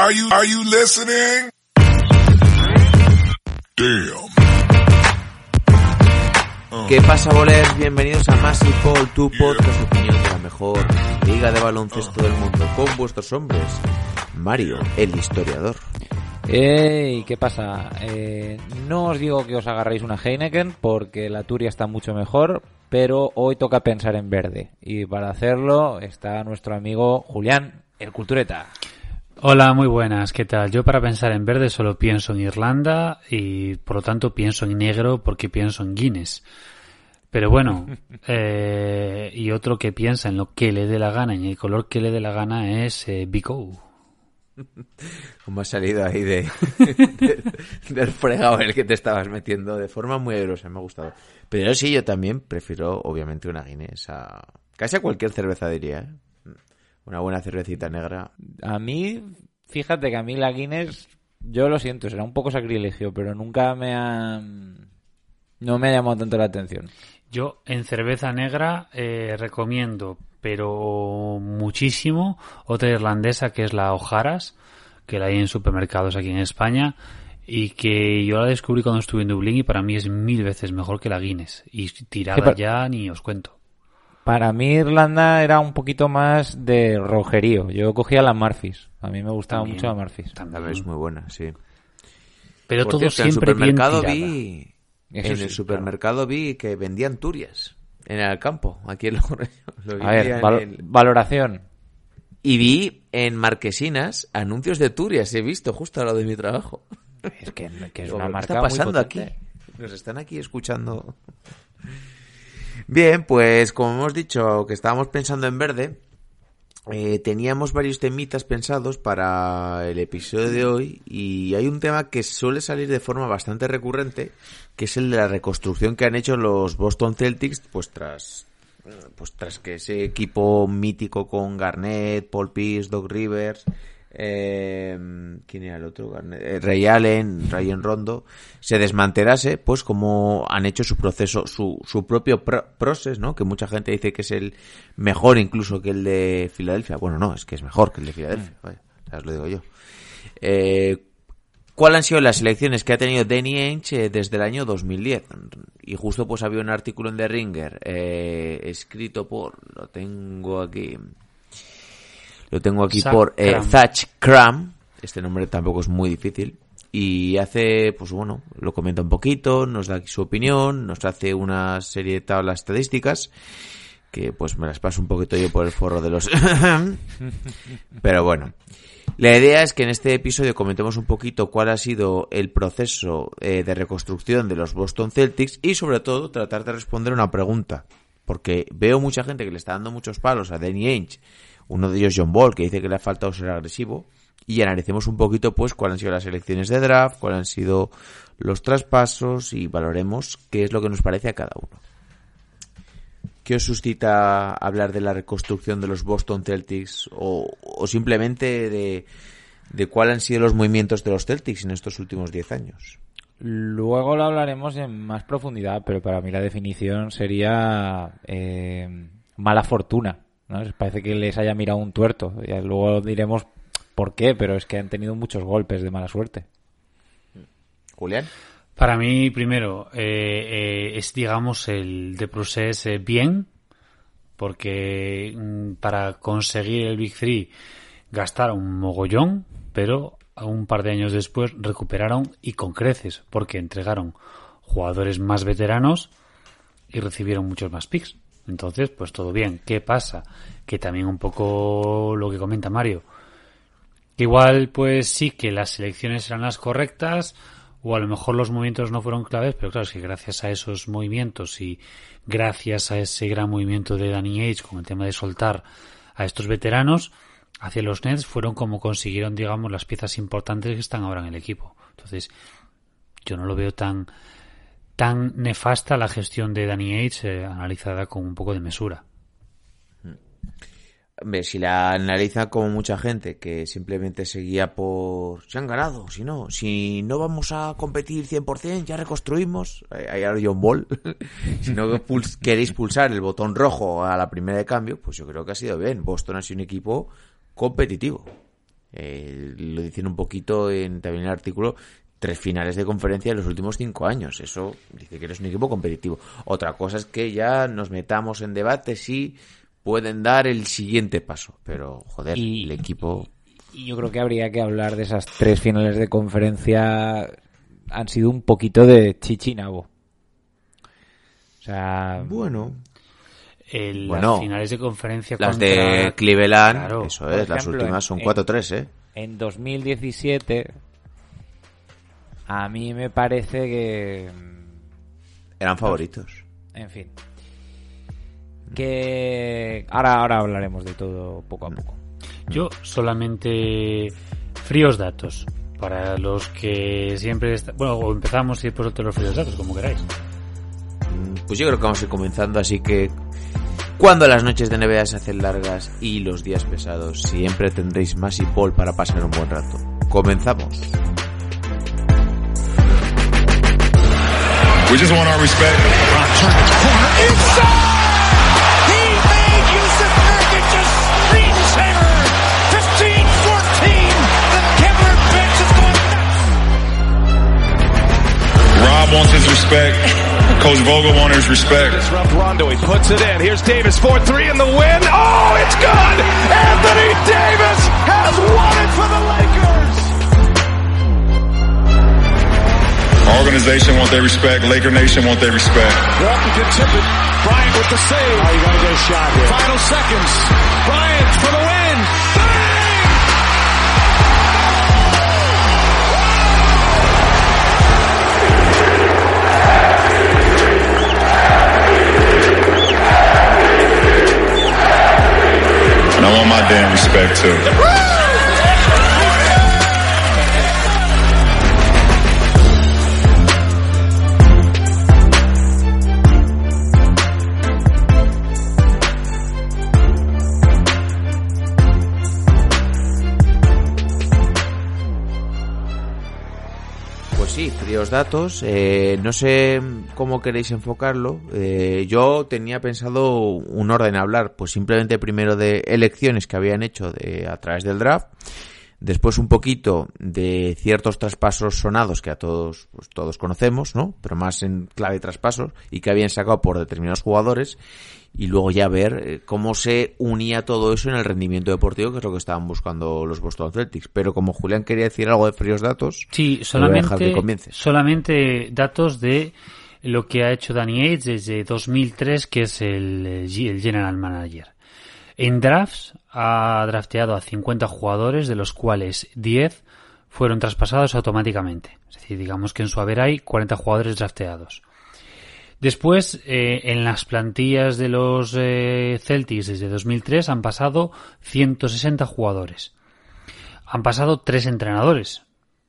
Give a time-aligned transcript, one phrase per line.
[0.00, 1.50] Are you, are you listening?
[3.76, 4.28] Damn.
[6.88, 7.76] ¿Qué pasa, bolers?
[7.76, 10.78] Bienvenidos a Massive Ball, tu podcast de opinión de la mejor
[11.26, 13.80] liga de baloncesto del mundo, con vuestros hombres,
[14.36, 15.74] Mario, el historiador.
[16.46, 17.24] ¡Ey!
[17.24, 17.90] ¿Qué pasa?
[18.00, 18.56] Eh,
[18.86, 23.32] no os digo que os agarréis una Heineken porque la Turia está mucho mejor, pero
[23.34, 24.70] hoy toca pensar en verde.
[24.80, 28.68] Y para hacerlo está nuestro amigo Julián, el Cultureta.
[29.40, 30.32] Hola, muy buenas.
[30.32, 30.70] ¿Qué tal?
[30.70, 34.76] Yo para pensar en verde solo pienso en Irlanda y por lo tanto pienso en
[34.78, 36.42] negro porque pienso en Guinness.
[37.30, 37.86] Pero bueno,
[38.26, 41.88] eh, y otro que piensa en lo que le dé la gana y el color
[41.88, 43.70] que le dé la gana es eh, Bico.
[45.44, 46.42] Como ha salido ahí de,
[46.78, 47.42] de-
[47.90, 51.12] del fregado en el que te estabas metiendo de forma muy airosa, me ha gustado.
[51.48, 54.42] Pero sí, yo también prefiero, obviamente, una Guinness a
[54.76, 56.00] casi a cualquier cerveza, diría.
[56.00, 56.08] ¿eh?
[57.08, 58.32] Una buena cervecita negra.
[58.62, 59.22] A mí,
[59.66, 61.08] fíjate que a mí la Guinness,
[61.40, 64.40] yo lo siento, será un poco sacrilegio, pero nunca me ha...
[65.60, 66.90] No me ha llamado tanto la atención.
[67.30, 74.54] Yo en cerveza negra eh, recomiendo, pero muchísimo, otra irlandesa que es la Ojaras,
[75.06, 76.94] que la hay en supermercados aquí en España
[77.46, 80.72] y que yo la descubrí cuando estuve en Dublín y para mí es mil veces
[80.72, 81.64] mejor que la Guinness.
[81.72, 83.57] Y tirada Sí, pero- ya ni os cuento.
[84.28, 87.70] Para mí Irlanda era un poquito más de rojerío.
[87.70, 88.90] Yo cogía la Murphys.
[89.00, 89.76] A mí me gustaba También.
[89.76, 90.34] mucho la Murphys.
[90.34, 91.50] También es muy buena, sí.
[92.66, 94.74] Pero Por todo cierto, en el bien supermercado vi
[95.10, 99.50] Eso en sí, el supermercado vi que vendían turias en el campo, aquí en Logroño.
[99.86, 101.62] Lo A ver, en val- el- valoración.
[102.42, 106.82] Y vi en Marquesinas anuncios de Turias, he visto justo a lo de mi trabajo.
[107.40, 109.22] Es que, que es una ¿qué marca está pasando muy aquí?
[109.78, 111.14] Nos están aquí escuchando.
[112.90, 115.98] Bien, pues como hemos dicho que estábamos pensando en verde,
[116.90, 122.22] eh, teníamos varios temitas pensados para el episodio de hoy y hay un tema que
[122.22, 124.32] suele salir de forma bastante recurrente,
[124.74, 128.46] que es el de la reconstrucción que han hecho los Boston Celtics, pues tras
[129.16, 133.66] pues tras que ese equipo mítico con Garnett, Paul Pierce, Doc Rivers,
[134.10, 134.98] eh,
[135.46, 136.14] ¿quién era el otro?
[136.32, 138.24] Eh, Ray Allen, Ryan Rondo,
[138.60, 143.34] se desmantelase, pues como han hecho su proceso, su, su propio pro- proceso, ¿no?
[143.34, 144.54] Que mucha gente dice que es el
[144.96, 146.96] mejor incluso que el de Filadelfia.
[146.96, 148.80] Bueno, no, es que es mejor que el de Filadelfia, vaya,
[149.10, 149.62] ya os lo digo yo.
[150.40, 151.04] Eh,
[151.74, 155.22] ¿Cuáles han sido las elecciones que ha tenido Danny Ainge eh, desde el año 2010?
[155.82, 160.98] Y justo pues había un artículo en The Ringer eh, escrito por, lo tengo aquí,
[162.50, 163.64] lo tengo aquí Zach por eh, Cram.
[163.64, 164.72] Zach Cram,
[165.02, 166.58] este nombre tampoco es muy difícil,
[166.90, 171.80] y hace, pues bueno, lo comenta un poquito, nos da su opinión, nos hace una
[171.80, 173.30] serie de tablas estadísticas,
[174.10, 176.30] que pues me las paso un poquito yo por el forro de los...
[178.02, 178.54] Pero bueno,
[179.18, 183.32] la idea es que en este episodio comentemos un poquito cuál ha sido el proceso
[183.40, 187.84] eh, de reconstrucción de los Boston Celtics y sobre todo tratar de responder una pregunta.
[188.24, 191.18] Porque veo mucha gente que le está dando muchos palos a Danny Ainge,
[191.68, 194.06] uno de ellos John Ball, que dice que le ha faltado ser agresivo.
[194.46, 197.90] Y analicemos un poquito pues cuáles han sido las elecciones de draft, cuáles han sido
[198.38, 201.80] los traspasos y valoremos qué es lo que nos parece a cada uno.
[203.44, 207.50] ¿Qué os suscita hablar de la reconstrucción de los Boston Celtics o,
[207.86, 209.06] simplemente de,
[209.72, 212.98] de cuáles han sido los movimientos de los Celtics en estos últimos 10 años?
[213.40, 220.18] Luego lo hablaremos en más profundidad, pero para mí la definición sería eh, mala fortuna.
[220.48, 220.62] ¿No?
[220.76, 222.34] Parece que les haya mirado un tuerto.
[222.46, 223.46] Ya luego diremos
[223.94, 226.46] por qué, pero es que han tenido muchos golpes de mala suerte.
[227.96, 228.26] Julián.
[228.74, 233.46] Para mí, primero, eh, eh, es, digamos, el de process eh, bien,
[234.36, 237.50] porque mm, para conseguir el Big Three
[238.12, 243.58] gastaron un mogollón, pero a un par de años después recuperaron y con creces, porque
[243.58, 244.14] entregaron
[244.62, 246.10] jugadores más veteranos
[246.88, 248.16] y recibieron muchos más picks.
[248.48, 249.60] Entonces, pues todo bien.
[249.64, 250.24] ¿Qué pasa?
[250.66, 253.02] Que también un poco lo que comenta Mario.
[254.16, 257.36] Igual, pues sí que las selecciones eran las correctas,
[257.82, 260.50] o a lo mejor los movimientos no fueron claves, pero claro, es que gracias a
[260.50, 261.78] esos movimientos y
[262.26, 265.62] gracias a ese gran movimiento de Danny Age con el tema de soltar
[266.16, 267.12] a estos veteranos,
[267.60, 271.36] hacia los Nets fueron como consiguieron, digamos, las piezas importantes que están ahora en el
[271.36, 271.76] equipo.
[271.90, 272.28] Entonces,
[273.24, 274.08] yo no lo veo tan
[274.98, 279.04] tan nefasta la gestión de Danny Age eh, analizada con un poco de mesura.
[281.20, 285.42] Hombre, si la analiza como mucha gente que simplemente seguía por...
[285.48, 289.84] Se han ganado, si no, si no vamos a competir 100%, ya reconstruimos.
[289.90, 290.86] Ahí ahora John Ball.
[291.60, 295.26] si no puls- queréis pulsar el botón rojo a la primera de cambio, pues yo
[295.28, 296.04] creo que ha sido bien.
[296.04, 297.08] Boston ha sido un equipo
[297.54, 298.24] competitivo.
[298.92, 301.74] Eh, lo dicen un poquito en, también en el artículo,
[302.18, 304.40] tres finales de conferencia en los últimos cinco años.
[304.40, 306.18] Eso dice que eres un equipo competitivo.
[306.44, 309.36] Otra cosa es que ya nos metamos en debate si
[309.82, 311.58] pueden dar el siguiente paso.
[311.64, 313.26] Pero, joder, Y- el equipo...
[313.72, 317.28] Y yo creo que habría que hablar de esas tres finales de conferencia.
[317.90, 319.86] Han sido un poquito de chichinabo.
[321.58, 322.72] O sea, Bueno,
[323.70, 327.04] El- Bueno, las finales de conferencia las contra- de Cleveland, Claro.
[327.04, 328.88] eso es, las últimas son en- 4-3, ¿eh?
[329.14, 330.70] en 2017,
[332.48, 334.30] a mí me parece que.
[335.60, 336.44] Eran favoritos.
[336.74, 337.06] En fin.
[338.74, 339.86] Que.
[339.90, 341.94] Ahora, ahora hablaremos de todo poco a poco.
[342.48, 344.08] Yo solamente
[344.64, 345.46] fríos datos.
[345.78, 347.54] Para los que siempre...
[347.54, 350.00] está- Bueno, o empezamos y después otros los fríos datos, como queráis.
[350.02, 353.08] Mm, Pues yo creo que vamos a ir comenzando, así que
[353.96, 358.40] cuando las noches de NBA se hacen largas y los días pesados, siempre tendréis más
[358.40, 359.78] y Paul para pasar un buen rato.
[360.08, 360.80] Comenzamos.
[364.90, 365.76] We just want our respect.
[365.76, 365.84] He
[369.20, 370.82] made Yusuf Nurkic a
[371.28, 372.08] screensaver.
[372.72, 373.84] 15-14.
[374.48, 376.40] The Kevlar bench is going nuts.
[378.80, 380.00] Rob wants his respect.
[380.64, 381.92] Coach Vogel wants his respect.
[381.92, 382.70] Disrupt Rondo.
[382.70, 383.42] He puts it in.
[383.42, 385.00] Here's Davis 4-3 in the win.
[385.04, 386.16] Oh, it's good!
[386.48, 390.07] Anthony Davis has won it for the Lakers!
[393.28, 394.64] Our organization want their respect.
[394.64, 395.94] Laker Nation want their respect.
[396.24, 397.04] Walton can tip it.
[397.44, 398.40] Bryant with the save.
[398.40, 399.46] Oh, you gotta get a shot here.
[399.46, 400.32] Final seconds.
[400.88, 401.98] Bryant for the win.
[402.40, 402.68] Bang!
[416.16, 418.07] And I want my damn respect too.
[437.98, 438.62] Fríos datos.
[438.64, 439.82] eh, no sé
[440.14, 441.40] cómo queréis enfocarlo.
[441.52, 446.84] eh, yo tenía pensado un orden a hablar, pues simplemente primero de elecciones que habían
[446.84, 448.28] hecho de, a través del draft.
[449.00, 454.14] Después un poquito de ciertos traspasos sonados que a todos, pues todos conocemos, ¿no?
[454.20, 457.78] Pero más en clave traspasos y que habían sacado por determinados jugadores.
[458.36, 462.18] Y luego ya ver eh, cómo se unía todo eso en el rendimiento deportivo, que
[462.18, 464.08] es lo que estaban buscando los Boston Celtics.
[464.08, 467.30] Pero como Julián quería decir algo de fríos datos, Sí, le voy a dejar que
[467.32, 469.52] solamente, solamente datos de
[470.02, 474.68] lo que ha hecho Danny Ainge desde 2003, que es el, el General Manager.
[475.36, 479.84] En drafts ha drafteado a 50 jugadores, de los cuales 10
[480.28, 481.98] fueron traspasados automáticamente.
[482.08, 484.82] Es decir, digamos que en su haber hay 40 jugadores drafteados.
[485.80, 492.94] Después, eh, en las plantillas de los eh, Celtics desde 2003 han pasado 160 jugadores.
[493.86, 495.44] Han pasado tres entrenadores.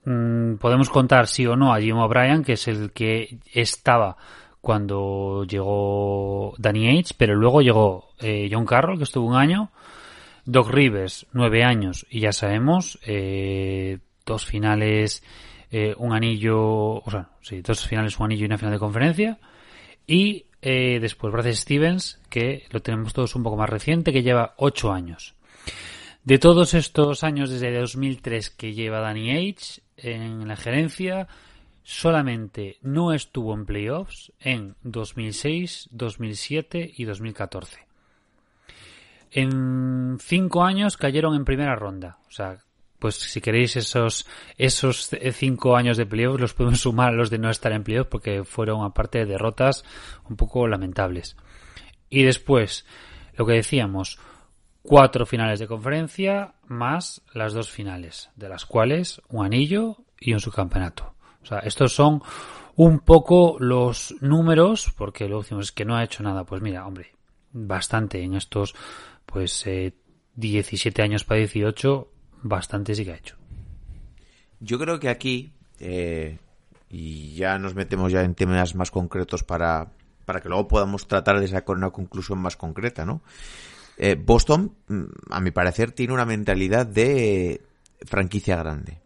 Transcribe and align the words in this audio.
Mm, 0.05 0.55
podemos 0.55 0.89
contar 0.89 1.27
sí 1.27 1.45
o 1.45 1.55
no 1.55 1.73
a 1.73 1.81
Jim 1.81 1.97
O'Brien, 1.97 2.43
que 2.43 2.53
es 2.53 2.67
el 2.67 2.91
que 2.91 3.39
estaba 3.53 4.17
cuando 4.61 5.45
llegó 5.45 6.53
Danny 6.57 6.87
Ainge, 6.87 7.13
pero 7.17 7.35
luego 7.35 7.61
llegó 7.61 8.09
eh, 8.19 8.49
John 8.51 8.65
Carroll, 8.65 8.97
que 8.97 9.03
estuvo 9.03 9.27
un 9.27 9.35
año, 9.35 9.71
Doc 10.45 10.69
Rivers, 10.69 11.27
nueve 11.31 11.63
años, 11.63 12.05
y 12.09 12.21
ya 12.21 12.31
sabemos, 12.31 12.99
eh, 13.05 13.99
dos 14.25 14.45
finales, 14.45 15.23
eh, 15.71 15.95
un 15.97 16.13
anillo, 16.13 16.95
o 16.95 17.09
sea, 17.09 17.29
sí, 17.41 17.61
dos 17.61 17.85
finales, 17.85 18.19
un 18.19 18.25
anillo 18.25 18.43
y 18.43 18.45
una 18.45 18.57
final 18.57 18.73
de 18.73 18.79
conferencia, 18.79 19.37
y 20.09 20.47
eh, 20.63 20.97
después 20.99 21.31
Brad 21.31 21.53
Stevens, 21.53 22.19
que 22.29 22.65
lo 22.71 22.81
tenemos 22.81 23.13
todos 23.13 23.35
un 23.35 23.43
poco 23.43 23.57
más 23.57 23.69
reciente, 23.69 24.11
que 24.11 24.23
lleva 24.23 24.55
ocho 24.57 24.91
años. 24.91 25.35
De 26.23 26.39
todos 26.39 26.73
estos 26.73 27.23
años, 27.23 27.51
desde 27.51 27.77
2003 27.77 28.49
que 28.49 28.73
lleva 28.73 29.01
Danny 29.01 29.29
Ainge 29.29 29.81
en 29.97 30.47
la 30.47 30.55
gerencia, 30.55 31.27
solamente 31.83 32.77
no 32.81 33.13
estuvo 33.13 33.53
en 33.53 33.67
playoffs 33.67 34.33
en 34.39 34.75
2006, 34.81 35.89
2007 35.91 36.91
y 36.97 37.05
2014. 37.05 37.85
En 39.31 40.17
cinco 40.19 40.63
años 40.63 40.97
cayeron 40.97 41.35
en 41.35 41.45
primera 41.45 41.75
ronda. 41.75 42.17
O 42.27 42.31
sea, 42.31 42.57
pues 42.99 43.15
si 43.15 43.41
queréis 43.41 43.75
esos, 43.75 44.27
esos 44.57 45.09
cinco 45.33 45.75
años 45.75 45.97
de 45.97 46.05
playoffs 46.05 46.41
los 46.41 46.53
podemos 46.53 46.79
sumar 46.81 47.09
a 47.09 47.17
los 47.17 47.29
de 47.29 47.39
no 47.39 47.49
estar 47.49 47.71
en 47.71 47.83
playoffs 47.83 48.09
porque 48.09 48.43
fueron 48.43 48.83
aparte 48.83 49.19
de 49.19 49.25
derrotas 49.25 49.83
un 50.29 50.35
poco 50.35 50.67
lamentables. 50.67 51.35
Y 52.09 52.23
después, 52.23 52.85
lo 53.35 53.45
que 53.45 53.53
decíamos, 53.53 54.19
cuatro 54.81 55.25
finales 55.25 55.59
de 55.59 55.67
conferencia 55.67 56.53
más 56.67 57.21
las 57.33 57.53
dos 57.53 57.69
finales, 57.69 58.29
de 58.35 58.49
las 58.49 58.65
cuales 58.65 59.21
un 59.29 59.45
anillo 59.45 59.97
y 60.19 60.33
un 60.33 60.39
subcampeonato. 60.39 61.13
O 61.41 61.45
sea, 61.45 61.59
estos 61.59 61.93
son 61.93 62.21
un 62.75 62.99
poco 62.99 63.57
los 63.59 64.15
números, 64.21 64.93
porque 64.97 65.27
luego 65.27 65.43
decimos 65.43 65.71
que 65.71 65.85
no 65.85 65.95
ha 65.95 66.03
hecho 66.03 66.23
nada. 66.23 66.43
Pues 66.43 66.61
mira, 66.61 66.85
hombre, 66.85 67.13
bastante 67.51 68.21
en 68.23 68.35
estos, 68.35 68.75
pues, 69.25 69.65
eh, 69.67 69.93
17 70.35 71.01
años 71.01 71.25
para 71.25 71.39
18, 71.39 72.07
bastante 72.41 72.95
sí 72.95 73.05
que 73.05 73.11
ha 73.11 73.17
hecho. 73.17 73.35
Yo 74.59 74.77
creo 74.77 74.99
que 74.99 75.09
aquí, 75.09 75.53
eh, 75.79 76.37
y 76.89 77.35
ya 77.35 77.57
nos 77.59 77.75
metemos 77.75 78.11
ya 78.11 78.23
en 78.23 78.35
temas 78.35 78.75
más 78.75 78.91
concretos 78.91 79.43
para, 79.43 79.91
para 80.25 80.41
que 80.41 80.49
luego 80.49 80.67
podamos 80.67 81.07
tratar 81.07 81.39
de 81.39 81.47
sacar 81.47 81.75
una 81.75 81.91
conclusión 81.91 82.39
más 82.39 82.57
concreta, 82.57 83.05
¿no? 83.05 83.21
Eh, 83.97 84.15
Boston, 84.15 84.75
mm, 84.87 85.03
a 85.29 85.39
mi 85.39 85.51
parecer, 85.51 85.91
tiene 85.91 86.13
una 86.13 86.25
mentalidad 86.25 86.85
de 86.85 87.61
franquicia 88.05 88.55
grande. 88.55 88.99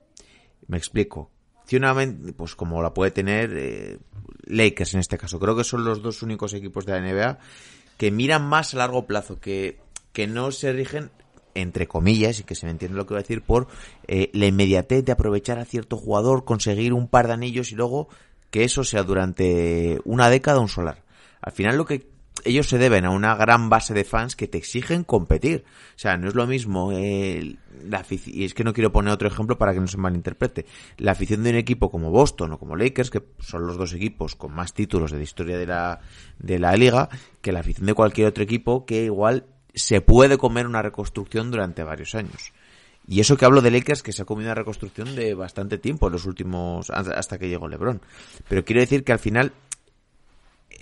Me 0.68 0.78
explico. 0.78 1.32
Tiene 1.66 1.92
una 1.92 2.34
pues 2.36 2.56
como 2.56 2.82
la 2.82 2.94
puede 2.94 3.12
tener 3.12 3.52
eh, 3.56 3.98
Lakers 4.46 4.94
en 4.94 5.00
este 5.00 5.18
caso. 5.18 5.40
Creo 5.40 5.56
que 5.56 5.64
son 5.64 5.84
los 5.84 6.02
dos 6.02 6.22
únicos 6.22 6.54
equipos 6.54 6.86
de 6.86 6.92
la 6.92 7.02
NBA 7.02 7.40
que 7.98 8.12
miran 8.12 8.46
más 8.46 8.74
a 8.74 8.78
largo 8.78 9.08
plazo, 9.08 9.40
que, 9.40 9.80
que 10.12 10.28
no 10.28 10.52
se 10.52 10.74
rigen 10.74 11.10
entre 11.56 11.88
comillas, 11.88 12.40
y 12.40 12.44
que 12.44 12.56
se 12.56 12.66
me 12.66 12.72
entiende 12.72 12.98
lo 12.98 13.06
que 13.06 13.14
voy 13.14 13.20
a 13.20 13.24
decir, 13.24 13.42
por 13.42 13.68
eh, 14.08 14.30
la 14.34 14.48
inmediatez 14.48 15.04
de 15.06 15.12
aprovechar 15.12 15.60
a 15.60 15.66
cierto 15.66 15.98
jugador, 15.98 16.46
conseguir 16.46 16.94
un 16.94 17.08
par 17.08 17.28
de 17.28 17.34
anillos 17.34 17.72
y 17.72 17.76
luego 17.76 18.10
que 18.52 18.64
eso 18.64 18.84
sea 18.84 19.04
durante 19.04 20.00
una 20.06 20.30
década 20.30 20.60
un 20.60 20.70
solar. 20.70 21.04
Al 21.42 21.52
final 21.52 21.78
lo 21.78 21.86
que 21.86 22.14
ellos 22.46 22.68
se 22.68 22.78
deben 22.78 23.06
a 23.06 23.10
una 23.10 23.36
gran 23.36 23.70
base 23.70 23.94
de 23.94 24.04
fans 24.04 24.36
que 24.36 24.48
te 24.48 24.58
exigen 24.58 25.04
competir. 25.04 25.64
O 25.96 26.00
sea, 26.00 26.18
no 26.18 26.28
es 26.28 26.36
lo 26.36 26.46
mismo, 26.48 26.92
eh, 26.92 27.56
la 27.86 28.06
y 28.10 28.44
es 28.44 28.54
que 28.54 28.64
no 28.64 28.74
quiero 28.74 28.92
poner 28.92 29.14
otro 29.14 29.28
ejemplo 29.28 29.58
para 29.58 29.74
que 29.74 29.80
no 29.80 29.88
se 29.88 29.98
malinterprete, 29.98 30.66
la 30.98 31.12
afición 31.12 31.44
de 31.44 31.52
un 31.52 31.56
equipo 31.56 31.90
como 31.90 32.12
Boston 32.12 32.54
o 32.54 32.60
como 32.60 32.76
Lakers, 32.76 33.10
que 33.10 33.24
son 33.40 33.66
los 33.66 33.78
dos 33.78 33.94
equipos 33.94 34.36
con 34.36 34.54
más 34.54 34.74
títulos 34.74 35.12
de 35.12 35.18
la 35.18 35.24
historia 35.24 35.58
de 35.58 35.68
la, 35.68 36.02
de 36.40 36.60
la 36.60 36.76
liga, 36.76 37.10
que 37.42 37.52
la 37.52 37.60
afición 37.60 37.86
de 37.86 37.94
cualquier 37.94 38.28
otro 38.28 38.44
equipo 38.44 38.86
que 38.86 39.06
igual 39.06 39.46
se 39.74 40.02
puede 40.02 40.38
comer 40.38 40.68
una 40.68 40.82
reconstrucción 40.82 41.52
durante 41.52 41.84
varios 41.84 42.16
años. 42.16 42.54
Y 43.08 43.20
eso 43.20 43.36
que 43.36 43.46
hablo 43.46 43.62
de 43.62 43.72
Lakers, 43.72 44.02
que 44.02 44.14
se 44.14 44.22
ha 44.22 44.26
comido 44.26 44.48
una 44.48 44.56
reconstrucción 44.56 45.16
de 45.16 45.34
bastante 45.34 45.78
tiempo 45.78 46.08
en 46.08 46.14
los 46.14 46.26
últimos, 46.26 46.90
hasta 46.90 47.38
que 47.38 47.50
llegó 47.50 47.68
LeBron. 47.68 48.02
Pero 48.48 48.64
quiero 48.64 48.82
decir 48.82 49.04
que 49.04 49.12
al 49.12 49.20
final 49.20 49.52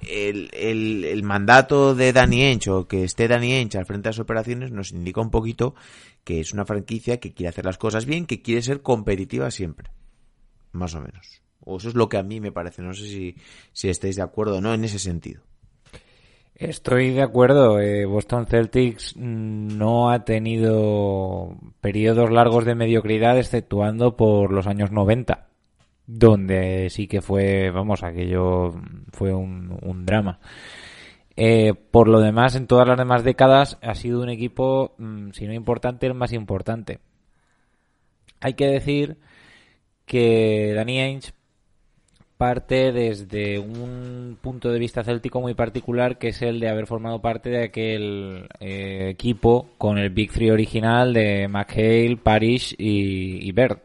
el, 0.07 0.49
el, 0.53 1.03
el 1.05 1.23
mandato 1.23 1.95
de 1.95 2.13
Danny 2.13 2.43
Ainge 2.43 2.69
o 2.69 2.87
que 2.87 3.03
esté 3.03 3.27
Danny 3.27 3.53
Ainge 3.53 3.77
al 3.77 3.85
frente 3.85 4.09
de 4.09 4.09
las 4.11 4.19
operaciones 4.19 4.71
nos 4.71 4.91
indica 4.91 5.21
un 5.21 5.31
poquito 5.31 5.75
que 6.23 6.39
es 6.39 6.53
una 6.53 6.65
franquicia 6.65 7.19
que 7.19 7.33
quiere 7.33 7.49
hacer 7.49 7.65
las 7.65 7.77
cosas 7.77 8.05
bien, 8.05 8.27
que 8.27 8.41
quiere 8.41 8.61
ser 8.61 8.81
competitiva 8.81 9.49
siempre. 9.49 9.89
Más 10.71 10.93
o 10.93 11.01
menos. 11.01 11.41
O 11.59 11.77
eso 11.77 11.89
es 11.89 11.95
lo 11.95 12.09
que 12.09 12.17
a 12.17 12.23
mí 12.23 12.39
me 12.39 12.51
parece. 12.51 12.81
No 12.81 12.93
sé 12.93 13.03
si, 13.03 13.35
si 13.73 13.89
estáis 13.89 14.15
de 14.15 14.21
acuerdo 14.21 14.57
o 14.57 14.61
no 14.61 14.73
en 14.73 14.83
ese 14.83 14.99
sentido. 14.99 15.41
Estoy 16.61 17.09
de 17.09 17.23
acuerdo. 17.23 17.79
eh, 17.79 18.05
Boston 18.05 18.45
Celtics 18.45 19.15
mm, 19.17 19.77
no 19.79 20.11
ha 20.11 20.23
tenido 20.25 21.57
periodos 21.81 22.29
largos 22.29 22.65
de 22.65 22.75
mediocridad, 22.75 23.39
exceptuando 23.39 24.15
por 24.15 24.51
los 24.51 24.67
años 24.67 24.91
90, 24.91 25.47
donde 26.05 26.91
sí 26.91 27.07
que 27.07 27.23
fue, 27.23 27.71
vamos, 27.71 28.03
aquello 28.03 28.75
fue 29.11 29.33
un, 29.33 30.05
drama. 30.05 30.39
Eh, 31.35 31.73
por 31.73 32.07
lo 32.07 32.19
demás, 32.19 32.55
en 32.55 32.67
todas 32.67 32.87
las 32.87 32.97
demás 32.97 33.23
décadas 33.23 33.79
ha 33.81 33.95
sido 33.95 34.21
un 34.21 34.29
equipo, 34.29 34.93
mm, 34.99 35.31
si 35.31 35.47
no 35.47 35.53
importante, 35.53 36.05
el 36.05 36.13
más 36.13 36.31
importante. 36.31 36.99
Hay 38.39 38.53
que 38.53 38.67
decir 38.67 39.17
que 40.05 40.73
Danny 40.75 40.99
Ainge 40.99 41.33
parte 42.41 42.91
desde 42.91 43.59
un 43.59 44.35
punto 44.41 44.71
de 44.71 44.79
vista 44.79 45.03
céltico 45.03 45.39
muy 45.41 45.53
particular, 45.53 46.17
que 46.17 46.29
es 46.29 46.41
el 46.41 46.59
de 46.59 46.69
haber 46.69 46.87
formado 46.87 47.21
parte 47.21 47.51
de 47.51 47.65
aquel 47.65 48.47
eh, 48.59 49.09
equipo 49.11 49.67
con 49.77 49.99
el 49.99 50.09
Big 50.09 50.31
Three 50.31 50.49
original 50.49 51.13
de 51.13 51.47
McHale, 51.47 52.17
Parrish 52.17 52.73
y, 52.79 53.47
y 53.47 53.51
Bird. 53.51 53.77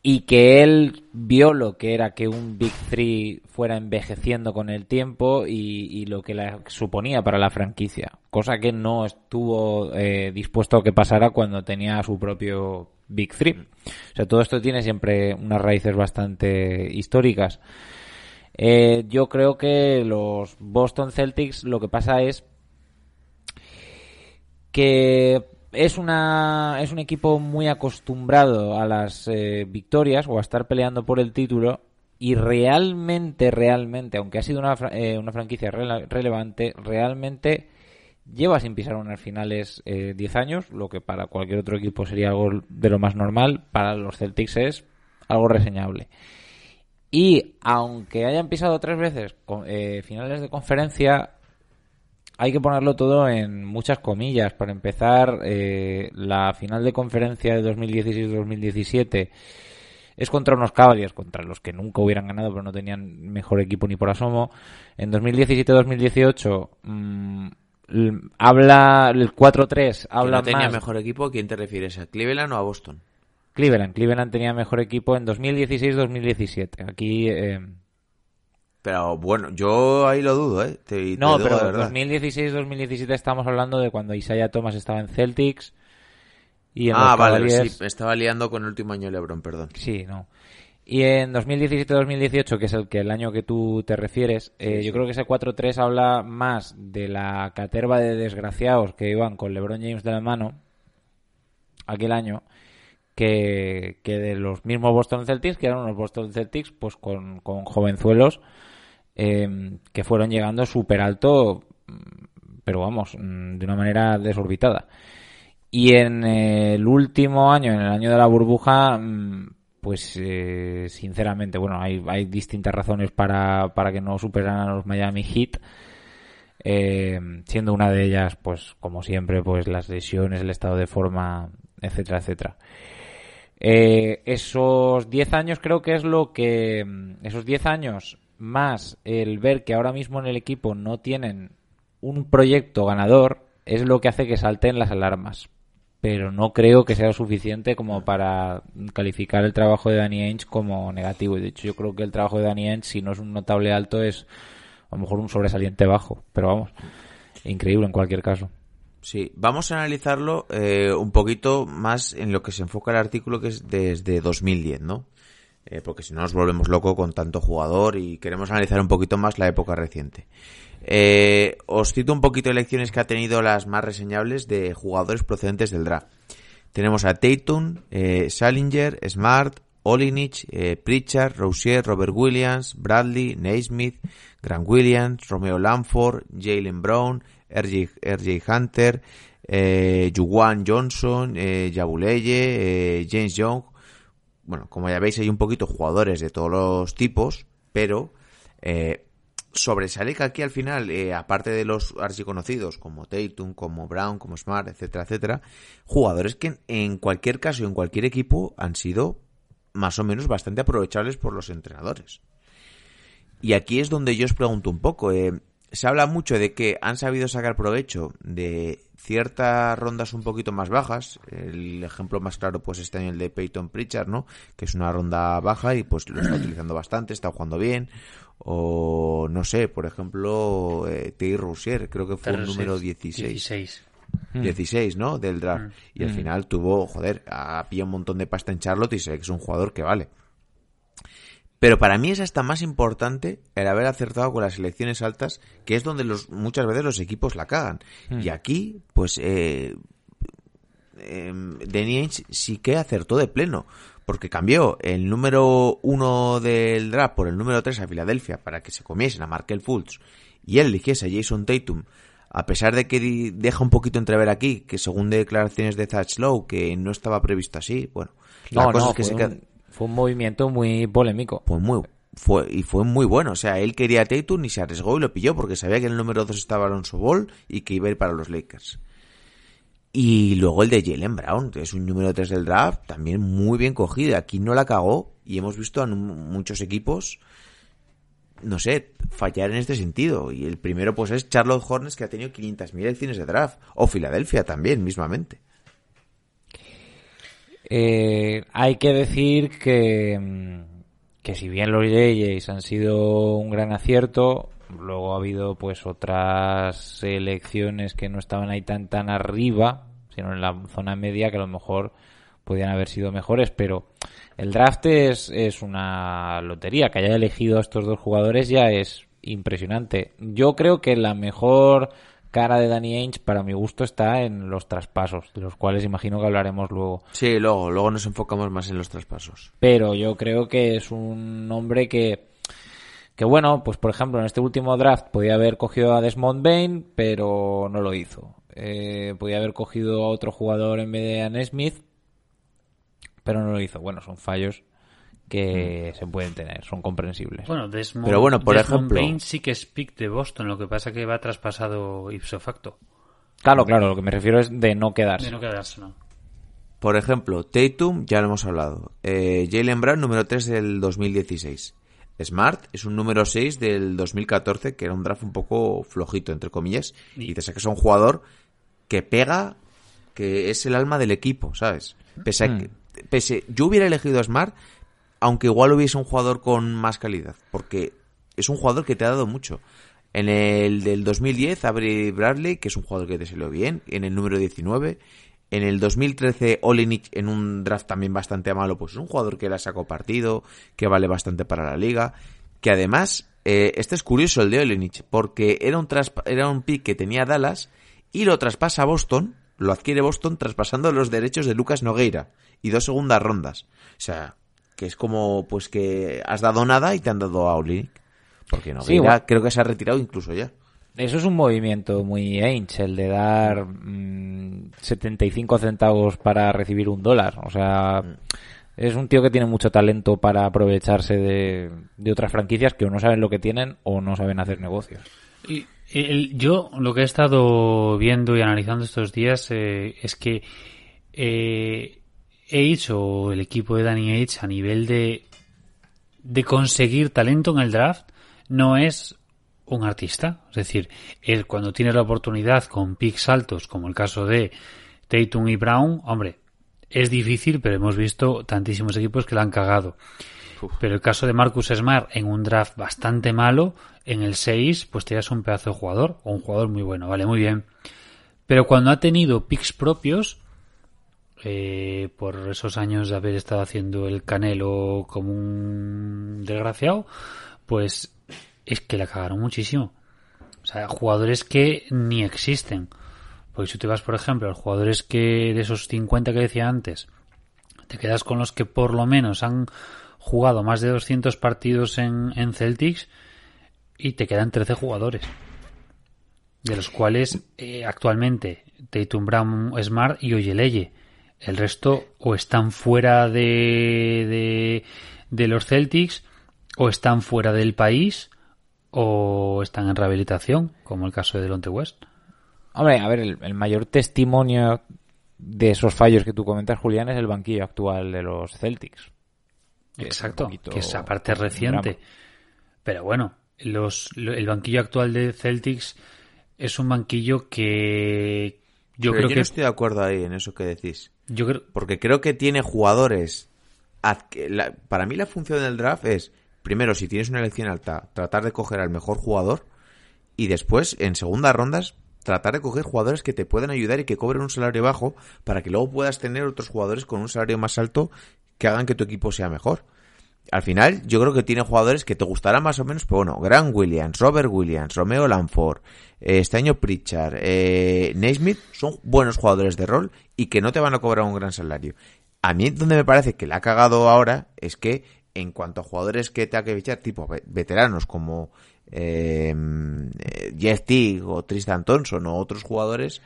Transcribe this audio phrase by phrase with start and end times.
[0.00, 4.86] Y que él vio lo que era que un Big Three fuera envejeciendo con el
[4.86, 8.12] tiempo y, lo que la suponía para la franquicia.
[8.30, 13.52] Cosa que no estuvo eh, dispuesto a que pasara cuando tenía su propio Big Three.
[13.60, 17.60] O sea, todo esto tiene siempre unas raíces bastante históricas.
[18.56, 22.44] Eh, yo creo que los Boston Celtics lo que pasa es
[24.70, 30.68] que es una es un equipo muy acostumbrado a las eh, victorias o a estar
[30.68, 31.80] peleando por el título
[32.18, 37.68] y realmente realmente aunque ha sido una, eh, una franquicia rele- relevante realmente
[38.32, 42.28] lleva sin pisar unas finales eh, 10 años lo que para cualquier otro equipo sería
[42.28, 44.84] algo de lo más normal para los Celtics es
[45.28, 46.08] algo reseñable
[47.10, 49.34] y aunque hayan pisado tres veces
[49.66, 51.30] eh, finales de conferencia
[52.36, 54.54] hay que ponerlo todo en muchas comillas.
[54.54, 59.30] Para empezar, eh, la final de conferencia de 2016-2017
[60.16, 63.86] es contra unos Cavaliers, contra los que nunca hubieran ganado, pero no tenían mejor equipo
[63.86, 64.50] ni por asomo.
[64.96, 67.52] En 2017-2018 mm, l-
[68.38, 70.72] habla el 4-3, Que habla no tenía más.
[70.74, 71.98] mejor equipo, ¿a quién te refieres?
[71.98, 73.00] ¿A Cleveland o a Boston?
[73.52, 76.90] Cleveland, Cleveland tenía mejor equipo en 2016-2017.
[76.90, 77.60] Aquí eh,
[78.82, 80.78] Pero bueno, yo ahí lo dudo, ¿eh?
[80.84, 81.90] Te, te No, digo pero de verdad.
[81.90, 85.72] 2016-2017 estamos hablando de cuando Isaiah Thomas estaba en Celtics
[86.74, 89.68] y en Ah, los vale, Cavaliers- sí, estaba liando con el último año LeBron, perdón.
[89.74, 90.26] Sí, no.
[90.86, 94.92] Y en 2017-2018, que es el que el año que tú te refieres, eh, yo
[94.92, 99.80] creo que ese 4-3 habla más de la caterva de desgraciados que iban con LeBron
[99.80, 100.60] James de la mano
[101.86, 102.42] aquel año
[103.14, 107.64] que, que de los mismos Boston Celtics, que eran unos Boston Celtics pues con, con
[107.64, 108.40] jovenzuelos
[109.14, 112.24] eh, que fueron llegando súper alto, mm,
[112.64, 114.88] pero vamos, mm, de una manera desorbitada.
[115.70, 119.50] Y en el último año, en el año de la burbuja, mm,
[119.84, 125.22] pues eh, sinceramente, bueno, hay, distintas razones para, para que no superaran a los Miami
[125.22, 125.60] Heat.
[126.64, 131.50] eh, siendo una de ellas, pues como siempre, pues las lesiones, el estado de forma,
[131.82, 132.56] etcétera, etcétera.
[133.60, 136.84] Eh, esos 10 años creo que es lo que...
[137.22, 141.52] Esos 10 años más el ver que ahora mismo en el equipo no tienen
[142.00, 145.50] un proyecto ganador es lo que hace que salten las alarmas.
[146.04, 150.92] Pero no creo que sea suficiente como para calificar el trabajo de Danny Ainge como
[150.92, 151.36] negativo.
[151.36, 153.72] De hecho yo creo que el trabajo de Danny Ainge, si no es un notable
[153.72, 154.26] alto, es
[154.90, 156.22] a lo mejor un sobresaliente bajo.
[156.34, 156.70] Pero vamos,
[157.44, 158.50] increíble en cualquier caso.
[159.00, 163.40] Sí, vamos a analizarlo eh, un poquito más en lo que se enfoca el artículo,
[163.40, 165.06] que es desde 2010, ¿no?
[165.64, 169.16] Eh, porque si no nos volvemos locos con tanto jugador y queremos analizar un poquito
[169.16, 170.26] más la época reciente.
[170.86, 175.24] Eh, os cito un poquito de lecciones que ha tenido las más reseñables de jugadores
[175.24, 176.08] procedentes del draft.
[176.72, 184.00] Tenemos a Tatum, eh, Salinger, Smart, Olinich, eh, Pritchard, Rozier, Robert Williams, Bradley, Naismith,
[184.42, 189.02] Grant Williams, Romeo Lanford, Jalen Brown, RJ, Hunter,
[189.46, 193.62] eh, Juwan Johnson, eh, Yabuleye, eh, James Young.
[194.44, 198.12] Bueno, como ya veis hay un poquito jugadores de todos los tipos, pero
[199.54, 204.36] sobresale que aquí al final, eh, aparte de los archiconocidos como Tatum, como Brown, como
[204.36, 205.42] Smart, etcétera, etcétera,
[205.84, 209.20] jugadores que en, cualquier caso en cualquier equipo han sido
[209.72, 212.20] más o menos bastante aprovechables por los entrenadores.
[213.40, 215.12] Y aquí es donde yo os pregunto un poco.
[215.12, 215.40] eh,
[215.74, 220.68] se habla mucho de que han sabido sacar provecho de ciertas rondas un poquito más
[220.68, 221.18] bajas.
[221.28, 224.24] El ejemplo más claro, pues este año el de Peyton Pritchard, ¿no?
[224.56, 227.90] Que es una ronda baja y pues lo está utilizando bastante, está jugando bien.
[228.38, 233.30] O no sé, por ejemplo, eh, Terry Rozier, creo que fue un número 16.
[233.30, 233.84] 16.
[234.34, 235.18] 16, ¿no?
[235.18, 235.74] Del draft.
[235.94, 239.12] Y al final tuvo, joder, ha pillado un montón de pasta en Charlotte y sé
[239.12, 240.08] que es un jugador que vale.
[241.58, 245.76] Pero para mí es hasta más importante el haber acertado con las selecciones altas, que
[245.76, 247.80] es donde los, muchas veces los equipos la cagan.
[248.10, 249.74] Y aquí, pues, eh,
[250.98, 251.32] eh,
[251.66, 253.66] Danny Ainge sí que acertó de pleno,
[254.04, 258.70] porque cambió el número uno del draft por el número 3 a Filadelfia para que
[258.70, 259.98] se comiesen a Markel Fultz
[260.46, 261.84] y él eligiese a Jason Tatum,
[262.30, 266.46] a pesar de que deja un poquito entrever aquí que según declaraciones de Zach Lowe
[266.46, 268.12] que no estaba previsto así, bueno,
[268.50, 271.44] la No, cosa no, es que fue, se un, fue un movimiento muy polémico.
[271.44, 271.82] pues muy
[272.14, 275.00] fue y fue muy bueno, o sea, él quería a Tatum y se arriesgó y
[275.00, 277.90] lo pilló porque sabía que el número 2 estaba Alonso Ball y que iba a
[277.90, 278.78] ir para los Lakers.
[279.96, 283.56] Y luego el de Jalen Brown, que es un número 3 del draft, también muy
[283.56, 284.16] bien cogido.
[284.16, 287.20] Aquí no la cagó y hemos visto a muchos equipos,
[288.42, 290.32] no sé, fallar en este sentido.
[290.32, 293.60] Y el primero pues es Charlotte Hornets que ha tenido 500.000 elecciones de draft.
[293.76, 295.38] O Filadelfia también, mismamente.
[297.70, 300.64] Eh, hay que decir que,
[301.22, 306.76] que si bien los Jays han sido un gran acierto, luego ha habido pues otras
[306.76, 311.40] selecciones que no estaban ahí tan tan arriba, sino en la zona media que a
[311.40, 311.92] lo mejor
[312.44, 313.86] podían haber sido mejores, pero
[314.36, 319.06] el draft es, es una lotería, que haya elegido a estos dos jugadores ya es
[319.22, 320.12] impresionante.
[320.18, 321.90] Yo creo que la mejor
[322.34, 326.18] cara de Danny Ainge para mi gusto está en los traspasos, de los cuales imagino
[326.18, 327.04] que hablaremos luego.
[327.12, 329.52] Sí, luego, luego nos enfocamos más en los traspasos.
[329.60, 332.33] Pero yo creo que es un hombre que,
[333.16, 336.86] que bueno, pues por ejemplo en este último draft podía haber cogido a Desmond Bain,
[336.94, 338.34] pero no lo hizo.
[338.56, 341.84] Eh, podía haber cogido a otro jugador en vez de a Nesmith,
[343.22, 343.80] pero no lo hizo.
[343.80, 344.62] Bueno, son fallos
[345.28, 347.46] que se pueden tener, son comprensibles.
[347.48, 350.58] Bueno, Desmond, Pero bueno, por Desmond ejemplo- Bain sí que es pick de Boston, lo
[350.58, 352.78] que pasa que va traspasado ipso facto.
[353.42, 355.26] Claro, claro, lo que me refiero es de no quedarse.
[355.26, 355.94] De no quedarse, ¿no?
[356.78, 358.92] Por ejemplo, Tatum, ya lo hemos hablado.
[359.02, 361.74] Eh, Jalen Brown, número 3 del 2016.
[362.22, 366.50] Smart es un número 6 del 2014, que era un draft un poco flojito, entre
[366.50, 366.94] comillas.
[367.16, 368.22] Y te sacas a un jugador
[368.88, 369.56] que pega,
[370.14, 371.96] que es el alma del equipo, ¿sabes?
[372.24, 372.70] Pese a que,
[373.08, 374.54] pese, yo hubiera elegido a Smart,
[375.20, 377.92] aunque igual hubiese un jugador con más calidad, porque
[378.36, 379.60] es un jugador que te ha dado mucho.
[380.12, 384.04] En el del 2010, Avery Bradley, que es un jugador que te salió bien, en
[384.04, 384.98] el número 19.
[385.54, 389.48] En el 2013, Olenik, en un draft también bastante malo, pues es un jugador que
[389.48, 390.42] le ha sacado partido,
[390.74, 392.14] que vale bastante para la liga.
[392.60, 395.86] Que además, eh, este es curioso el de Olenik, porque era un,
[396.24, 397.70] era un pick que tenía Dallas
[398.10, 402.70] y lo traspasa a Boston, lo adquiere Boston traspasando los derechos de Lucas Nogueira y
[402.70, 403.68] dos segundas rondas.
[403.92, 404.34] O sea,
[404.74, 407.92] que es como pues que has dado nada y te han dado a Olenik.
[408.50, 409.24] Porque Nogueira bueno.
[409.24, 410.50] creo que se ha retirado incluso ya.
[410.96, 417.02] Eso es un movimiento muy Ainge, el de dar mm, 75 centavos para recibir un
[417.02, 417.40] dólar.
[417.44, 418.02] O sea,
[418.76, 422.90] es un tío que tiene mucho talento para aprovecharse de, de otras franquicias que o
[422.90, 425.02] no saben lo que tienen o no saben hacer negocios.
[425.48, 430.42] Y el- yo lo que he estado viendo y analizando estos días eh, es que
[431.12, 431.98] eh,
[432.52, 435.24] Age o el equipo de Danny Age a nivel de,
[436.22, 438.10] de conseguir talento en el draft
[438.48, 439.16] no es
[439.66, 440.40] un artista.
[440.50, 440.88] Es decir,
[441.22, 444.52] él cuando tiene la oportunidad con picks altos, como el caso de
[445.08, 446.38] Tatum y Brown, hombre,
[446.90, 449.96] es difícil, pero hemos visto tantísimos equipos que la han cagado.
[450.80, 453.74] Pero el caso de Marcus Smart en un draft bastante malo,
[454.04, 457.08] en el 6, pues te das un pedazo de jugador, o un jugador muy bueno,
[457.08, 457.64] vale, muy bien.
[458.46, 460.38] Pero cuando ha tenido picks propios,
[461.42, 467.06] eh, por esos años de haber estado haciendo el canelo como un desgraciado,
[467.66, 468.13] pues
[468.66, 469.92] es que la cagaron muchísimo.
[470.62, 472.88] O sea, jugadores que ni existen.
[473.52, 476.68] Porque si te vas, por ejemplo, a los jugadores que de esos 50 que decía
[476.68, 477.06] antes,
[477.86, 479.66] te quedas con los que por lo menos han
[480.18, 483.08] jugado más de 200 partidos en, en Celtics
[483.98, 485.22] y te quedan 13 jugadores.
[486.62, 490.92] De los cuales eh, actualmente Tatum Brown, Smart y Oyeleye.
[491.40, 494.84] El resto o están fuera de, de,
[495.30, 496.24] de los Celtics
[496.78, 498.30] o están fuera del país
[498.96, 502.04] o están en rehabilitación, como el caso de Delonte West.
[502.74, 504.80] Hombre, a ver, el, el mayor testimonio
[505.38, 509.10] de esos fallos que tú comentas, Julián, es el banquillo actual de los Celtics.
[509.96, 511.98] que es Exacto, poquito que es aparte un reciente.
[512.82, 515.96] Pero bueno, los, lo- el banquillo actual de Celtics
[516.58, 518.60] es un banquillo que
[518.96, 521.10] yo Pero creo yo que no estoy de acuerdo ahí en eso que decís.
[521.26, 523.50] yo creo Porque creo que tiene jugadores.
[524.88, 526.32] para mí la función del draft es,
[526.64, 529.66] primero, si tienes una elección alta, tratar de coger al mejor jugador.
[530.36, 534.16] Y después, en segundas rondas, tratar de coger jugadores que te puedan ayudar y que
[534.16, 537.78] cobren un salario bajo para que luego puedas tener otros jugadores con un salario más
[537.78, 538.10] alto
[538.58, 539.84] que hagan que tu equipo sea mejor.
[540.50, 543.38] Al final, yo creo que tiene jugadores que te gustarán más o menos, pero bueno,
[543.40, 545.82] Grant Williams, Robert Williams, Romeo Lanford,
[546.20, 550.80] eh, este año Pritchard, eh, Naismith, son buenos jugadores de rol y que no te
[550.80, 551.94] van a cobrar un gran salario.
[552.42, 555.84] A mí donde me parece que la ha cagado ahora es que en cuanto a
[555.84, 558.50] jugadores que te ha que fichar, tipo ve- veteranos como
[558.92, 559.54] eh,
[560.18, 563.20] eh, Jeff Teague o Tristan Thompson o otros jugadores,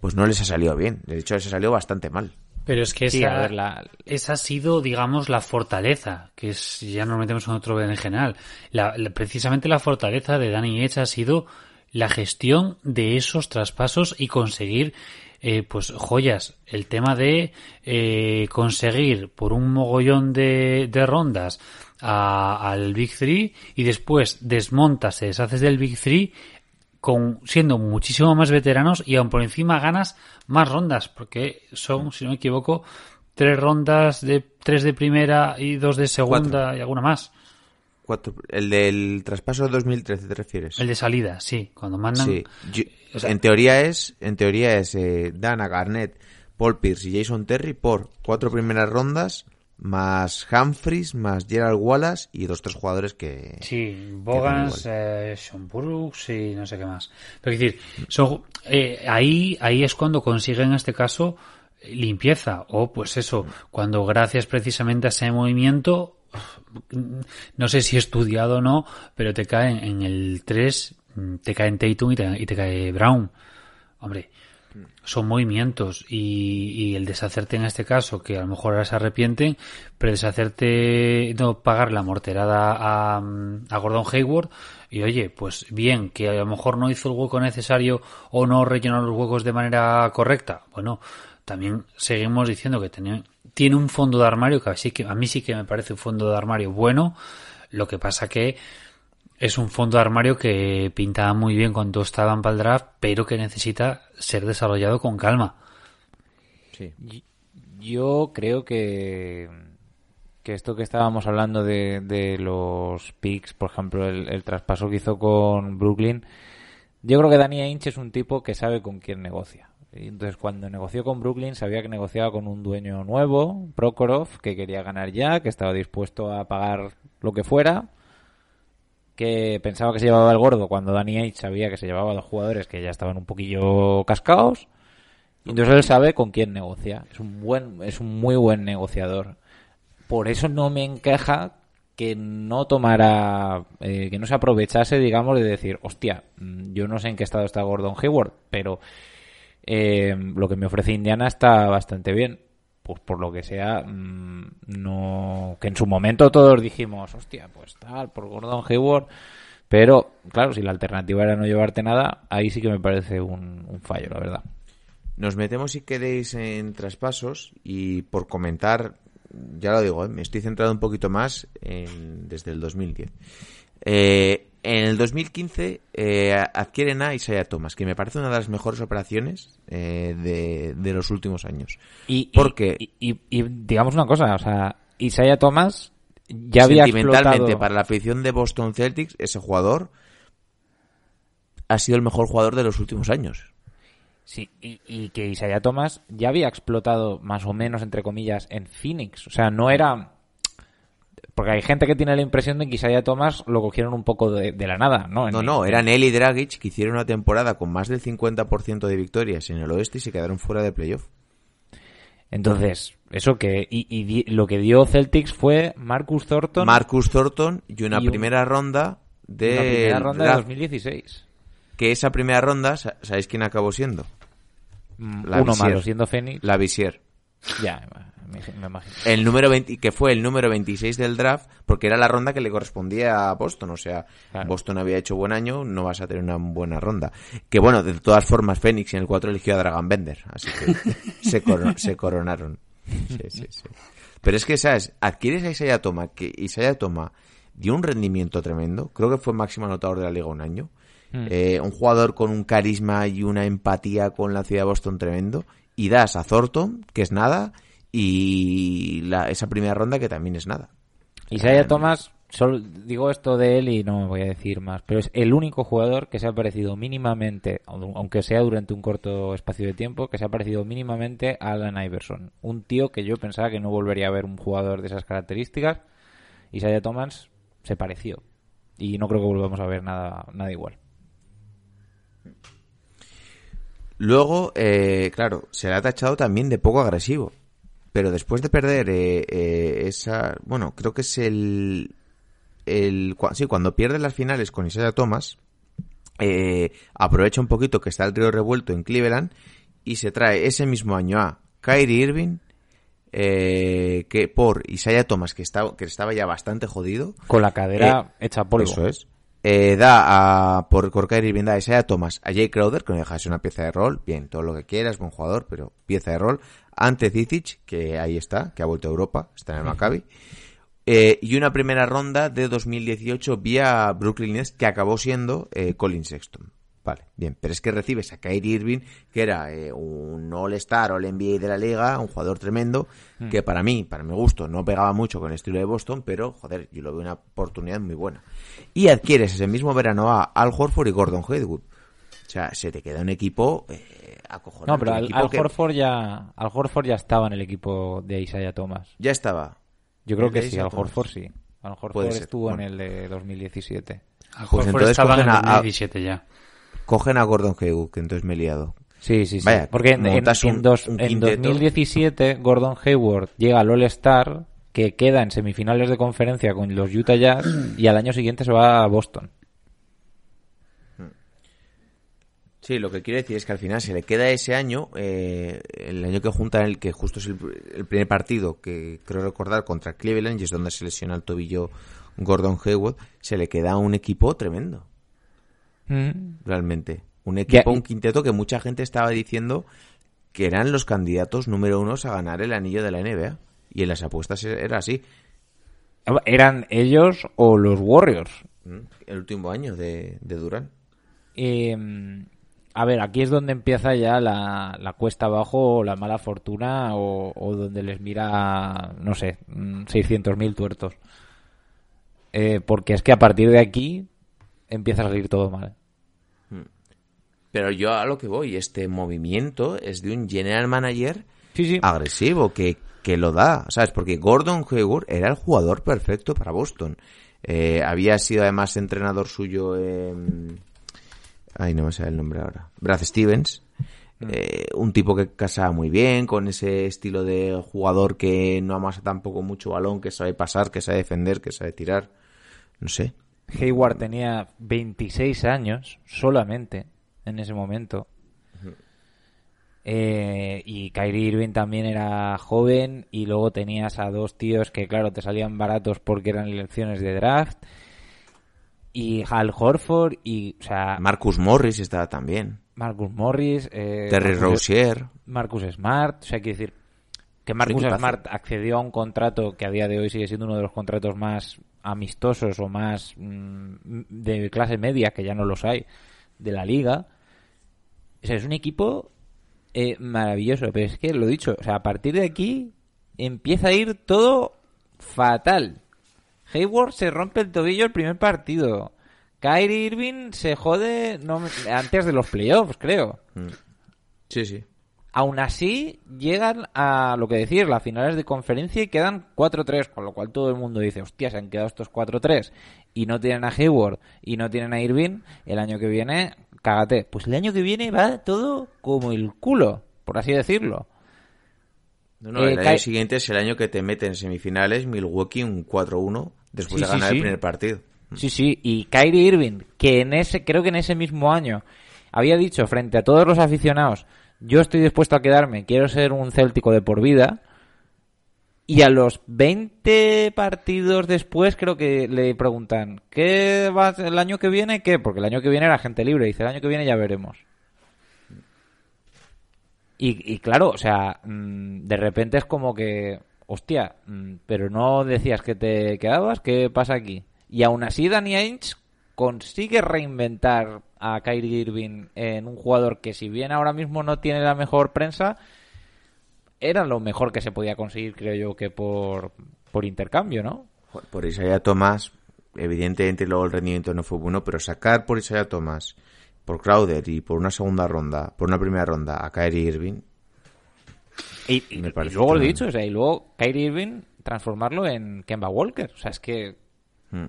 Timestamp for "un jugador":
251.62-252.14, 274.24-274.82, 331.98-332.38, 552.46-553.00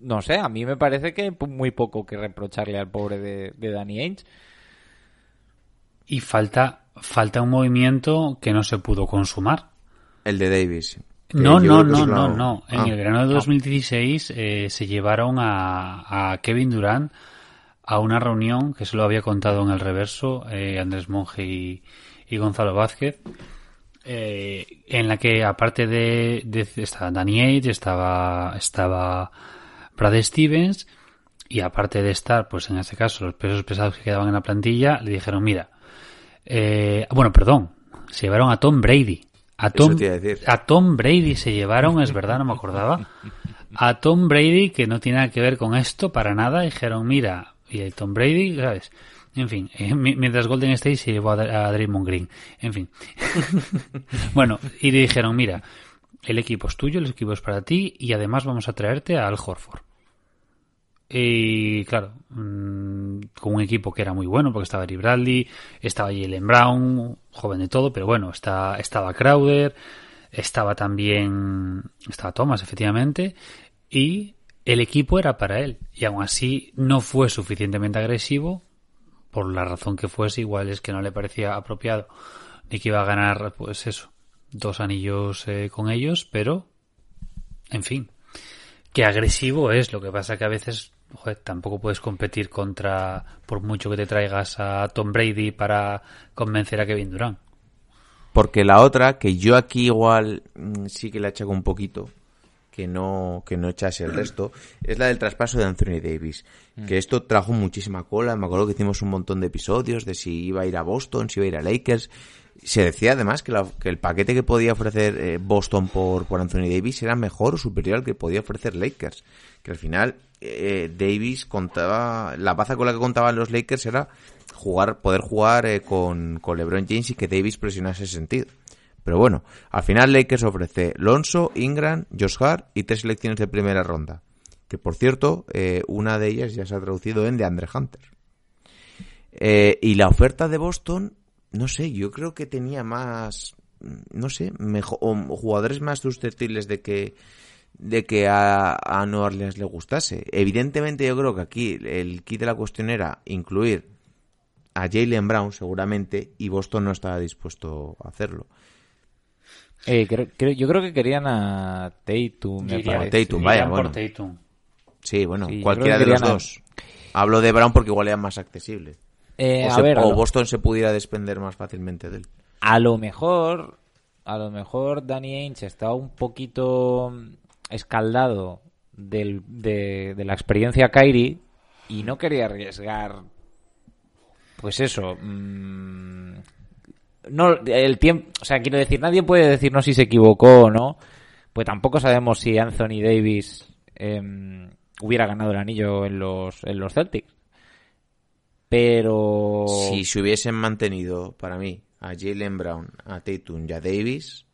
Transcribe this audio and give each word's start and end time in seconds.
no 0.00 0.20
sé, 0.22 0.38
a 0.38 0.48
mí 0.48 0.66
me 0.66 0.76
parece 0.76 1.14
que 1.14 1.22
hay 1.22 1.36
muy 1.48 1.70
poco 1.70 2.04
que 2.04 2.16
reprocharle 2.16 2.78
al 2.78 2.90
pobre 2.90 3.18
de, 3.18 3.52
de 3.56 3.70
Danny 3.70 4.00
Ainge. 4.00 4.24
Y 6.06 6.20
falta, 6.20 6.84
falta 6.96 7.40
un 7.40 7.50
movimiento 7.50 8.38
que 8.40 8.52
no 8.52 8.62
se 8.62 8.78
pudo 8.78 9.06
consumar. 9.06 9.70
el 10.24 10.38
de 10.38 10.50
Davis. 10.50 10.98
No, 11.32 11.58
no, 11.58 11.82
no, 11.82 12.06
no, 12.06 12.28
no. 12.28 12.62
En 12.68 12.80
Ah, 12.80 12.84
el 12.86 12.96
verano 12.96 13.26
de 13.26 13.32
2016 13.34 14.32
eh, 14.36 14.66
se 14.70 14.86
llevaron 14.86 15.38
a, 15.38 16.32
a 16.32 16.38
Kevin 16.38 16.70
Durant 16.70 17.10
a 17.82 17.98
una 17.98 18.20
reunión 18.20 18.72
que 18.74 18.84
se 18.84 18.96
lo 18.96 19.02
había 19.02 19.20
contado 19.22 19.62
en 19.62 19.70
el 19.70 19.80
reverso 19.80 20.44
eh, 20.50 20.78
Andrés 20.78 21.08
Monge 21.08 21.44
y, 21.44 21.82
y 22.34 22.38
Gonzalo 22.38 22.74
Vázquez, 22.74 23.20
eh, 24.04 24.82
en 24.86 25.08
la 25.08 25.16
que 25.16 25.44
aparte 25.44 25.86
de, 25.86 26.42
de 26.44 26.68
estaba 26.76 27.10
Danny 27.10 27.40
Ainge, 27.40 27.70
estaba, 27.70 28.54
estaba 28.56 29.30
Brad 29.96 30.20
Stevens 30.22 30.86
y 31.48 31.60
aparte 31.60 32.02
de 32.02 32.10
estar, 32.10 32.48
pues 32.48 32.68
en 32.70 32.78
este 32.78 32.96
caso, 32.96 33.24
los 33.26 33.34
pesos 33.34 33.64
pesados 33.64 33.96
que 33.96 34.02
quedaban 34.02 34.28
en 34.28 34.34
la 34.34 34.42
plantilla, 34.42 35.00
le 35.00 35.12
dijeron, 35.12 35.42
mira, 35.42 35.70
eh, 36.44 37.06
bueno, 37.10 37.32
perdón, 37.32 37.70
se 38.10 38.26
llevaron 38.26 38.50
a 38.50 38.58
Tom 38.58 38.80
Brady. 38.80 39.24
A 39.56 39.70
Tom, 39.70 39.96
a 40.46 40.66
Tom 40.66 40.96
Brady 40.96 41.36
se 41.36 41.52
llevaron, 41.52 42.02
es 42.02 42.12
verdad, 42.12 42.38
no 42.38 42.44
me 42.44 42.52
acordaba. 42.52 43.08
A 43.76 44.00
Tom 44.00 44.26
Brady, 44.28 44.70
que 44.70 44.86
no 44.86 44.98
tiene 45.00 45.18
nada 45.18 45.30
que 45.30 45.40
ver 45.40 45.56
con 45.56 45.76
esto 45.76 46.12
para 46.12 46.34
nada, 46.34 46.62
dijeron, 46.62 47.06
mira, 47.06 47.54
y 47.70 47.82
a 47.82 47.90
Tom 47.90 48.14
Brady, 48.14 48.56
¿sabes? 48.56 48.90
En 49.36 49.48
fin, 49.48 49.70
eh, 49.74 49.94
mi- 49.94 50.14
mientras 50.16 50.46
Golden 50.46 50.70
State 50.72 50.96
se 50.96 51.12
llevó 51.12 51.30
a, 51.32 51.72
Draymond 51.72 52.06
Green. 52.06 52.28
En 52.60 52.72
fin. 52.72 52.88
bueno, 54.34 54.60
y 54.80 54.90
le 54.90 54.98
dijeron, 55.00 55.34
mira, 55.34 55.62
el 56.22 56.38
equipo 56.38 56.68
es 56.68 56.76
tuyo, 56.76 57.00
el 57.00 57.06
equipo 57.06 57.32
es 57.32 57.40
para 57.40 57.62
ti, 57.62 57.94
y 57.98 58.12
además 58.12 58.44
vamos 58.44 58.68
a 58.68 58.72
traerte 58.72 59.18
Al 59.18 59.34
Horford. 59.34 59.80
Y 61.08 61.84
claro, 61.84 62.12
mm, 62.30 63.20
con 63.38 63.54
un 63.54 63.60
equipo 63.60 63.92
que 63.92 64.02
era 64.02 64.12
muy 64.14 64.26
bueno, 64.26 64.52
porque 64.52 64.64
estaba 64.64 64.84
Eric 64.84 64.98
Bradley, 64.98 65.48
estaba 65.80 66.08
Jalen 66.08 66.46
Brown, 66.46 67.18
joven 67.30 67.60
de 67.60 67.68
todo, 67.68 67.92
pero 67.92 68.06
bueno, 68.06 68.30
está, 68.30 68.76
estaba 68.78 69.12
Crowder, 69.14 69.74
estaba 70.32 70.74
también, 70.74 71.82
estaba 72.08 72.32
Thomas, 72.32 72.62
efectivamente, 72.62 73.34
y 73.90 74.34
el 74.64 74.80
equipo 74.80 75.18
era 75.18 75.36
para 75.36 75.60
él. 75.60 75.78
Y 75.92 76.04
aún 76.06 76.22
así 76.22 76.72
no 76.74 77.00
fue 77.00 77.28
suficientemente 77.28 77.98
agresivo, 77.98 78.62
por 79.34 79.52
la 79.52 79.64
razón 79.64 79.96
que 79.96 80.06
fuese, 80.06 80.42
igual 80.42 80.68
es 80.68 80.80
que 80.80 80.92
no 80.92 81.02
le 81.02 81.10
parecía 81.10 81.56
apropiado, 81.56 82.06
ni 82.70 82.78
que 82.78 82.90
iba 82.90 83.00
a 83.00 83.04
ganar, 83.04 83.52
pues 83.58 83.88
eso, 83.88 84.12
dos 84.52 84.78
anillos 84.78 85.48
eh, 85.48 85.70
con 85.72 85.90
ellos, 85.90 86.24
pero, 86.24 86.68
en 87.68 87.82
fin, 87.82 88.12
que 88.92 89.04
agresivo 89.04 89.72
es, 89.72 89.92
lo 89.92 90.00
que 90.00 90.12
pasa 90.12 90.36
que 90.36 90.44
a 90.44 90.48
veces 90.48 90.92
joder, 91.12 91.38
tampoco 91.38 91.80
puedes 91.80 91.98
competir 91.98 92.48
contra, 92.48 93.24
por 93.44 93.60
mucho 93.60 93.90
que 93.90 93.96
te 93.96 94.06
traigas 94.06 94.60
a 94.60 94.86
Tom 94.86 95.10
Brady 95.10 95.50
para 95.50 96.02
convencer 96.34 96.80
a 96.80 96.86
Kevin 96.86 97.10
Durant. 97.10 97.38
Porque 98.32 98.64
la 98.64 98.82
otra, 98.82 99.18
que 99.18 99.36
yo 99.36 99.56
aquí 99.56 99.86
igual 99.86 100.44
mm, 100.54 100.86
sí 100.86 101.10
que 101.10 101.18
la 101.18 101.28
achaco 101.28 101.50
un 101.50 101.64
poquito, 101.64 102.08
que 102.74 102.88
no, 102.88 103.44
que 103.46 103.56
no 103.56 103.68
echase 103.68 104.02
el 104.04 104.12
resto, 104.14 104.50
es 104.82 104.98
la 104.98 105.06
del 105.06 105.18
traspaso 105.20 105.58
de 105.58 105.64
Anthony 105.64 106.00
Davis. 106.02 106.44
Que 106.88 106.98
esto 106.98 107.22
trajo 107.22 107.52
muchísima 107.52 108.02
cola. 108.02 108.34
Me 108.34 108.46
acuerdo 108.46 108.66
que 108.66 108.72
hicimos 108.72 109.00
un 109.02 109.10
montón 109.10 109.40
de 109.40 109.46
episodios 109.46 110.04
de 110.04 110.14
si 110.16 110.44
iba 110.46 110.62
a 110.62 110.66
ir 110.66 110.76
a 110.76 110.82
Boston, 110.82 111.30
si 111.30 111.38
iba 111.38 111.44
a 111.44 111.48
ir 111.48 111.56
a 111.56 111.62
Lakers. 111.62 112.10
Se 112.64 112.82
decía 112.82 113.12
además 113.12 113.44
que, 113.44 113.52
la- 113.52 113.66
que 113.80 113.88
el 113.90 113.98
paquete 113.98 114.34
que 114.34 114.42
podía 114.42 114.72
ofrecer 114.72 115.16
eh, 115.18 115.38
Boston 115.40 115.86
por, 115.86 116.24
por 116.24 116.40
Anthony 116.40 116.68
Davis 116.68 117.00
era 117.04 117.14
mejor 117.14 117.54
o 117.54 117.58
superior 117.58 117.98
al 117.98 118.04
que 118.04 118.14
podía 118.16 118.40
ofrecer 118.40 118.74
Lakers. 118.74 119.22
Que 119.62 119.70
al 119.70 119.76
final 119.76 120.16
eh, 120.40 120.90
Davis 120.96 121.46
contaba, 121.46 122.34
la 122.38 122.54
baza 122.54 122.74
con 122.76 122.86
la 122.86 122.92
que 122.92 122.98
contaban 122.98 123.36
los 123.36 123.50
Lakers 123.52 123.86
era 123.86 124.08
jugar, 124.52 125.00
poder 125.00 125.20
jugar 125.20 125.66
eh, 125.66 125.80
con, 125.80 126.38
con 126.40 126.56
LeBron 126.58 126.86
James 126.88 127.10
y 127.10 127.14
que 127.14 127.28
Davis 127.28 127.56
presionase 127.56 128.02
ese 128.04 128.14
sentido. 128.14 128.46
Pero 129.04 129.18
bueno, 129.18 129.44
al 129.70 129.82
final 129.82 130.12
Lakers 130.12 130.42
ofrece 130.44 130.94
Lonzo, 130.96 131.52
Ingram, 131.54 132.06
Josh 132.18 132.36
Hart 132.40 132.68
y 132.74 132.84
tres 132.84 133.02
selecciones 133.02 133.38
de 133.38 133.46
primera 133.46 133.82
ronda. 133.82 134.22
Que 134.66 134.78
por 134.78 134.94
cierto, 134.94 135.44
eh, 135.52 135.82
una 135.86 136.18
de 136.18 136.28
ellas 136.28 136.54
ya 136.54 136.64
se 136.64 136.74
ha 136.74 136.80
traducido 136.80 137.26
en 137.26 137.36
de 137.36 137.44
Andre 137.44 137.68
Hunter. 137.72 138.00
Eh, 139.32 139.78
y 139.82 139.96
la 139.96 140.08
oferta 140.08 140.48
de 140.48 140.58
Boston, 140.58 141.14
no 141.52 141.68
sé, 141.68 141.92
yo 141.92 142.10
creo 142.10 142.34
que 142.34 142.46
tenía 142.46 142.82
más, 142.82 143.54
no 144.12 144.30
sé, 144.30 144.52
mejor, 144.58 144.98
o 145.02 145.14
jugadores 145.36 145.80
más 145.80 146.00
susceptibles 146.00 146.66
de 146.66 146.80
que 146.80 147.14
de 147.76 148.04
que 148.04 148.28
a, 148.28 148.76
a 148.76 149.04
Nueva 149.04 149.26
Orleans 149.26 149.58
le 149.58 149.64
gustase. 149.64 150.24
Evidentemente 150.30 151.06
yo 151.06 151.16
creo 151.16 151.34
que 151.34 151.40
aquí 151.40 151.78
el 151.84 152.22
kit 152.22 152.38
de 152.38 152.46
la 152.46 152.54
cuestión 152.54 152.88
era 152.88 153.20
incluir 153.24 153.88
a 154.74 154.88
Jalen 154.88 155.28
Brown 155.28 155.52
seguramente 155.52 156.32
y 156.38 156.48
Boston 156.48 156.84
no 156.84 156.92
estaba 156.92 157.18
dispuesto 157.18 157.96
a 158.02 158.08
hacerlo. 158.08 158.46
Eh, 159.86 160.06
creo- 160.06 160.28
creo- 160.36 160.52
yo 160.52 160.66
creo 160.68 160.80
que 160.82 160.92
querían 160.92 161.26
a 161.26 161.92
Tatum, 162.04 162.64
me 162.64 162.72
Yo 162.72 162.78
iría- 162.78 162.96
parece. 162.98 163.24
Tatum, 163.26 163.42
vaya, 163.42 163.62
por 163.64 163.70
bueno. 163.70 163.90
Tatum. 163.92 164.36
Sí, 165.02 165.26
bueno, 165.26 165.46
Sí, 165.48 165.60
cualquiera 165.60 165.98
de 165.98 166.06
los 166.06 166.22
a- 166.22 166.26
dos. 166.28 166.62
Hablo 167.12 167.40
de 167.40 167.52
Brown 167.52 167.72
porque 167.72 167.90
igual 167.90 168.08
era 168.08 168.16
más 168.16 168.38
accesible. 168.38 168.96
Eh, 169.36 169.66
o 169.68 169.72
a 169.72 169.74
se- 169.74 169.82
ver, 169.82 169.98
a 169.98 170.02
o 170.04 170.10
lo- 170.10 170.16
Boston 170.16 170.46
se 170.46 170.58
pudiera 170.58 170.92
desprender 170.92 171.38
más 171.40 171.56
fácilmente 171.56 172.08
de 172.10 172.18
él. 172.18 172.26
A 172.60 172.78
lo 172.78 172.96
mejor, 172.98 173.78
a 174.24 174.38
lo 174.38 174.50
mejor 174.50 175.06
Danny 175.06 175.34
Ainge 175.34 175.66
estaba 175.66 175.94
un 175.94 176.08
poquito 176.08 177.12
escaldado 177.68 178.62
del- 178.96 179.42
de, 179.46 180.14
de 180.16 180.24
la 180.24 180.32
experiencia 180.32 180.88
Kyrie 180.90 181.38
y 181.88 182.04
no 182.04 182.16
quería 182.16 182.46
arriesgar, 182.46 183.22
pues 184.56 184.80
eso, 184.80 185.16
mm, 185.20 186.34
no 187.30 187.54
el 187.66 187.98
tiempo, 187.98 188.30
o 188.40 188.44
sea, 188.44 188.60
quiero 188.60 188.78
decir, 188.78 189.00
nadie 189.00 189.22
puede 189.22 189.48
decirnos 189.48 189.84
si 189.84 189.94
se 189.94 190.02
equivocó 190.02 190.64
o 190.64 190.70
no, 190.70 190.96
pues 191.52 191.64
tampoco 191.66 192.00
sabemos 192.00 192.38
si 192.40 192.58
Anthony 192.58 193.00
Davis 193.02 193.66
em, 193.94 194.70
hubiera 195.00 195.26
ganado 195.26 195.50
el 195.52 195.56
anillo 195.58 196.04
en 196.06 196.18
los 196.18 196.62
en 196.64 196.78
los 196.78 196.92
Celtics. 196.94 197.32
Pero 198.68 199.66
Si 199.68 200.04
se 200.04 200.20
hubiesen 200.20 200.54
mantenido, 200.54 201.32
para 201.32 201.58
mí, 201.58 201.82
a 202.00 202.12
Jalen 202.18 202.58
Brown, 202.58 202.88
a 203.04 203.20
Tatum 203.20 203.66
y 203.68 203.72
a 203.72 203.80
Davis, 203.80 204.46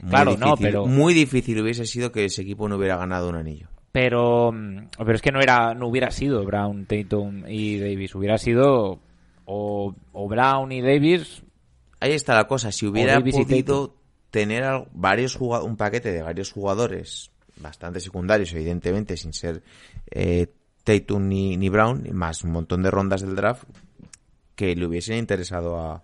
muy 0.00 0.10
Claro, 0.10 0.36
no, 0.38 0.46
difícil- 0.56 0.66
pero- 0.66 0.86
muy 0.86 1.14
difícil 1.14 1.60
hubiese 1.60 1.84
sido 1.86 2.10
que 2.10 2.24
ese 2.24 2.42
equipo 2.42 2.68
no 2.68 2.76
hubiera 2.76 2.96
ganado 2.96 3.28
un 3.28 3.36
anillo. 3.36 3.68
Pero, 3.92 4.50
mm, 4.52 4.86
pero 4.98 5.12
es 5.14 5.20
que 5.20 5.32
no 5.32 5.40
era, 5.40 5.74
no 5.74 5.88
hubiera 5.88 6.10
sido 6.10 6.42
Brown, 6.44 6.86
Tatum 6.86 7.44
y 7.46 7.78
Davis, 7.78 8.14
hubiera 8.14 8.38
sido 8.38 9.00
o, 9.44 9.94
o 10.12 10.28
Brown 10.28 10.72
y 10.72 10.80
Davis. 10.80 11.42
Ahí 12.02 12.14
está 12.14 12.34
la 12.34 12.48
cosa. 12.48 12.72
Si 12.72 12.84
hubiera 12.84 13.20
podido 13.20 13.94
tener 14.32 14.88
varios 14.92 15.36
un 15.36 15.76
paquete 15.76 16.10
de 16.10 16.20
varios 16.20 16.50
jugadores, 16.50 17.30
bastante 17.58 18.00
secundarios, 18.00 18.52
evidentemente, 18.54 19.16
sin 19.16 19.32
ser 19.32 19.62
eh, 20.10 20.48
Tatum 20.82 21.28
ni, 21.28 21.56
ni 21.56 21.68
Brown, 21.68 22.08
más 22.12 22.42
un 22.42 22.50
montón 22.50 22.82
de 22.82 22.90
rondas 22.90 23.20
del 23.20 23.36
draft 23.36 23.62
que 24.56 24.74
le 24.74 24.84
hubiesen 24.84 25.16
interesado 25.16 25.78
a, 25.78 26.02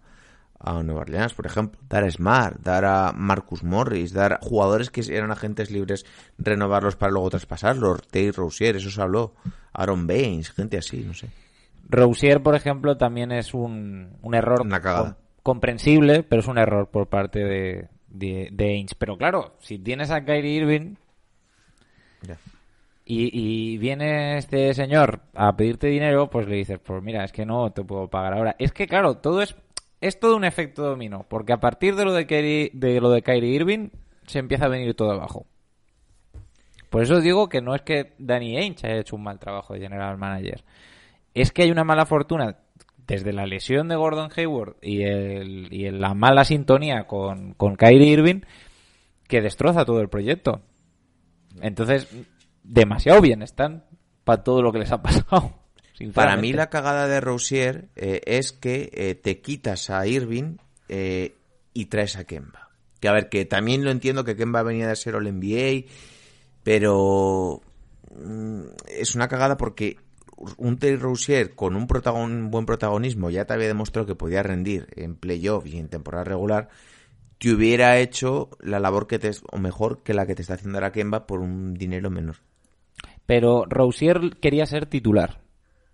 a 0.60 0.82
Nueva 0.84 1.00
Orleans, 1.00 1.34
por 1.34 1.46
ejemplo, 1.46 1.80
dar 1.88 2.04
a 2.04 2.10
Smart, 2.12 2.60
dar 2.60 2.84
a 2.84 3.12
Marcus 3.12 3.64
Morris, 3.64 4.12
dar 4.12 4.34
a 4.34 4.38
jugadores 4.40 4.90
que 4.90 5.02
eran 5.12 5.32
agentes 5.32 5.72
libres, 5.72 6.06
renovarlos 6.38 6.94
para 6.94 7.10
luego 7.10 7.30
traspasarlos, 7.30 8.02
Tate 8.02 8.30
Rousier, 8.30 8.76
eso 8.76 8.92
se 8.92 9.02
habló, 9.02 9.34
Aaron 9.72 10.06
Baines, 10.06 10.52
gente 10.52 10.78
así, 10.78 10.98
no 10.98 11.14
sé. 11.14 11.28
Rousier, 11.88 12.40
por 12.40 12.54
ejemplo, 12.54 12.96
también 12.96 13.32
es 13.32 13.52
un, 13.52 14.16
un 14.22 14.34
error 14.36 14.60
Una 14.62 14.80
cagada. 14.80 15.16
Comprensible, 15.48 16.24
pero 16.24 16.40
es 16.40 16.46
un 16.46 16.58
error 16.58 16.90
por 16.90 17.06
parte 17.06 17.42
de, 17.42 17.88
de. 18.10 18.86
Pero 18.98 19.16
claro, 19.16 19.54
si 19.60 19.78
tienes 19.78 20.10
a 20.10 20.22
Kyrie 20.22 20.56
Irving 20.56 20.96
y 23.06 23.78
viene 23.78 24.36
este 24.36 24.74
señor 24.74 25.22
a 25.32 25.56
pedirte 25.56 25.86
dinero, 25.86 26.28
pues 26.28 26.46
le 26.46 26.56
dices, 26.56 26.78
pues 26.78 27.02
mira, 27.02 27.24
es 27.24 27.32
que 27.32 27.46
no 27.46 27.72
te 27.72 27.82
puedo 27.82 28.08
pagar 28.08 28.34
ahora. 28.34 28.56
Es 28.58 28.72
que 28.72 28.86
claro, 28.86 29.16
todo 29.16 29.40
es 29.40 29.56
es 30.02 30.20
todo 30.20 30.36
un 30.36 30.44
efecto 30.44 30.82
dominó, 30.82 31.24
porque 31.26 31.54
a 31.54 31.60
partir 31.60 31.96
de 31.96 32.04
lo 32.04 32.12
de 32.12 32.26
Kyrie, 32.26 32.70
de 32.74 33.00
lo 33.00 33.10
de 33.10 33.22
Kyrie 33.22 33.54
Irving 33.54 33.88
se 34.26 34.40
empieza 34.40 34.66
a 34.66 34.68
venir 34.68 34.94
todo 34.94 35.12
abajo. 35.12 35.46
Por 36.90 37.02
eso 37.02 37.22
digo 37.22 37.48
que 37.48 37.62
no 37.62 37.74
es 37.74 37.80
que 37.80 38.12
Danny 38.18 38.58
Ainge 38.58 38.86
haya 38.86 39.00
hecho 39.00 39.16
un 39.16 39.22
mal 39.22 39.38
trabajo 39.38 39.72
de 39.72 39.80
general 39.80 40.18
manager. 40.18 40.62
Es 41.32 41.52
que 41.52 41.62
hay 41.62 41.70
una 41.70 41.84
mala 41.84 42.04
fortuna 42.04 42.58
desde 43.08 43.32
la 43.32 43.46
lesión 43.46 43.88
de 43.88 43.96
Gordon 43.96 44.30
Hayward 44.36 44.76
y, 44.82 45.02
el, 45.02 45.72
y 45.72 45.90
la 45.90 46.12
mala 46.14 46.44
sintonía 46.44 47.06
con, 47.06 47.54
con 47.54 47.74
Kyrie 47.74 48.12
Irving 48.12 48.42
que 49.26 49.40
destroza 49.40 49.86
todo 49.86 50.00
el 50.00 50.10
proyecto. 50.10 50.60
Entonces, 51.60 52.06
demasiado 52.62 53.20
bien 53.22 53.42
están 53.42 53.84
para 54.24 54.44
todo 54.44 54.62
lo 54.62 54.72
que 54.72 54.80
les 54.80 54.92
ha 54.92 55.02
pasado. 55.02 55.54
Para 56.14 56.36
mí 56.36 56.52
la 56.52 56.70
cagada 56.70 57.08
de 57.08 57.20
Rousier 57.20 57.88
eh, 57.96 58.20
es 58.24 58.52
que 58.52 58.90
eh, 58.92 59.14
te 59.16 59.40
quitas 59.40 59.90
a 59.90 60.06
Irving 60.06 60.58
eh, 60.88 61.34
y 61.72 61.86
traes 61.86 62.16
a 62.16 62.24
Kemba. 62.24 62.68
Que 63.00 63.08
a 63.08 63.12
ver, 63.12 63.28
que 63.30 63.46
también 63.46 63.84
lo 63.84 63.90
entiendo 63.90 64.22
que 64.22 64.36
Kemba 64.36 64.62
venía 64.62 64.86
de 64.86 64.96
ser 64.96 65.16
All 65.16 65.32
NBA, 65.32 65.90
pero 66.62 67.62
mm, 68.14 68.62
es 68.86 69.14
una 69.14 69.28
cagada 69.28 69.56
porque 69.56 69.96
un 70.56 70.78
Terry 70.78 70.96
Rousier 70.96 71.54
con 71.54 71.74
un, 71.76 71.86
protagon- 71.88 72.30
un 72.30 72.50
buen 72.50 72.64
protagonismo 72.66 73.30
ya 73.30 73.44
te 73.44 73.54
había 73.54 73.66
demostrado 73.66 74.06
que 74.06 74.14
podía 74.14 74.42
rendir 74.42 74.86
en 74.96 75.14
playoff 75.16 75.66
y 75.66 75.78
en 75.78 75.88
temporada 75.88 76.24
regular, 76.24 76.68
te 77.38 77.52
hubiera 77.52 77.98
hecho 77.98 78.50
la 78.60 78.80
labor 78.80 79.06
que 79.06 79.18
te 79.18 79.30
o 79.50 79.58
mejor 79.58 80.02
que 80.02 80.14
la 80.14 80.26
que 80.26 80.34
te 80.34 80.42
está 80.42 80.54
haciendo 80.54 80.78
ahora 80.78 80.92
Kemba 80.92 81.26
por 81.26 81.40
un 81.40 81.74
dinero 81.74 82.10
menor. 82.10 82.36
Pero 83.26 83.64
Rousier 83.68 84.38
quería 84.40 84.66
ser 84.66 84.86
titular. 84.86 85.40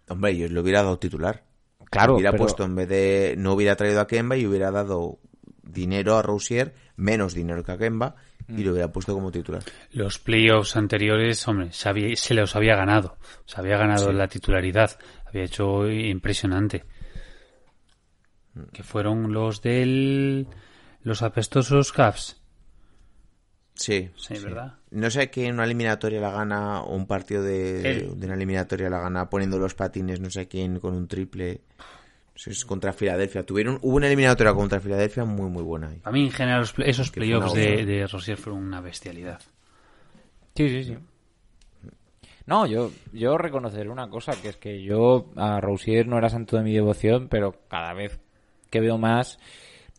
Hombre, 0.09 0.37
yo 0.37 0.49
le 0.49 0.61
hubiera 0.61 0.83
dado 0.83 0.99
titular. 0.99 1.45
Claro, 1.91 2.15
hubiera 2.15 2.31
pero- 2.33 2.45
puesto 2.45 2.65
en 2.65 2.75
vez 2.75 2.89
de 2.89 3.35
no 3.39 3.53
hubiera 3.55 3.77
traído 3.77 4.01
a 4.01 4.07
Kemba 4.07 4.37
y 4.37 4.47
hubiera 4.47 4.71
dado 4.71 5.19
dinero 5.63 6.17
a 6.17 6.23
Rousier, 6.23 6.75
menos 6.97 7.35
dinero 7.35 7.65
que 7.65 7.73
a 7.73 7.79
Kemba 7.79 8.17
y 8.49 8.63
lo 8.63 8.73
hubiera 8.73 8.93
puesto 8.93 9.15
como 9.15 9.31
titular. 9.33 9.63
Los 9.93 10.19
playoffs 10.19 10.77
anteriores, 10.77 11.47
hombre, 11.49 11.73
se, 11.73 11.89
había- 11.89 12.15
se 12.17 12.35
los 12.35 12.55
había 12.57 12.77
ganado. 12.77 13.17
Se 13.47 13.59
había 13.61 13.77
ganado 13.79 14.13
la 14.13 14.29
titularidad. 14.29 14.99
Había 15.27 15.45
hecho 15.45 15.89
impresionante. 15.89 16.85
Que 18.73 18.83
fueron 18.83 19.33
los 19.33 19.63
del... 19.63 20.47
Los 21.03 21.23
apestosos 21.23 21.93
Cavs. 21.93 22.41
Sí, 23.75 24.11
Sí, 24.17 24.35
¿verdad? 24.43 24.75
No 24.91 25.11
sé 25.11 25.31
que 25.31 25.47
en 25.47 25.55
una 25.55 25.65
eliminatoria 25.65 26.21
la 26.21 26.31
gana 26.31 26.81
o 26.83 26.95
un 26.95 27.07
partido 27.09 27.43
de, 27.43 28.09
de 28.15 28.27
una 28.27 28.35
eliminatoria 28.37 28.89
la 28.89 29.01
gana 29.01 29.29
poniendo 29.29 29.59
los 29.59 29.75
patines, 29.75 30.21
no 30.21 30.31
sé 30.31 30.47
quién, 30.47 30.79
con 30.79 30.95
un 30.95 31.09
triple. 31.09 31.63
Es 32.35 32.65
contra 32.65 32.93
Filadelfia. 32.93 33.45
Tuvieron, 33.45 33.79
hubo 33.83 33.97
una 33.97 34.07
eliminatoria 34.07 34.53
contra 34.53 34.81
Filadelfia 34.81 35.25
muy, 35.25 35.49
muy 35.49 35.63
buena 35.63 35.89
ahí. 35.89 36.01
A 36.05 36.11
mí, 36.11 36.25
en 36.25 36.33
general, 36.33 36.67
esos 36.85 37.11
playoffs 37.11 37.55
de, 37.55 37.85
de 37.85 38.07
Rosier 38.07 38.37
fueron 38.37 38.63
una 38.63 38.81
bestialidad. 38.81 39.41
Sí, 40.55 40.69
sí, 40.69 40.85
sí. 40.85 40.97
No, 42.47 42.67
yo, 42.67 42.91
yo 43.13 43.39
reconoceré 43.39 43.89
una 43.89 44.09
cosa, 44.09 44.33
que 44.41 44.49
es 44.49 44.57
que 44.57 44.83
yo 44.83 45.31
a 45.37 45.61
Rousier 45.61 46.07
no 46.07 46.19
era 46.19 46.29
santo 46.29 46.57
de 46.57 46.63
mi 46.63 46.75
devoción, 46.75 47.29
pero 47.29 47.55
cada 47.69 47.95
vez 47.95 48.21
que 48.71 48.81
veo 48.81 48.99
más, 48.99 49.39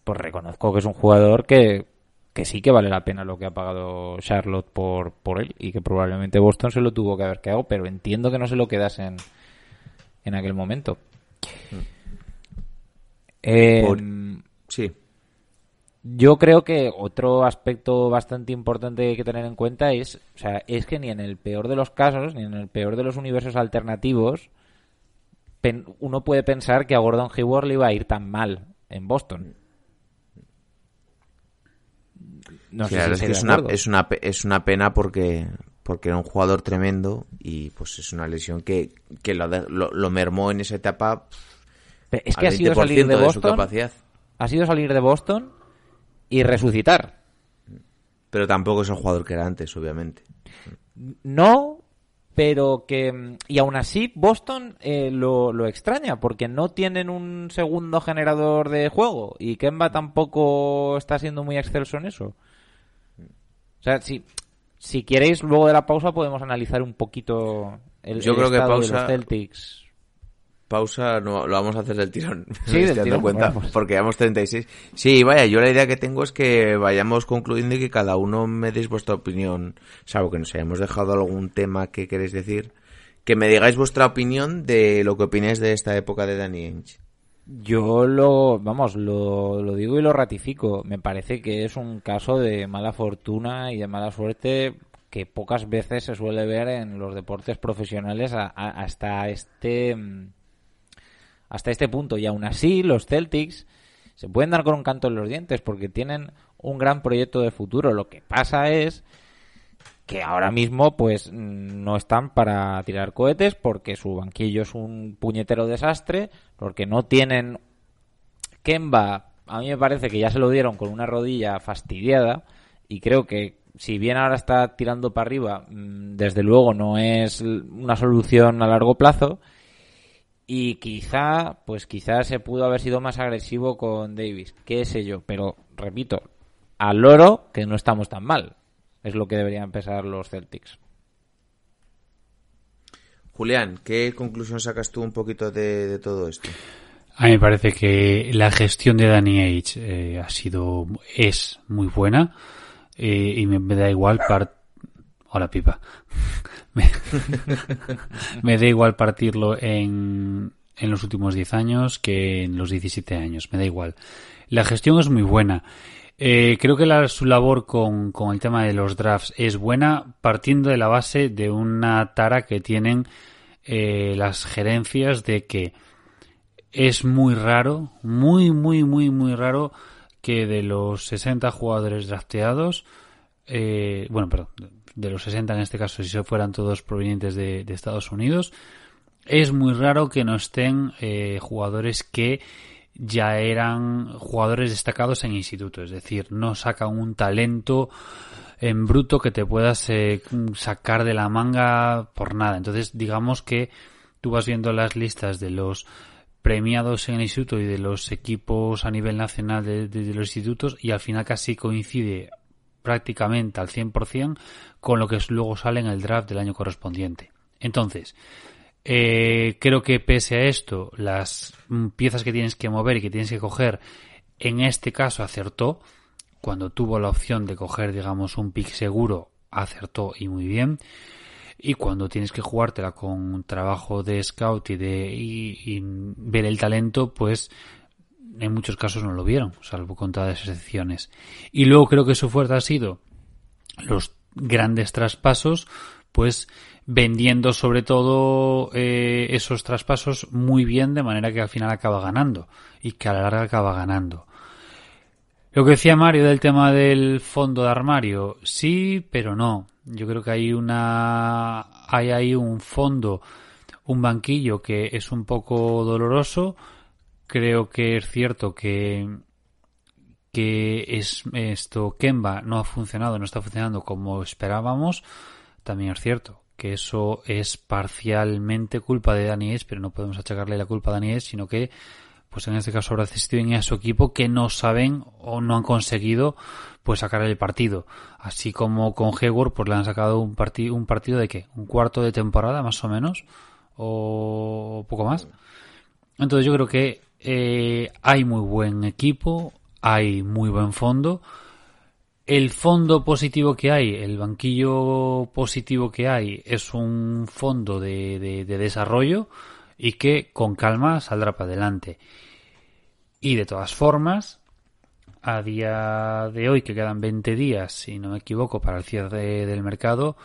pues 0.03 0.19
reconozco 0.19 0.71
que 0.71 0.79
es 0.79 0.85
un 0.85 0.93
jugador 0.93 1.45
que, 1.47 1.87
que 2.33 2.45
sí 2.45 2.61
que 2.61 2.69
vale 2.69 2.89
la 2.89 3.03
pena 3.03 3.25
lo 3.25 3.39
que 3.39 3.45
ha 3.45 3.51
pagado 3.51 4.19
Charlotte 4.19 4.69
por, 4.71 5.11
por 5.11 5.41
él 5.41 5.55
y 5.57 5.71
que 5.71 5.81
probablemente 5.81 6.37
Boston 6.37 6.69
se 6.69 6.81
lo 6.81 6.93
tuvo 6.93 7.17
que 7.17 7.23
haber 7.23 7.41
quedado, 7.41 7.63
pero 7.63 7.87
entiendo 7.87 8.29
que 8.29 8.37
no 8.37 8.47
se 8.47 8.55
lo 8.55 8.67
quedasen 8.67 9.17
en 10.23 10.35
aquel 10.35 10.53
momento. 10.53 10.99
Eh, 13.47 13.83
Por- 13.85 14.01
Sí. 14.67 14.91
Yo 16.01 16.37
creo 16.37 16.63
que 16.63 16.91
otro 16.95 17.45
aspecto 17.45 18.09
bastante 18.09 18.51
importante 18.51 19.03
que 19.03 19.09
hay 19.09 19.15
que 19.15 19.23
tener 19.23 19.45
en 19.45 19.55
cuenta 19.55 19.91
es, 19.93 20.15
o 20.15 20.37
sea, 20.37 20.63
es 20.67 20.85
que 20.85 20.99
ni 20.99 21.09
en 21.09 21.19
el 21.19 21.37
peor 21.37 21.67
de 21.67 21.75
los 21.75 21.89
casos, 21.91 22.35
ni 22.35 22.43
en 22.43 22.53
el 22.53 22.67
peor 22.67 22.95
de 22.95 23.03
los 23.03 23.17
universos 23.17 23.55
alternativos, 23.55 24.49
uno 25.99 26.23
puede 26.23 26.43
pensar 26.43 26.85
que 26.85 26.95
a 26.95 26.99
Gordon 26.99 27.29
Hayward 27.35 27.65
le 27.65 27.73
iba 27.75 27.87
a 27.87 27.93
ir 27.93 28.05
tan 28.05 28.29
mal 28.29 28.67
en 28.89 29.07
Boston. 29.07 29.55
No 32.71 32.87
sé 32.87 33.03
si 33.05 33.11
es 33.11 33.21
que 33.21 33.31
es 33.31 33.43
una, 33.43 33.63
es, 33.69 33.87
una, 33.87 34.07
es 34.21 34.45
una 34.45 34.65
pena 34.65 34.93
porque 34.93 35.47
porque 35.81 36.09
era 36.09 36.17
un 36.17 36.23
jugador 36.23 36.61
tremendo 36.63 37.27
y 37.39 37.69
pues 37.69 37.99
es 37.99 38.11
una 38.11 38.27
lesión 38.27 38.61
que, 38.61 38.93
que 39.21 39.35
lo, 39.35 39.47
lo 39.47 40.09
mermó 40.09 40.49
en 40.49 40.61
esa 40.61 40.75
etapa 40.75 41.27
Pero 42.09 42.23
es 42.25 42.35
que 42.35 42.47
ha 42.47 42.51
sido 42.51 42.73
20% 42.73 42.75
salir 42.75 43.07
de 43.07 43.15
Boston, 43.15 43.59
ha 44.37 44.47
sido 44.47 44.65
salir 44.65 44.93
de 44.93 44.99
Boston 44.99 45.51
y 46.29 46.43
resucitar. 46.43 47.23
Pero 48.29 48.47
tampoco 48.47 48.81
es 48.81 48.89
el 48.89 48.95
jugador 48.95 49.23
que 49.25 49.33
era 49.33 49.45
antes, 49.45 49.75
obviamente. 49.77 50.23
No, 51.23 51.79
pero 52.35 52.85
que... 52.87 53.37
Y 53.47 53.59
aún 53.59 53.75
así 53.75 54.11
Boston 54.13 54.77
eh, 54.81 55.09
lo, 55.09 55.53
lo 55.53 55.67
extraña, 55.67 56.19
porque 56.19 56.47
no 56.47 56.69
tienen 56.69 57.09
un 57.09 57.49
segundo 57.49 58.01
generador 58.01 58.69
de 58.69 58.89
juego. 58.89 59.35
Y 59.39 59.55
Kemba 59.55 59.91
tampoco 59.91 60.97
está 60.97 61.17
siendo 61.17 61.43
muy 61.43 61.57
excelso 61.57 61.97
en 61.97 62.07
eso. 62.07 62.35
O 63.79 63.83
sea, 63.83 64.01
si, 64.01 64.25
si 64.77 65.03
queréis, 65.03 65.43
luego 65.43 65.67
de 65.67 65.73
la 65.73 65.85
pausa 65.85 66.11
podemos 66.11 66.41
analizar 66.41 66.81
un 66.81 66.93
poquito 66.93 67.79
el, 68.03 68.19
Yo 68.21 68.31
el 68.31 68.37
creo 68.37 68.49
que 68.49 68.57
estado 68.57 68.79
de 68.81 68.87
los 68.87 69.07
Celtics. 69.07 69.84
Pausa, 70.67 71.19
no, 71.21 71.45
lo 71.47 71.53
vamos 71.55 71.75
a 71.75 71.79
hacer 71.79 71.95
del 71.95 72.11
tirón. 72.11 72.45
Sí, 72.65 72.81
del 72.81 73.01
tirón, 73.03 73.21
cuenta, 73.21 73.51
pues. 73.53 73.71
porque 73.71 73.93
llevamos 73.93 74.17
36. 74.17 74.67
Sí, 74.95 75.23
vaya, 75.23 75.45
yo 75.45 75.59
la 75.61 75.69
idea 75.69 75.85
que 75.87 75.97
tengo 75.97 76.23
es 76.23 76.31
que 76.31 76.75
vayamos 76.77 77.25
concluyendo 77.25 77.75
y 77.75 77.79
que 77.79 77.89
cada 77.89 78.17
uno 78.17 78.47
me 78.47 78.71
deis 78.71 78.89
vuestra 78.89 79.15
opinión, 79.15 79.75
salvo 80.05 80.31
que 80.31 80.39
nos 80.39 80.53
hayamos 80.55 80.79
dejado 80.79 81.13
algún 81.13 81.49
tema 81.49 81.87
que 81.87 82.07
queréis 82.07 82.31
decir, 82.31 82.73
que 83.23 83.35
me 83.35 83.47
digáis 83.47 83.75
vuestra 83.77 84.05
opinión 84.07 84.65
de 84.65 85.03
lo 85.03 85.17
que 85.17 85.23
opináis 85.23 85.59
de 85.59 85.73
esta 85.73 85.95
época 85.95 86.25
de 86.25 86.37
Danny 86.37 86.65
Ainge. 86.65 86.99
Yo 87.47 88.07
lo, 88.07 88.57
vamos, 88.57 88.95
lo, 88.95 89.61
lo 89.61 89.75
digo 89.75 89.99
y 89.99 90.01
lo 90.01 90.13
ratifico. 90.13 90.81
Me 90.83 90.97
parece 90.97 91.43
que 91.43 91.63
es 91.63 91.75
un 91.77 91.99
caso 91.99 92.39
de 92.39 92.65
mala 92.65 92.91
fortuna 92.91 93.71
y 93.71 93.77
de 93.77 93.87
mala 93.87 94.11
suerte 94.11 94.73
que 95.11 95.27
pocas 95.27 95.69
veces 95.69 96.05
se 96.05 96.15
suele 96.15 96.47
ver 96.47 96.67
en 96.69 96.97
los 96.97 97.13
deportes 97.13 97.59
profesionales 97.59 98.33
a- 98.33 98.47
a- 98.55 98.81
hasta 98.81 99.29
este 99.29 99.95
mm, 99.95 100.29
hasta 101.49 101.71
este 101.71 101.87
punto. 101.87 102.17
Y 102.17 102.25
aún 102.25 102.43
así, 102.43 102.83
los 102.83 103.05
Celtics 103.05 103.67
se 104.15 104.29
pueden 104.29 104.51
dar 104.51 104.63
con 104.63 104.75
un 104.75 104.83
canto 104.83 105.07
en 105.07 105.15
los 105.15 105.29
dientes 105.29 105.61
porque 105.61 105.89
tienen 105.89 106.31
un 106.57 106.77
gran 106.77 107.01
proyecto 107.01 107.41
de 107.41 107.51
futuro. 107.51 107.93
Lo 107.93 108.09
que 108.09 108.21
pasa 108.21 108.69
es 108.69 109.03
que 110.05 110.21
ahora 110.21 110.51
mismo 110.51 110.95
pues 110.95 111.31
no 111.31 111.95
están 111.95 112.33
para 112.33 112.81
tirar 112.83 113.13
cohetes 113.13 113.55
porque 113.55 113.95
su 113.95 114.15
banquillo 114.15 114.61
es 114.61 114.75
un 114.75 115.17
puñetero 115.19 115.67
desastre, 115.67 116.29
porque 116.57 116.85
no 116.85 117.03
tienen 117.03 117.59
Kemba, 118.63 119.29
a 119.47 119.59
mí 119.59 119.69
me 119.69 119.77
parece 119.77 120.09
que 120.09 120.19
ya 120.19 120.29
se 120.29 120.39
lo 120.39 120.49
dieron 120.49 120.77
con 120.77 120.89
una 120.89 121.05
rodilla 121.05 121.59
fastidiada 121.59 122.43
y 122.87 122.99
creo 122.99 123.25
que 123.25 123.59
si 123.77 123.97
bien 123.97 124.17
ahora 124.17 124.35
está 124.35 124.75
tirando 124.75 125.13
para 125.13 125.27
arriba, 125.27 125.65
mm, 125.69 126.15
desde 126.15 126.43
luego 126.43 126.73
no 126.73 126.97
es 126.97 127.41
una 127.41 127.95
solución 127.95 128.61
a 128.61 128.67
largo 128.67 128.95
plazo 128.95 129.39
y 130.47 130.75
quizá, 130.75 131.59
pues 131.65 131.87
quizá 131.87 132.23
se 132.23 132.39
pudo 132.39 132.65
haber 132.65 132.79
sido 132.79 133.01
más 133.01 133.19
agresivo 133.19 133.77
con 133.77 134.15
Davis, 134.15 134.53
qué 134.65 134.85
sé 134.85 135.03
yo, 135.03 135.21
pero 135.21 135.55
repito, 135.75 136.21
al 136.77 136.97
loro 136.97 137.49
que 137.53 137.65
no 137.65 137.75
estamos 137.75 138.09
tan 138.09 138.23
mal, 138.23 138.55
es 139.03 139.15
lo 139.15 139.27
que 139.27 139.37
deberían 139.37 139.71
pensar 139.71 140.05
los 140.05 140.29
Celtics. 140.29 140.79
Julián, 143.31 143.79
¿qué 143.83 144.13
conclusión 144.15 144.59
sacas 144.59 144.91
tú 144.91 145.01
un 145.01 145.11
poquito 145.11 145.51
de, 145.51 145.87
de 145.87 145.99
todo 145.99 146.29
esto? 146.29 146.49
A 147.17 147.25
mí 147.25 147.31
me 147.31 147.39
parece 147.39 147.71
que 147.71 148.31
la 148.33 148.51
gestión 148.51 148.97
de 148.97 149.07
Danny 149.07 149.41
Age 149.41 150.13
eh, 150.15 150.19
ha 150.19 150.29
sido, 150.29 150.85
es 151.15 151.59
muy 151.67 151.87
buena 151.87 152.35
eh, 152.97 153.33
y 153.37 153.45
me, 153.45 153.59
me 153.59 153.75
da 153.75 153.89
igual 153.89 154.19
par... 154.27 154.64
Hola, 155.35 155.51
pipa. 155.51 155.81
me, 158.41 158.57
da 158.57 158.65
igual 158.65 158.95
partirlo 158.95 159.61
en, 159.61 160.53
en 160.77 160.89
los 160.89 161.03
últimos 161.03 161.35
10 161.35 161.53
años 161.53 161.99
que 161.99 162.45
en 162.45 162.55
los 162.55 162.69
17 162.69 163.15
años. 163.15 163.49
Me 163.51 163.59
da 163.59 163.65
igual. 163.65 163.95
La 164.47 164.63
gestión 164.63 164.97
es 164.97 165.09
muy 165.09 165.23
buena. 165.23 165.65
Eh, 166.17 166.57
creo 166.57 166.77
que 166.77 167.09
su 167.09 167.25
labor 167.25 167.65
con, 167.65 168.13
con 168.13 168.33
el 168.33 168.39
tema 168.39 168.63
de 168.63 168.71
los 168.71 168.95
drafts 168.95 169.33
es 169.35 169.57
buena 169.57 170.15
partiendo 170.21 170.69
de 170.69 170.77
la 170.77 170.87
base 170.87 171.27
de 171.27 171.51
una 171.51 172.13
tara 172.13 172.43
que 172.43 172.61
tienen 172.61 173.05
eh, 173.65 174.13
las 174.15 174.45
gerencias 174.45 175.25
de 175.25 175.45
que 175.47 175.73
es 176.71 177.03
muy 177.03 177.35
raro, 177.35 177.91
muy, 178.03 178.51
muy, 178.51 178.85
muy, 178.85 179.09
muy 179.09 179.35
raro 179.35 179.73
que 180.21 180.47
de 180.47 180.63
los 180.63 181.07
60 181.07 181.51
jugadores 181.51 182.07
drafteados, 182.07 182.85
eh, 183.47 184.07
bueno, 184.09 184.29
perdón, 184.29 184.47
de 184.95 185.09
los 185.09 185.23
60 185.23 185.53
en 185.53 185.61
este 185.61 185.77
caso, 185.77 186.01
si 186.03 186.09
se 186.09 186.23
fueran 186.23 186.51
todos 186.51 186.81
provenientes 186.81 187.35
de, 187.35 187.65
Estados 187.67 188.11
Unidos, 188.11 188.53
es 189.25 189.51
muy 189.51 189.73
raro 189.73 190.09
que 190.09 190.23
no 190.23 190.35
estén 190.35 190.93
eh, 191.01 191.39
jugadores 191.41 192.03
que 192.03 192.41
ya 192.93 193.39
eran 193.39 194.13
jugadores 194.13 194.69
destacados 194.69 195.23
en 195.23 195.33
instituto, 195.33 195.83
es 195.83 195.91
decir, 195.91 196.27
no 196.31 196.55
sacan 196.55 196.97
un 196.97 197.15
talento 197.15 197.89
en 198.59 198.85
bruto 198.85 199.19
que 199.19 199.31
te 199.31 199.45
puedas 199.45 199.89
eh, 199.89 200.21
sacar 200.53 201.03
de 201.03 201.13
la 201.13 201.27
manga 201.27 202.09
por 202.13 202.35
nada. 202.35 202.55
Entonces, 202.55 202.97
digamos 202.97 203.41
que 203.41 203.69
tú 204.21 204.31
vas 204.31 204.45
viendo 204.45 204.71
las 204.71 204.95
listas 204.95 205.41
de 205.41 205.49
los 205.49 205.85
premiados 206.41 207.09
en 207.09 207.15
el 207.15 207.23
instituto 207.23 207.59
y 207.59 207.65
de 207.65 207.79
los 207.79 208.11
equipos 208.13 208.85
a 208.85 208.91
nivel 208.91 209.17
nacional 209.17 209.65
de 209.65 210.13
los 210.13 210.35
institutos 210.35 210.77
y 210.79 210.91
al 210.91 210.99
final 210.99 211.25
casi 211.25 211.55
coincide 211.55 212.29
prácticamente 212.85 213.59
al 213.59 213.67
100% 213.67 214.37
con 214.79 214.99
lo 214.99 215.09
que 215.09 215.19
luego 215.27 215.57
sale 215.57 215.81
en 215.81 215.87
el 215.87 216.01
draft 216.01 216.29
del 216.29 216.37
año 216.37 216.53
correspondiente. 216.53 217.31
Entonces, 217.59 218.15
eh, 218.85 219.57
creo 219.59 219.81
que 219.81 219.99
pese 219.99 220.35
a 220.35 220.43
esto, 220.43 220.91
las 220.95 221.53
piezas 221.97 222.23
que 222.23 222.31
tienes 222.31 222.55
que 222.55 222.69
mover 222.69 222.97
y 222.97 223.01
que 223.01 223.09
tienes 223.09 223.29
que 223.29 223.39
coger, 223.39 223.81
en 224.39 224.61
este 224.61 224.93
caso 224.93 225.23
acertó. 225.23 225.81
Cuando 226.39 226.69
tuvo 226.69 226.99
la 226.99 227.09
opción 227.09 227.45
de 227.47 227.55
coger, 227.55 227.91
digamos, 227.91 228.37
un 228.37 228.51
pick 228.51 228.67
seguro, 228.67 229.31
acertó 229.49 230.13
y 230.17 230.27
muy 230.27 230.47
bien. 230.47 230.77
Y 231.57 231.73
cuando 231.73 232.07
tienes 232.07 232.31
que 232.31 232.41
jugártela 232.41 232.91
con 232.91 233.43
trabajo 233.43 234.03
de 234.03 234.23
scout 234.23 234.69
y 234.69 234.75
de 234.77 235.11
y 235.11 235.81
ver 235.83 236.45
el 236.45 236.59
talento, 236.59 237.13
pues 237.13 237.49
en 238.39 238.53
muchos 238.53 238.77
casos 238.77 239.03
no 239.03 239.11
lo 239.13 239.23
vieron, 239.23 239.53
salvo 239.61 239.95
contadas 239.95 240.39
excepciones. 240.39 241.11
Y 241.51 241.65
luego 241.65 241.87
creo 241.87 242.05
que 242.05 242.15
su 242.15 242.29
fuerte 242.29 242.55
ha 242.55 242.61
sido 242.61 242.99
los 243.83 244.13
grandes 244.35 244.91
traspasos, 244.91 245.67
pues 246.11 246.47
vendiendo 246.85 247.51
sobre 247.53 247.81
todo 247.81 248.69
eh, 248.73 249.27
esos 249.31 249.63
traspasos 249.63 250.31
muy 250.31 250.65
bien 250.65 250.93
de 250.93 251.03
manera 251.03 251.31
que 251.31 251.41
al 251.41 251.49
final 251.49 251.69
acaba 251.71 251.99
ganando 251.99 252.47
y 252.81 252.93
que 252.93 253.09
a 253.09 253.13
la 253.13 253.21
larga 253.23 253.41
acaba 253.41 253.75
ganando. 253.75 254.27
Lo 255.53 255.63
que 255.63 255.71
decía 255.71 255.95
Mario 255.95 256.25
del 256.25 256.41
tema 256.41 256.71
del 256.71 257.21
fondo 257.21 257.63
de 257.63 257.69
armario, 257.69 258.37
sí, 258.43 259.05
pero 259.09 259.35
no. 259.35 259.67
Yo 259.85 260.05
creo 260.05 260.21
que 260.21 260.31
hay 260.31 260.51
una 260.51 261.65
hay 261.87 262.11
ahí 262.11 262.35
un 262.35 262.59
fondo, 262.59 263.21
un 263.85 264.01
banquillo 264.01 264.61
que 264.61 264.89
es 264.91 265.11
un 265.11 265.23
poco 265.23 265.85
doloroso. 265.85 266.55
Creo 267.27 267.69
que 267.69 267.97
es 267.97 268.09
cierto 268.09 268.53
que 268.53 269.07
que 270.35 270.83
es 270.97 271.23
esto 271.31 271.95
Kemba 271.97 272.41
no 272.41 272.59
ha 272.59 272.65
funcionado, 272.65 273.17
no 273.17 273.23
está 273.23 273.41
funcionando 273.41 273.83
como 273.83 274.21
esperábamos. 274.21 275.01
También 275.63 275.91
es 275.93 276.01
cierto 276.01 276.41
que 276.57 276.73
eso 276.73 277.21
es 277.25 277.55
parcialmente 277.55 278.81
culpa 278.81 279.13
de 279.13 279.27
Daniels, 279.27 279.63
pero 279.63 279.79
no 279.79 279.91
podemos 279.91 280.17
achacarle 280.17 280.57
la 280.57 280.65
culpa 280.65 280.89
a 280.89 280.95
Daniels, 280.95 281.23
sino 281.23 281.47
que 281.47 281.69
pues 282.29 282.49
en 282.49 282.55
este 282.55 282.73
caso 282.73 282.93
ahora 282.93 283.05
Steven 283.05 283.47
y 283.47 283.55
a 283.55 283.61
su 283.61 283.75
equipo 283.75 284.11
que 284.11 284.27
no 284.27 284.49
saben 284.49 285.05
o 285.19 285.39
no 285.39 285.55
han 285.55 285.63
conseguido 285.63 286.35
pues 286.83 286.99
sacar 286.99 287.21
el 287.21 287.37
partido. 287.37 287.87
Así 288.19 288.51
como 288.51 288.93
con 288.93 289.11
Hayward 289.17 289.53
pues 289.53 289.69
le 289.69 289.75
han 289.75 289.85
sacado 289.85 290.19
un 290.19 290.35
partido 290.35 290.75
un 290.75 290.85
partido 290.85 291.17
de 291.17 291.29
qué? 291.29 291.47
Un 291.55 291.65
cuarto 291.65 292.01
de 292.01 292.11
temporada 292.11 292.61
más 292.61 292.83
o 292.83 292.89
menos 292.89 293.23
o 293.77 294.85
poco 294.89 295.05
más. 295.05 295.29
Entonces 296.17 296.45
yo 296.45 296.53
creo 296.53 296.67
que 296.67 297.04
eh, 297.25 297.91
hay 298.03 298.23
muy 298.23 298.41
buen 298.41 298.83
equipo, 298.83 299.51
hay 299.81 300.21
muy 300.21 300.49
buen 300.49 300.73
fondo. 300.73 301.21
El 302.25 302.51
fondo 302.51 303.03
positivo 303.03 303.55
que 303.55 303.71
hay, 303.71 303.95
el 303.95 304.17
banquillo 304.17 305.29
positivo 305.33 305.91
que 305.91 306.07
hay, 306.07 306.41
es 306.45 306.73
un 306.73 307.27
fondo 307.27 307.79
de, 307.79 308.19
de, 308.19 308.45
de 308.45 308.57
desarrollo 308.57 309.27
y 309.77 309.93
que 309.93 310.29
con 310.31 310.55
calma 310.55 311.01
saldrá 311.01 311.33
para 311.35 311.51
adelante. 311.51 311.97
Y 313.19 313.35
de 313.35 313.45
todas 313.45 313.73
formas, 313.73 314.39
a 315.23 315.41
día 315.41 316.29
de 316.31 316.49
hoy, 316.49 316.61
que 316.61 316.75
quedan 316.75 317.01
20 317.01 317.35
días, 317.35 317.73
si 317.73 317.97
no 317.97 318.09
me 318.09 318.19
equivoco, 318.19 318.61
para 318.61 318.77
el 318.77 318.83
cierre 318.83 319.47
del 319.47 319.63
mercado, 319.63 320.15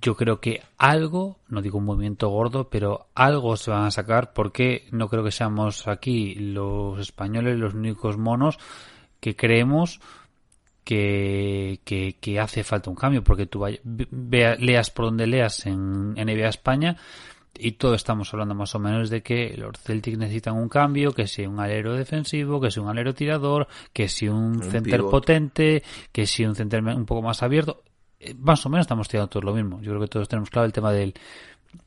yo 0.00 0.16
creo 0.16 0.40
que 0.40 0.62
algo, 0.78 1.38
no 1.48 1.62
digo 1.62 1.78
un 1.78 1.84
movimiento 1.84 2.28
gordo, 2.28 2.68
pero 2.68 3.06
algo 3.14 3.56
se 3.56 3.70
van 3.70 3.84
a 3.84 3.90
sacar 3.90 4.32
porque 4.32 4.86
no 4.90 5.08
creo 5.08 5.24
que 5.24 5.32
seamos 5.32 5.88
aquí 5.88 6.34
los 6.34 6.98
españoles 6.98 7.58
los 7.58 7.74
únicos 7.74 8.16
monos 8.16 8.58
que 9.20 9.36
creemos 9.36 10.00
que, 10.84 11.80
que, 11.84 12.16
que 12.20 12.38
hace 12.38 12.62
falta 12.62 12.90
un 12.90 12.96
cambio, 12.96 13.24
porque 13.24 13.46
tú 13.46 13.60
vaya, 13.60 13.80
vea, 13.82 14.54
leas 14.56 14.90
por 14.90 15.06
donde 15.06 15.26
leas 15.26 15.66
en 15.66 16.12
NBA 16.12 16.48
España, 16.48 16.96
y 17.58 17.72
todos 17.72 17.96
estamos 17.96 18.32
hablando 18.32 18.54
más 18.54 18.74
o 18.74 18.78
menos 18.78 19.10
de 19.10 19.22
que 19.22 19.54
los 19.56 19.78
Celtics 19.80 20.18
necesitan 20.18 20.54
un 20.54 20.68
cambio, 20.68 21.12
que 21.12 21.26
si 21.26 21.46
un 21.46 21.60
alero 21.60 21.94
defensivo, 21.94 22.60
que 22.60 22.70
si 22.70 22.80
un 22.80 22.88
alero 22.88 23.14
tirador, 23.14 23.66
que 23.92 24.08
si 24.08 24.28
un, 24.28 24.56
Un 24.56 24.62
center 24.62 25.00
pivot. 25.00 25.10
potente, 25.10 25.82
que 26.12 26.26
si 26.26 26.44
un 26.44 26.54
center 26.54 26.82
un 26.82 27.06
poco 27.06 27.22
más 27.22 27.42
abierto. 27.42 27.82
Eh, 28.20 28.34
Más 28.34 28.64
o 28.66 28.68
menos 28.68 28.84
estamos 28.84 29.08
tirando 29.08 29.28
todos 29.28 29.44
lo 29.44 29.54
mismo. 29.54 29.80
Yo 29.82 29.90
creo 29.92 30.00
que 30.02 30.08
todos 30.08 30.28
tenemos 30.28 30.50
claro 30.50 30.66
el 30.66 30.72
tema 30.72 30.92
del, 30.92 31.14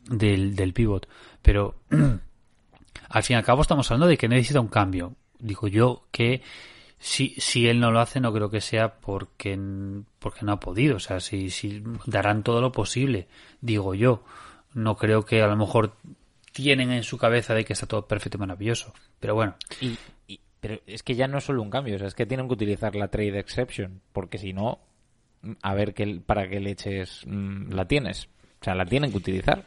del, 0.10 0.56
del 0.56 0.74
pivot. 0.74 1.08
Pero 1.42 1.76
al 3.10 3.24
fin 3.24 3.36
y 3.36 3.38
al 3.38 3.44
cabo 3.46 3.62
estamos 3.62 3.90
hablando 3.90 4.08
de 4.08 4.18
que 4.18 4.28
necesita 4.28 4.60
un 4.60 4.68
cambio. 4.68 5.16
Digo 5.40 5.68
yo 5.68 6.04
que 6.12 6.42
si, 7.00 7.30
si 7.38 7.68
él 7.68 7.80
no 7.80 7.92
lo 7.92 8.00
hace, 8.02 8.20
no 8.20 8.34
creo 8.34 8.50
que 8.50 8.62
sea 8.62 8.96
porque, 9.00 9.58
porque 10.20 10.46
no 10.46 10.54
ha 10.54 10.60
podido. 10.60 10.98
O 10.98 11.00
sea, 11.00 11.20
si, 11.20 11.50
si 11.50 11.82
darán 12.06 12.44
todo 12.44 12.62
lo 12.62 12.72
posible, 12.72 13.28
digo 13.62 13.94
yo. 13.96 14.24
No 14.74 14.98
creo 14.98 15.26
que 15.26 15.42
a 15.42 15.48
lo 15.48 15.56
mejor 15.56 15.96
tienen 16.52 16.92
en 16.92 17.04
su 17.04 17.18
cabeza 17.18 17.54
de 17.56 17.66
que 17.66 17.74
está 17.74 17.88
todo 17.88 18.06
perfecto 18.08 18.38
y 18.38 18.42
maravilloso. 18.42 18.94
Pero 19.20 19.34
bueno, 19.36 19.56
Y, 19.82 19.98
y- 20.28 20.40
pero 20.60 20.80
es 20.86 21.04
que 21.04 21.16
ya 21.16 21.28
no 21.28 21.38
es 21.38 21.46
solo 21.46 21.62
un 21.62 21.70
cambio, 21.70 21.96
es 21.96 22.14
que 22.14 22.26
tienen 22.26 22.48
que 22.48 22.54
utilizar 22.54 22.94
la 22.96 23.08
trade 23.08 23.40
exception, 23.40 24.02
porque 24.12 24.38
si 24.38 24.52
no, 24.52 24.80
a 25.62 25.74
ver 25.74 25.94
qué, 25.94 26.20
para 26.26 26.50
qué 26.50 26.60
leches 26.60 27.22
mm, 27.26 27.72
la 27.72 27.88
tienes. 27.88 28.26
O 28.62 28.64
sea, 28.66 28.76
la 28.76 28.86
tienen 28.86 29.12
que 29.12 29.18
utilizar. 29.18 29.64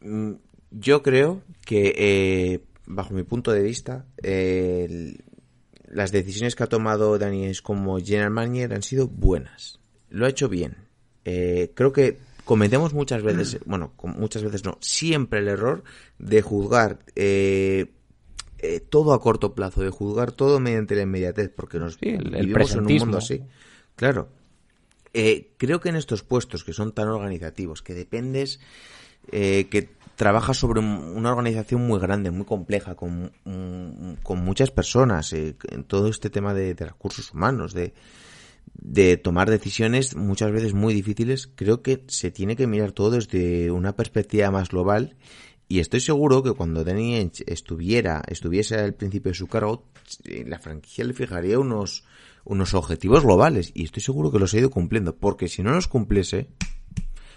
Mm, 0.00 0.32
Yo 0.70 1.02
creo 1.02 1.40
que, 1.64 1.94
eh, 1.96 2.60
bajo 2.86 3.14
mi 3.14 3.22
punto 3.22 3.52
de 3.52 3.62
vista, 3.62 4.04
eh, 4.22 4.86
el- 4.88 5.24
las 5.90 6.12
decisiones 6.12 6.54
que 6.54 6.62
ha 6.64 6.66
tomado 6.66 7.18
Daniels 7.18 7.62
como 7.62 7.98
general 7.98 8.30
manager 8.30 8.74
han 8.74 8.82
sido 8.82 9.08
buenas. 9.08 9.80
Lo 10.10 10.26
ha 10.26 10.28
hecho 10.28 10.50
bien. 10.50 10.76
Eh, 11.24 11.72
creo 11.74 11.94
que 11.94 12.18
cometemos 12.44 12.92
muchas 12.92 13.22
veces, 13.22 13.58
bueno, 13.64 13.92
muchas 14.02 14.42
veces 14.42 14.62
no, 14.64 14.76
siempre 14.82 15.38
el 15.40 15.48
error 15.48 15.82
de 16.18 16.42
juzgar 16.42 16.98
eh, 17.16 17.86
eh, 18.58 18.80
todo 18.80 19.14
a 19.14 19.20
corto 19.22 19.54
plazo, 19.54 19.80
de 19.82 19.88
juzgar 19.90 20.32
todo 20.32 20.60
mediante 20.60 20.96
la 20.96 21.02
inmediatez, 21.02 21.48
porque 21.48 21.78
nos 21.78 21.94
Sí, 21.94 22.10
el- 22.10 22.34
el 22.34 22.46
vivimos 22.46 22.72
en 22.72 22.86
un 22.86 22.94
mundo 22.96 23.16
así. 23.18 23.42
Claro. 23.98 24.28
Eh, 25.12 25.50
creo 25.56 25.80
que 25.80 25.88
en 25.88 25.96
estos 25.96 26.22
puestos 26.22 26.62
que 26.62 26.72
son 26.72 26.92
tan 26.92 27.08
organizativos, 27.08 27.82
que 27.82 27.94
dependes, 27.94 28.60
eh, 29.32 29.66
que 29.70 29.88
trabajas 30.14 30.56
sobre 30.56 30.78
un- 30.78 31.12
una 31.16 31.32
organización 31.32 31.84
muy 31.84 31.98
grande, 31.98 32.30
muy 32.30 32.44
compleja, 32.44 32.94
con, 32.94 33.32
mm, 33.44 34.22
con 34.22 34.38
muchas 34.38 34.70
personas, 34.70 35.32
eh, 35.32 35.56
en 35.70 35.82
todo 35.82 36.06
este 36.08 36.30
tema 36.30 36.54
de, 36.54 36.74
recursos 36.74 37.32
humanos, 37.32 37.74
de, 37.74 37.92
de 38.74 39.16
tomar 39.16 39.50
decisiones 39.50 40.14
muchas 40.14 40.52
veces 40.52 40.74
muy 40.74 40.94
difíciles, 40.94 41.48
creo 41.56 41.82
que 41.82 42.04
se 42.06 42.30
tiene 42.30 42.54
que 42.54 42.68
mirar 42.68 42.92
todo 42.92 43.10
desde 43.10 43.72
una 43.72 43.96
perspectiva 43.96 44.50
más 44.52 44.68
global 44.68 45.16
y 45.68 45.80
estoy 45.80 46.00
seguro 46.00 46.42
que 46.44 46.52
cuando 46.52 46.84
Danny 46.84 47.16
Ainge 47.16 47.42
estuviera, 47.48 48.22
estuviese 48.28 48.76
al 48.76 48.94
principio 48.94 49.32
de 49.32 49.38
su 49.38 49.48
cargo, 49.48 49.82
eh, 50.24 50.44
la 50.46 50.60
franquicia 50.60 51.04
le 51.04 51.14
fijaría 51.14 51.58
unos, 51.58 52.04
unos 52.48 52.74
objetivos 52.74 53.22
globales 53.22 53.70
y 53.74 53.84
estoy 53.84 54.02
seguro 54.02 54.32
que 54.32 54.38
los 54.38 54.52
ha 54.54 54.58
ido 54.58 54.70
cumpliendo, 54.70 55.14
porque 55.14 55.48
si 55.48 55.62
no 55.62 55.70
los 55.70 55.86
cumpliese, 55.86 56.48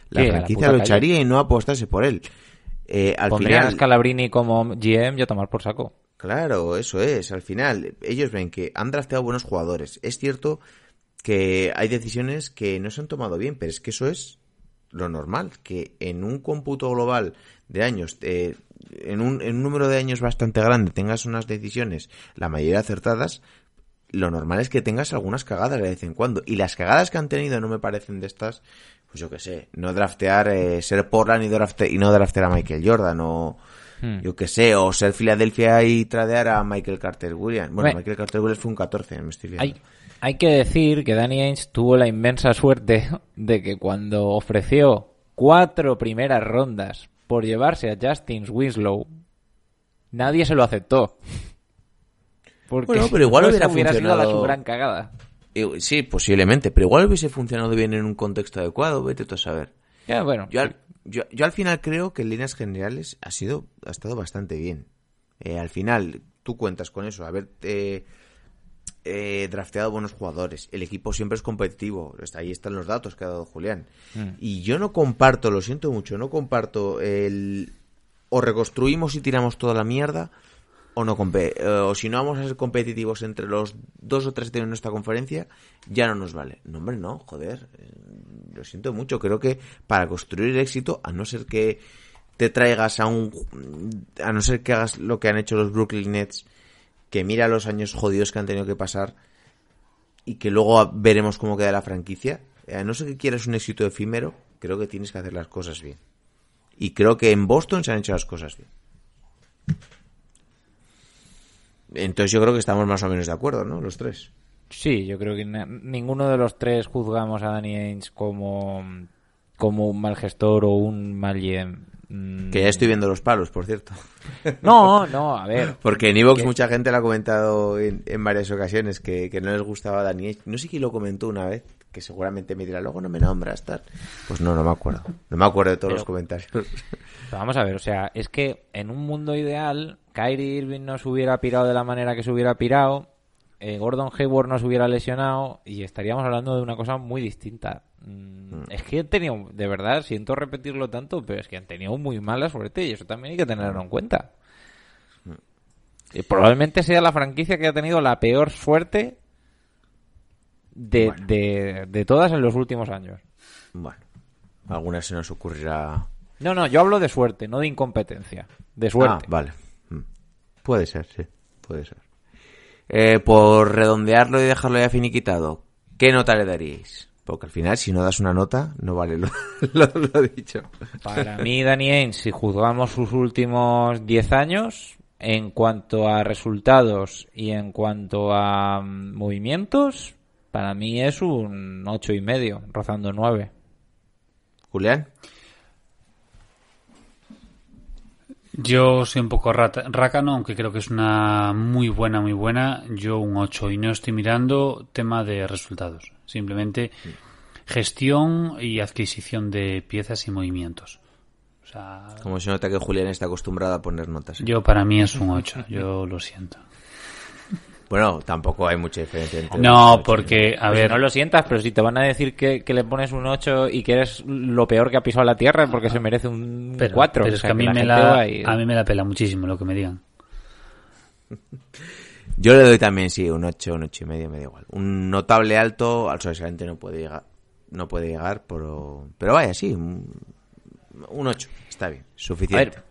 la 0.10 0.26
franquicia 0.26 0.72
lo 0.72 0.80
echaría 0.80 1.20
y 1.20 1.26
no 1.26 1.38
apostase 1.38 1.86
por 1.86 2.06
él. 2.06 2.22
Eh, 2.88 3.16
al 3.18 3.30
Pondrían 3.30 3.68
a 3.68 3.72
Scalabrini 3.72 4.30
como 4.30 4.66
GM 4.76 5.18
y 5.18 5.22
a 5.22 5.28
tomar 5.28 5.50
por 5.50 5.62
saco. 5.62 5.94
Claro, 6.18 6.78
eso 6.78 7.02
es. 7.02 7.32
Al 7.32 7.42
final, 7.42 7.96
ellos 8.02 8.32
ven 8.32 8.50
que 8.50 8.72
han 8.76 8.92
drafteado 8.92 9.24
buenos 9.24 9.44
jugadores. 9.44 10.00
Es 10.04 10.18
cierto 10.18 10.60
que 11.24 11.72
hay 11.76 11.88
decisiones 11.88 12.50
que 12.50 12.80
no 12.80 12.92
se 12.92 13.02
han 13.02 13.08
tomado 13.08 13.38
bien, 13.38 13.56
pero 13.56 13.70
es 13.70 13.80
que 13.80 13.92
eso 13.92 14.08
es 14.08 14.40
lo 14.92 15.10
normal. 15.10 15.52
Que 15.64 15.96
en 16.00 16.24
un 16.24 16.40
cómputo 16.40 16.90
global 16.92 17.34
de 17.70 17.84
años, 17.84 18.18
eh, 18.22 18.56
en, 19.00 19.22
un, 19.22 19.42
en 19.42 19.56
un 19.56 19.64
número 19.64 19.88
de 19.88 19.98
años 19.98 20.20
bastante 20.20 20.62
grande, 20.62 20.92
tengas 20.92 21.26
unas 21.26 21.48
decisiones, 21.48 22.10
la 22.36 22.50
mayoría 22.50 22.80
acertadas, 22.80 23.42
lo 24.12 24.30
normal 24.32 24.60
es 24.60 24.70
que 24.70 24.82
tengas 24.82 25.14
algunas 25.14 25.44
cagadas 25.44 25.80
de 25.82 25.90
vez 25.90 26.04
en 26.04 26.14
cuando. 26.14 26.42
Y 26.46 26.56
las 26.58 26.76
cagadas 26.76 27.10
que 27.12 27.18
han 27.18 27.30
tenido 27.30 27.60
no 27.62 27.68
me 27.68 27.80
parecen 27.80 28.20
de 28.20 28.28
estas, 28.28 28.62
pues 29.08 29.20
yo 29.20 29.30
qué 29.30 29.40
sé, 29.40 29.70
no 29.74 29.94
draftear, 29.94 30.50
eh, 30.50 30.82
ser 30.82 31.10
Portland 31.10 31.44
y, 31.44 31.50
drafte- 31.50 31.90
y 31.92 31.98
no 31.98 32.12
draftear 32.12 32.46
a 32.46 32.50
Michael 32.56 32.88
Jordan 32.88 33.20
o 33.22 33.58
Hmm. 34.04 34.20
Yo 34.22 34.36
que 34.36 34.48
sé, 34.48 34.76
o 34.76 34.92
ser 34.94 35.14
Filadelfia 35.14 35.84
y 35.84 36.06
tradear 36.06 36.48
a 36.48 36.64
Michael 36.64 36.98
Carter 36.98 37.36
Williams. 37.36 37.68
Bueno, 37.72 37.82
Bueno. 37.84 37.98
Michael 38.00 38.18
Carter 38.18 38.42
Williams 38.42 38.60
fue 38.60 38.70
un 38.72 38.76
14, 38.76 39.22
me 39.22 39.30
estoy 39.30 39.52
liando. 39.52 39.62
Hay, 39.64 39.80
hay 40.22 40.38
que 40.40 40.48
decir 40.48 41.04
que 41.04 41.14
Danny 41.14 41.40
Ainge 41.44 41.68
tuvo 41.72 41.96
la 41.98 42.08
inmensa 42.08 42.52
suerte 42.56 43.08
de 43.36 43.62
que 43.62 43.78
cuando 43.78 44.30
ofreció 44.30 45.14
cuatro 45.36 46.00
primeras 46.00 46.44
rondas 46.44 47.10
por 47.28 47.46
llevarse 47.46 47.92
a 47.92 47.98
Justin 48.02 48.46
Winslow, 48.50 49.06
nadie 50.12 50.46
se 50.48 50.56
lo 50.56 50.64
aceptó. 50.64 51.20
Porque 52.72 52.88
Bueno, 52.88 53.08
pero 53.12 53.24
igual 53.26 53.44
no, 53.44 53.50
hubiera 53.50 53.68
hubiera 53.68 53.92
sido 53.92 54.02
la 54.08 54.10
funcionado. 54.16 54.32
su 54.40 54.42
gran 54.44 54.64
cagada. 54.64 55.12
Y- 55.54 55.80
Sí, 55.82 56.02
posiblemente, 56.04 56.72
pero 56.72 56.88
igual 56.88 57.06
hubiese 57.06 57.28
funcionado 57.30 57.70
bien 57.76 57.94
en 57.94 58.06
un 58.06 58.16
contexto 58.16 58.62
adecuado, 58.62 59.04
vete 59.04 59.26
tú 59.26 59.36
a 59.36 59.38
saber. 59.38 59.74
Ya, 60.08 60.24
bueno, 60.24 60.48
Yo 60.50 60.62
al, 60.62 60.78
yo, 61.04 61.24
yo 61.32 61.46
al 61.46 61.52
final 61.52 61.82
creo 61.82 62.14
que 62.14 62.22
en 62.24 62.30
líneas 62.30 62.56
generales 62.56 63.18
ha 63.22 63.30
sido 63.32 63.66
ha 63.86 63.92
estado 63.92 64.16
bastante 64.16 64.58
bien. 64.58 64.88
Eh, 65.42 65.60
al 65.60 65.70
final, 65.70 66.22
tú 66.44 66.56
cuentas 66.58 66.90
con 66.92 67.06
eso, 67.06 67.26
haber 67.26 67.50
eh, 67.62 68.06
eh, 69.04 69.48
drafteado 69.52 69.92
buenos 69.92 70.14
jugadores. 70.14 70.70
El 70.72 70.84
equipo 70.84 71.12
siempre 71.14 71.36
es 71.36 71.42
competitivo. 71.42 72.16
Ahí 72.36 72.52
están 72.52 72.74
los 72.76 72.88
datos 72.88 73.16
que 73.16 73.24
ha 73.26 73.28
dado 73.30 73.46
Julián. 73.46 73.88
Y 74.40 74.62
yo 74.62 74.80
no 74.80 74.94
comparto, 74.94 75.52
lo 75.52 75.62
siento 75.62 75.92
mucho, 75.92 76.18
no 76.18 76.30
comparto 76.30 77.02
el... 77.02 77.74
O 78.30 78.40
reconstruimos 78.40 79.16
y 79.16 79.22
tiramos 79.22 79.58
toda 79.58 79.74
la 79.74 79.84
mierda, 79.84 80.32
o 80.94 81.06
no 81.06 81.18
eh, 81.34 81.64
o 81.66 81.96
si 81.96 82.10
no 82.10 82.18
vamos 82.18 82.38
a 82.40 82.44
ser 82.44 82.56
competitivos 82.56 83.22
entre 83.22 83.48
los 83.48 83.76
dos 84.00 84.26
o 84.26 84.34
tres 84.34 84.52
tienen 84.52 84.70
nuestra 84.70 84.92
conferencia, 84.92 85.48
ya 85.88 86.08
no 86.08 86.16
nos 86.16 86.34
vale. 86.34 86.60
No, 86.66 86.80
hombre, 86.80 86.98
no, 86.98 87.20
joder. 87.20 87.70
eh, 87.78 87.92
Lo 88.54 88.64
siento 88.64 88.92
mucho. 88.94 89.20
Creo 89.20 89.40
que 89.40 89.60
para 89.88 90.08
construir 90.08 90.58
éxito, 90.58 91.00
a 91.04 91.12
no 91.12 91.24
ser 91.26 91.46
que 91.46 91.80
te 92.38 92.50
traigas 92.50 93.00
a 93.00 93.06
un. 93.06 93.32
A 94.22 94.34
no 94.34 94.42
ser 94.42 94.62
que 94.64 94.74
hagas 94.74 94.98
lo 94.98 95.20
que 95.20 95.30
han 95.30 95.38
hecho 95.38 95.56
los 95.56 95.72
Brooklyn 95.72 96.12
Nets, 96.12 96.46
que 97.10 97.24
mira 97.24 97.48
los 97.48 97.68
años 97.68 97.94
jodidos 97.94 98.32
que 98.32 98.40
han 98.40 98.46
tenido 98.46 98.66
que 98.66 98.76
pasar 98.76 99.16
y 100.26 100.36
que 100.36 100.52
luego 100.52 100.92
veremos 100.94 101.38
cómo 101.38 101.56
queda 101.58 101.72
la 101.72 101.82
franquicia. 101.82 102.42
eh, 102.68 102.76
A 102.76 102.84
no 102.84 102.94
ser 102.94 103.08
que 103.08 103.18
quieras 103.18 103.48
un 103.48 103.56
éxito 103.56 103.86
efímero, 103.86 104.34
creo 104.60 104.78
que 104.78 104.88
tienes 104.88 105.12
que 105.12 105.20
hacer 105.20 105.34
las 105.34 105.48
cosas 105.48 105.82
bien. 105.82 105.98
Y 106.78 106.92
creo 106.92 107.16
que 107.18 107.32
en 107.32 107.48
Boston 107.48 107.84
se 107.84 107.92
han 107.92 108.00
hecho 108.00 108.12
las 108.12 108.26
cosas 108.26 108.58
bien. 108.58 108.70
Entonces 111.94 112.32
yo 112.32 112.42
creo 112.42 112.54
que 112.54 112.60
estamos 112.60 112.88
más 112.88 113.04
o 113.04 113.10
menos 113.10 113.26
de 113.28 113.34
acuerdo, 113.34 113.66
¿no? 113.66 113.82
Los 113.82 113.98
tres. 113.98 114.32
Sí, 114.70 115.06
yo 115.06 115.18
creo 115.20 115.36
que 115.36 115.44
ninguno 115.46 116.30
de 116.30 116.38
los 116.38 116.58
tres 116.58 116.88
juzgamos 116.88 117.44
a 117.44 117.48
Danny 117.50 117.76
Ainge 117.76 118.10
como, 118.14 118.84
como 119.58 119.90
un 119.90 120.00
mal 120.00 120.16
gestor 120.16 120.64
o 120.66 120.70
un 120.72 121.14
mal 121.14 121.40
GM. 121.42 121.80
Mm, 122.08 122.52
Que 122.52 122.62
ya 122.62 122.70
estoy 122.70 122.88
viendo 122.88 123.08
los 123.08 123.22
palos, 123.22 123.52
por 123.52 123.66
cierto. 123.66 123.94
No, 124.62 125.06
no, 125.08 125.38
a 125.38 125.46
ver. 125.48 125.76
Porque 125.82 126.10
en 126.10 126.18
Evox 126.18 126.40
Que- 126.42 126.46
mucha 126.48 126.68
gente 126.68 126.92
lo 126.92 126.98
ha 126.98 127.02
comentado 127.02 127.80
en, 127.80 128.04
en 128.06 128.24
varias 128.24 128.50
ocasiones 128.52 129.00
que, 129.00 129.30
que 129.30 129.42
no 129.42 129.52
les 129.52 129.62
gustaba 129.62 130.04
Dani 130.04 130.28
Ainge. 130.28 130.42
No 130.46 130.58
sé 130.58 130.70
quién 130.70 130.82
lo 130.82 130.92
comentó 130.92 131.28
una 131.28 131.46
vez, 131.48 131.64
que 131.92 132.02
seguramente 132.02 132.56
me 132.56 132.66
dirá, 132.66 132.80
luego 132.82 133.02
no 133.02 133.10
me 133.10 133.20
nombras, 133.20 133.64
tal. 133.64 133.82
Pues 134.28 134.40
no, 134.42 134.56
no 134.56 134.64
me 134.64 134.72
acuerdo. 134.72 135.04
No 135.30 135.38
me 135.38 135.46
acuerdo 135.46 135.72
de 135.72 135.78
todos 135.78 135.92
Pero- 135.92 135.98
los 136.00 136.06
comentarios. 136.06 136.50
Vamos 137.32 137.58
a 137.58 137.64
ver, 137.64 137.76
o 137.76 137.80
sea, 137.80 138.12
es 138.14 138.30
que 138.30 138.64
en 138.74 138.90
un 138.90 139.00
mundo 139.06 139.36
ideal, 139.36 139.98
Kyrie 140.14 140.56
Irving 140.58 140.82
no 140.86 140.98
se 140.98 141.08
hubiera 141.10 141.40
pirado 141.42 141.68
de 141.68 141.74
la 141.74 141.84
manera 141.84 142.16
que 142.16 142.24
se 142.24 142.32
hubiera 142.32 142.56
pirado, 142.56 143.08
eh, 143.60 143.78
Gordon 143.78 144.10
Hayward 144.18 144.48
no 144.48 144.58
se 144.58 144.66
hubiera 144.66 144.88
lesionado 144.88 145.62
y 145.66 145.84
estaríamos 145.84 146.24
hablando 146.24 146.56
de 146.56 146.62
una 146.64 146.76
cosa 146.76 146.98
muy 146.98 147.22
distinta. 147.22 147.84
Mm, 148.06 148.64
Es 148.70 148.82
que 148.84 149.00
han 149.02 149.08
tenido, 149.08 149.50
de 149.54 149.68
verdad, 149.68 150.02
siento 150.02 150.34
repetirlo 150.34 150.90
tanto, 150.90 151.24
pero 151.24 151.40
es 151.42 151.48
que 151.48 151.58
han 151.58 151.68
tenido 151.68 151.96
muy 151.98 152.20
mala 152.20 152.50
suerte 152.50 152.84
y 152.86 152.92
eso 152.92 153.06
también 153.06 153.34
hay 153.34 153.38
que 153.38 153.46
tenerlo 153.46 153.80
en 153.82 153.90
cuenta. 153.90 154.32
Y 156.14 156.24
probablemente 156.24 156.84
sea 156.84 157.00
la 157.02 157.12
franquicia 157.14 157.58
que 157.58 157.68
ha 157.68 157.74
tenido 157.74 158.02
la 158.02 158.20
peor 158.20 158.50
suerte 158.50 159.18
de, 160.74 161.14
de, 161.26 161.86
de 161.88 162.06
todas 162.06 162.32
en 162.32 162.42
los 162.42 162.56
últimos 162.56 162.90
años. 162.90 163.20
Bueno, 163.74 164.00
alguna 164.68 165.02
se 165.02 165.14
nos 165.14 165.30
ocurrirá. 165.32 166.08
No, 166.40 166.54
no, 166.54 166.68
yo 166.68 166.82
hablo 166.82 167.00
de 167.00 167.10
suerte, 167.10 167.48
no 167.48 167.60
de 167.60 167.68
incompetencia. 167.68 168.48
De 168.76 168.90
suerte. 168.90 169.26
Ah, 169.28 169.30
vale. 169.30 169.54
Mm. 169.90 170.00
Puede 170.64 170.86
ser, 170.86 171.06
sí. 171.06 171.24
Puede 171.62 171.86
ser. 171.86 171.98
Eh, 172.90 173.20
por 173.20 173.74
redondearlo 173.74 174.42
y 174.42 174.46
dejarlo 174.46 174.80
ya 174.80 174.90
finiquitado, 174.90 175.64
¿qué 175.98 176.12
nota 176.12 176.36
le 176.36 176.46
daríais? 176.46 177.10
Porque 177.24 177.46
al 177.46 177.52
final, 177.52 177.78
si 177.78 177.94
no 177.94 178.04
das 178.04 178.20
una 178.20 178.34
nota, 178.34 178.74
no 178.82 178.96
vale 178.96 179.18
lo, 179.18 179.30
lo, 179.74 179.88
lo 180.14 180.22
dicho. 180.24 180.62
Para 181.04 181.38
mí, 181.38 181.64
Ainge, 181.64 182.14
si 182.14 182.32
juzgamos 182.32 182.92
sus 182.92 183.14
últimos 183.14 184.06
10 184.06 184.32
años, 184.34 184.98
en 185.22 185.52
cuanto 185.52 186.08
a 186.08 186.24
resultados 186.24 187.28
y 187.34 187.52
en 187.52 187.72
cuanto 187.72 188.34
a 188.34 188.82
mm, 188.82 189.16
movimientos, 189.16 190.16
para 190.52 190.74
mí 190.74 191.02
es 191.02 191.22
un 191.22 191.84
ocho 191.88 192.14
y 192.14 192.22
medio, 192.22 192.62
rozando 192.72 193.12
9. 193.12 193.52
Julián. 194.70 195.08
Yo 198.54 199.06
soy 199.06 199.22
un 199.22 199.30
poco 199.30 199.54
rácano, 199.54 200.34
aunque 200.34 200.56
creo 200.56 200.72
que 200.72 200.80
es 200.80 200.90
una 200.90 201.54
muy 201.54 201.88
buena, 201.88 202.20
muy 202.20 202.34
buena. 202.34 202.84
Yo 202.90 203.18
un 203.20 203.38
8 203.38 203.72
y 203.72 203.78
no 203.78 203.92
estoy 203.92 204.12
mirando 204.14 204.88
tema 204.92 205.24
de 205.24 205.48
resultados. 205.48 206.12
Simplemente 206.26 206.92
gestión 207.66 208.58
y 208.60 208.82
adquisición 208.82 209.52
de 209.52 209.82
piezas 209.88 210.28
y 210.28 210.32
movimientos. 210.32 211.00
O 211.64 211.68
sea, 211.68 212.08
Como 212.22 212.40
se 212.42 212.50
nota 212.50 212.70
que 212.70 212.78
Julián 212.78 213.08
está 213.08 213.26
acostumbrado 213.26 213.74
a 213.76 213.82
poner 213.82 214.10
notas. 214.10 214.42
¿eh? 214.42 214.44
yo 214.46 214.62
para 214.62 214.84
mí 214.84 215.02
es 215.02 215.16
un 215.16 215.30
8. 215.30 215.66
Yo 215.70 216.06
lo 216.06 216.20
siento. 216.20 216.58
Bueno, 217.92 218.20
tampoco 218.24 218.70
hay 218.70 218.78
mucha 218.78 219.02
diferencia 219.02 219.42
entre 219.42 219.60
No, 219.60 220.02
porque, 220.04 220.56
a 220.58 220.70
Pues 220.70 220.80
ver, 220.80 220.92
no 220.92 220.98
lo 220.98 221.10
sientas, 221.10 221.44
pero 221.48 221.60
si 221.60 221.72
te 221.74 221.82
van 221.82 221.98
a 221.98 222.04
decir 222.04 222.38
que, 222.38 222.64
que 222.64 222.74
le 222.74 222.86
pones 222.86 223.12
un 223.12 223.28
8 223.28 223.68
y 223.68 223.84
que 223.84 223.92
eres 223.92 224.24
lo 224.26 224.66
peor 224.66 224.90
que 224.90 224.96
ha 224.96 225.04
pisado 225.04 225.26
la 225.26 225.36
tierra 225.36 225.68
porque 225.68 225.90
se 225.90 226.00
merece 226.00 226.30
un 226.30 226.76
pero, 226.78 226.96
4. 226.96 227.24
pero 227.26 227.36
es 227.36 227.42
que 227.42 227.50
a 227.50 227.54
mí, 227.54 227.68
me 227.68 227.84
la, 227.84 228.22
a 228.22 228.56
mí 228.56 228.66
me 228.66 228.76
la 228.76 228.86
pela 228.86 229.04
muchísimo 229.04 229.46
lo 229.46 229.58
que 229.58 229.66
me 229.66 229.74
digan. 229.76 230.00
Yo 232.38 232.54
le 232.54 232.64
doy 232.64 232.78
también, 232.80 233.10
sí, 233.10 233.30
un 233.30 233.44
8, 233.44 233.74
un 233.74 233.84
8 233.84 234.04
y 234.06 234.08
medio, 234.08 234.30
me 234.30 234.38
da 234.38 234.44
igual. 234.44 234.66
Un 234.70 235.10
notable 235.10 235.58
alto, 235.58 236.10
al 236.10 236.22
sobresaliente 236.22 236.66
no 236.66 236.78
puede 236.78 237.00
llegar. 237.00 237.24
No 237.72 237.88
puede 237.90 238.08
llegar, 238.08 238.44
pero, 238.48 239.06
pero 239.18 239.34
vaya, 239.34 239.54
sí, 239.54 239.74
un, 239.74 240.10
un 241.10 241.28
8, 241.28 241.50
está 241.70 241.90
bien, 241.90 242.04
A 242.04 242.06
suficiente. 242.16 242.66
ver, 242.70 242.80
eh, 242.80 242.91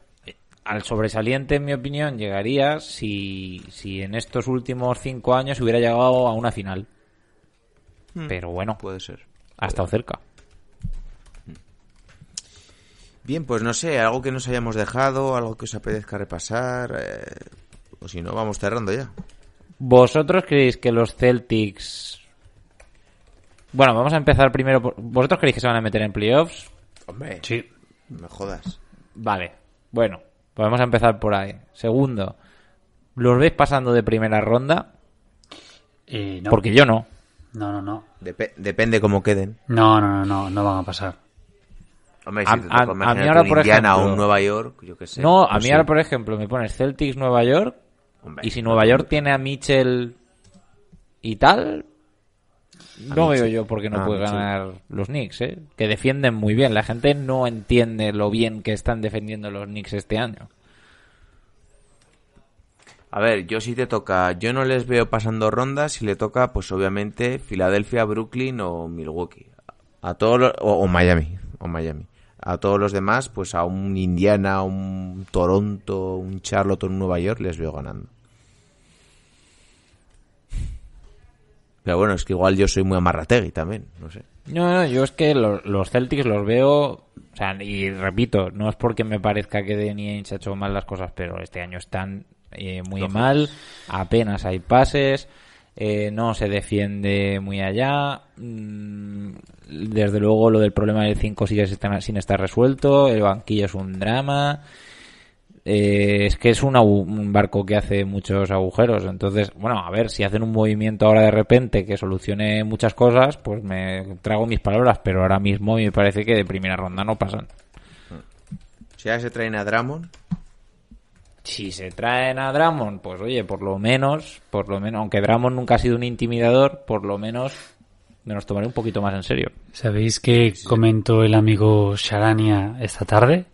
al 0.65 0.83
sobresaliente, 0.83 1.57
en 1.57 1.65
mi 1.65 1.73
opinión, 1.73 2.19
llegaría 2.19 2.81
si, 2.81 3.63
si 3.71 4.03
en 4.03 4.15
estos 4.15 4.47
últimos 4.47 4.99
cinco 5.01 5.35
años 5.35 5.61
hubiera 5.61 5.79
llegado 5.79 6.27
a 6.29 6.33
una 6.35 6.53
final. 6.53 6.87
Pero 8.29 8.51
bueno, 8.51 8.77
Puede 8.79 9.01
ser. 9.01 9.25
ha 9.57 9.67
estado 9.67 9.87
cerca. 9.89 10.19
Bien, 13.23 13.45
pues 13.45 13.63
no 13.63 13.75
sé, 13.75 13.99
algo 14.01 14.23
que 14.23 14.33
nos 14.33 14.49
hayamos 14.49 14.75
dejado, 14.75 15.37
algo 15.37 15.57
que 15.57 15.65
os 15.67 15.75
apetezca 15.75 16.19
repasar, 16.19 16.97
eh, 17.01 17.25
o 18.01 18.09
si 18.09 18.23
no, 18.23 18.33
vamos 18.35 18.59
cerrando 18.59 18.93
ya. 18.93 19.11
¿Vosotros 19.79 20.45
creéis 20.47 20.77
que 20.77 20.91
los 20.93 21.15
Celtics... 21.15 22.21
Bueno, 23.73 23.95
vamos 23.95 24.13
a 24.13 24.17
empezar 24.17 24.51
primero 24.51 24.83
por... 24.83 24.95
¿Vosotros 24.99 25.39
creéis 25.39 25.55
que 25.55 25.61
se 25.61 25.67
van 25.69 25.77
a 25.77 25.81
meter 25.81 26.03
en 26.03 26.13
playoffs? 26.13 26.69
Hombre, 27.07 27.39
Sí. 27.43 27.65
me 28.09 28.27
jodas. 28.27 28.81
Vale, 29.15 29.53
bueno, 29.93 30.21
vamos 30.61 30.81
a 30.81 30.85
empezar 30.85 31.19
por 31.19 31.35
ahí. 31.35 31.55
Segundo, 31.73 32.37
¿los 33.17 33.39
veis 33.39 33.53
pasando 33.53 33.93
de 33.93 34.03
primera 34.03 34.41
ronda? 34.41 34.93
Eh, 36.07 36.41
no. 36.43 36.51
Porque 36.51 36.73
yo 36.75 36.85
no. 36.85 37.07
No, 37.53 37.73
no, 37.73 37.83
no. 37.83 38.05
Depe- 38.21 38.53
depende 38.57 39.01
cómo 39.01 39.23
queden. 39.23 39.59
No, 39.69 40.01
no, 40.01 40.09
no, 40.09 40.25
no, 40.25 40.51
no 40.51 40.65
van 40.65 40.79
a 40.79 40.83
pasar. 40.83 41.15
Hombre, 42.27 42.45
A- 42.47 42.55
si 42.55 42.61
te 42.61 42.67
a- 42.71 42.87
toca 42.87 43.11
a 43.11 43.15
mí 43.15 43.27
ahora, 43.27 43.43
un 43.43 43.49
por 43.49 43.59
Indiana 43.59 43.95
o 43.97 43.99
ejemplo- 44.01 44.13
un 44.13 44.17
Nueva 44.19 44.41
York, 44.41 44.75
yo 44.83 44.97
qué 44.97 45.07
sé. 45.07 45.23
no, 45.23 45.43
a 45.45 45.49
pues 45.53 45.63
mí 45.63 45.67
sí. 45.69 45.73
ahora, 45.73 45.87
por 45.87 45.99
ejemplo, 45.99 46.37
me 46.39 46.47
pones 46.49 46.77
Celtics 46.77 47.17
Nueva 47.17 47.43
York 47.45 47.75
Hombre, 48.23 48.47
y 48.47 48.51
si 48.51 48.63
Nueva 48.63 48.87
York 48.87 49.07
tiene 49.09 49.33
a 49.33 49.39
Mitchell 49.39 50.15
y 51.23 51.37
tal, 51.37 51.87
no 53.09 53.29
veo 53.29 53.47
yo 53.47 53.67
por 53.67 53.81
qué 53.83 53.91
no 53.91 53.99
Ah, 54.03 54.07
puede 54.07 54.21
ganar 54.21 54.73
los 54.89 55.09
Knicks, 55.09 55.41
¿eh? 55.41 55.59
Que 55.77 55.89
defienden 55.89 56.35
muy 56.35 56.55
bien. 56.55 56.75
La 56.75 56.83
gente 56.83 57.15
no 57.15 57.47
entiende 57.47 58.13
lo 58.13 58.31
bien 58.31 58.63
que 58.63 58.73
están 58.73 59.01
defendiendo 59.03 59.51
los 59.51 59.67
Knicks 59.67 59.93
este 59.93 60.19
año. 60.19 60.49
A 63.13 63.21
ver, 63.21 63.47
yo 63.47 63.61
si 63.61 63.75
te 63.75 63.87
toca, 63.89 64.33
yo 64.39 64.53
no 64.53 64.65
les 64.65 64.87
veo 64.87 65.11
pasando 65.11 65.51
rondas, 65.51 65.93
si 65.95 66.07
le 66.07 66.15
toca, 66.15 66.53
pues 66.53 66.71
obviamente 66.71 67.39
Filadelfia, 67.41 68.05
Brooklyn 68.05 68.61
o 68.61 68.87
Milwaukee. 68.89 69.47
A 70.03 70.15
todos 70.15 70.39
los- 70.39 70.53
o, 70.61 70.75
o 70.75 70.87
Miami, 70.87 71.37
o 71.59 71.67
Miami. 71.67 72.07
A 72.43 72.59
todos 72.59 72.79
los 72.79 72.93
demás, 72.93 73.29
pues 73.29 73.55
a 73.55 73.65
un 73.65 73.97
Indiana, 73.97 74.63
un 74.63 75.27
Toronto, 75.31 76.15
un 76.17 76.41
Charlotte, 76.41 76.85
un 76.85 76.99
Nueva 76.99 77.19
York, 77.19 77.41
les 77.41 77.59
veo 77.59 77.73
ganando. 77.73 78.07
Pero 81.83 81.97
bueno, 81.99 82.15
es 82.15 82.25
que 82.25 82.33
igual 82.35 82.57
yo 82.57 82.69
soy 82.69 82.83
muy 82.85 82.97
amarrategui 82.99 83.51
también, 83.53 83.87
no 84.01 84.11
sé. 84.11 84.23
No, 84.47 84.73
no, 84.73 84.87
yo 84.87 85.05
es 85.05 85.13
que 85.13 85.35
lo- 85.35 85.61
los 85.63 85.91
Celtics 85.91 86.27
los 86.27 86.45
veo, 86.45 86.77
o 86.83 87.03
sea, 87.35 87.55
y 87.63 87.91
repito, 87.91 88.51
no 88.51 88.69
es 88.69 88.77
porque 88.77 89.05
me 89.05 89.21
parezca 89.21 89.63
que 89.63 89.77
Danny 89.77 90.09
Ainge 90.11 90.35
ha 90.35 90.37
hecho 90.37 90.55
mal 90.57 90.75
las 90.75 90.85
cosas, 90.85 91.13
pero 91.15 91.41
este 91.43 91.61
año 91.63 91.79
están 91.79 92.25
eh, 92.53 92.83
muy 92.83 93.07
mal, 93.09 93.49
apenas 93.89 94.45
hay 94.45 94.59
pases, 94.59 95.29
eh, 95.77 96.11
no 96.11 96.35
se 96.35 96.49
defiende 96.49 97.39
muy 97.41 97.61
allá, 97.61 98.23
mm, 98.37 99.31
desde 99.69 100.19
luego 100.19 100.51
lo 100.51 100.59
del 100.59 100.73
problema 100.73 101.05
del 101.05 101.17
5 101.17 101.47
sigue 101.47 101.67
sin 101.67 102.17
estar 102.17 102.41
resuelto, 102.41 103.09
el 103.09 103.23
banquillo 103.23 103.67
es 103.67 103.75
un 103.75 103.99
drama, 104.01 104.63
eh, 105.65 106.27
es 106.27 106.37
que 106.37 106.51
es 106.51 106.63
un, 106.63 106.77
un 106.77 107.33
barco 107.33 107.67
que 107.67 107.77
hace 107.77 108.05
muchos 108.05 108.51
agujeros. 108.51 109.05
Entonces, 109.05 109.53
bueno, 109.55 109.79
a 109.79 109.91
ver, 109.91 110.11
si 110.11 110.25
hacen 110.25 110.43
un 110.43 110.53
movimiento 110.53 111.07
ahora 111.07 111.23
de 111.23 111.31
repente 111.31 111.85
que 111.85 111.97
solucione 111.97 112.65
muchas 112.65 112.95
cosas, 112.95 113.37
pues 113.37 113.63
me 113.63 114.17
trago 114.23 114.47
mis 114.47 114.61
palabras, 114.61 115.01
pero 115.05 115.23
ahora 115.23 115.39
mismo 115.39 115.77
me 115.77 115.93
parece 115.93 116.25
que 116.25 116.35
de 116.35 116.45
primera 116.45 116.77
ronda 116.77 117.05
no 117.05 117.17
pasan. 117.17 117.47
Si 118.97 119.09
ya 119.09 119.19
se 119.19 119.31
traen 119.31 119.55
a 119.55 119.65
Dramon, 119.65 120.11
Si 121.43 121.73
se 121.73 121.91
traen 121.91 122.39
a 122.39 122.53
Dramon, 122.53 122.99
pues 122.99 123.21
oye, 123.21 123.45
por 123.45 123.63
lo 123.63 123.79
menos, 123.79 124.43
por 124.51 124.69
lo 124.69 124.79
menos, 124.79 125.01
aunque 125.01 125.21
Dramon 125.21 125.57
nunca 125.57 125.77
ha 125.77 125.79
sido 125.79 125.97
un 125.97 126.03
intimidador, 126.03 126.85
por 126.87 127.07
lo 127.07 127.17
menos 127.17 127.55
me 128.25 128.35
los 128.35 128.45
tomaré 128.45 128.67
un 128.67 128.75
poquito 128.75 129.01
más 129.01 129.15
en 129.15 129.23
serio. 129.23 129.51
¿Sabéis 129.73 130.21
qué 130.21 130.53
comentó 130.67 131.23
el 131.23 131.35
amigo 131.35 131.97
Sharania 131.97 132.77
esta 132.81 133.05
tarde? 133.07 133.47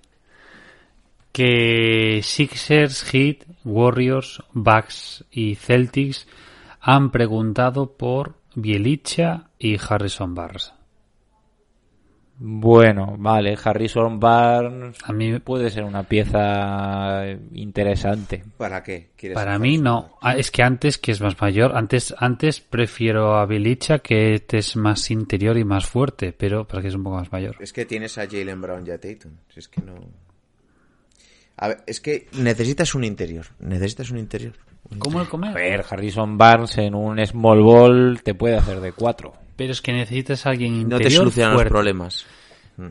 Que 1.37 2.20
Sixers, 2.22 3.05
Heat, 3.12 3.45
Warriors, 3.62 4.43
Bucks 4.55 5.22
y 5.30 5.57
Celtics 5.57 6.26
han 6.80 7.11
preguntado 7.11 7.95
por 7.95 8.37
Bielicha 8.55 9.51
y 9.59 9.76
Harrison 9.78 10.34
Barnes. 10.34 10.72
Bueno, 12.39 13.16
vale, 13.18 13.55
Harrison 13.62 14.18
Barnes 14.18 14.97
A 15.05 15.12
mí, 15.12 15.39
puede 15.41 15.68
ser 15.68 15.84
una 15.84 16.05
pieza 16.05 17.26
interesante. 17.53 18.43
¿para 18.57 18.82
qué? 18.82 19.11
¿Quieres 19.14 19.37
para 19.37 19.59
mí 19.59 19.76
no. 19.76 20.16
Ah, 20.22 20.37
Es 20.37 20.51
que 20.51 20.62
antes, 20.62 20.97
que 20.97 21.12
es 21.12 21.20
más 21.20 21.39
mayor, 21.39 21.76
antes, 21.76 22.14
antes 22.16 22.62
prefiero 22.62 23.37
a 23.37 23.45
Bielicha 23.45 23.99
que 23.99 24.32
este 24.37 24.57
es 24.57 24.74
más 24.74 25.11
interior 25.11 25.59
y 25.59 25.64
más 25.64 25.84
fuerte, 25.84 26.32
pero 26.32 26.66
para 26.66 26.80
que 26.80 26.89
es 26.89 26.95
un 26.95 27.05
poco 27.05 27.16
más 27.16 27.30
mayor. 27.30 27.57
Es 27.61 27.74
que 27.74 27.84
tienes 27.84 28.16
a 28.16 28.26
Jalen 28.26 28.62
Brown 28.62 28.87
y 28.87 28.91
a 28.91 28.99
Tatum. 28.99 29.32
Si 29.51 29.61
es 29.61 29.68
que 29.68 29.82
no. 29.82 30.26
A 31.57 31.69
ver, 31.69 31.79
es 31.87 32.01
que 32.01 32.29
necesitas 32.33 32.95
un 32.95 33.05
interior. 33.05 33.47
Necesitas 33.61 34.11
un 34.11 34.19
interior. 34.19 34.53
¿Cómo 34.99 35.21
el 35.21 35.27
A 35.27 35.31
comer? 35.31 35.55
ver, 35.55 35.85
Harrison 35.89 36.39
Barnes 36.39 36.77
en 36.79 36.95
un 36.95 37.25
small 37.27 37.63
ball 37.63 38.21
te 38.23 38.35
puede 38.35 38.57
hacer 38.57 38.81
de 38.81 38.93
cuatro. 38.93 39.35
Pero 39.57 39.73
es 39.73 39.81
que 39.81 39.93
necesitas 39.93 40.47
a 40.47 40.51
alguien 40.51 40.75
No 40.75 40.81
interior 40.81 41.09
te 41.09 41.11
solucionan 41.17 41.55
los 41.55 41.65
problemas. 41.65 42.27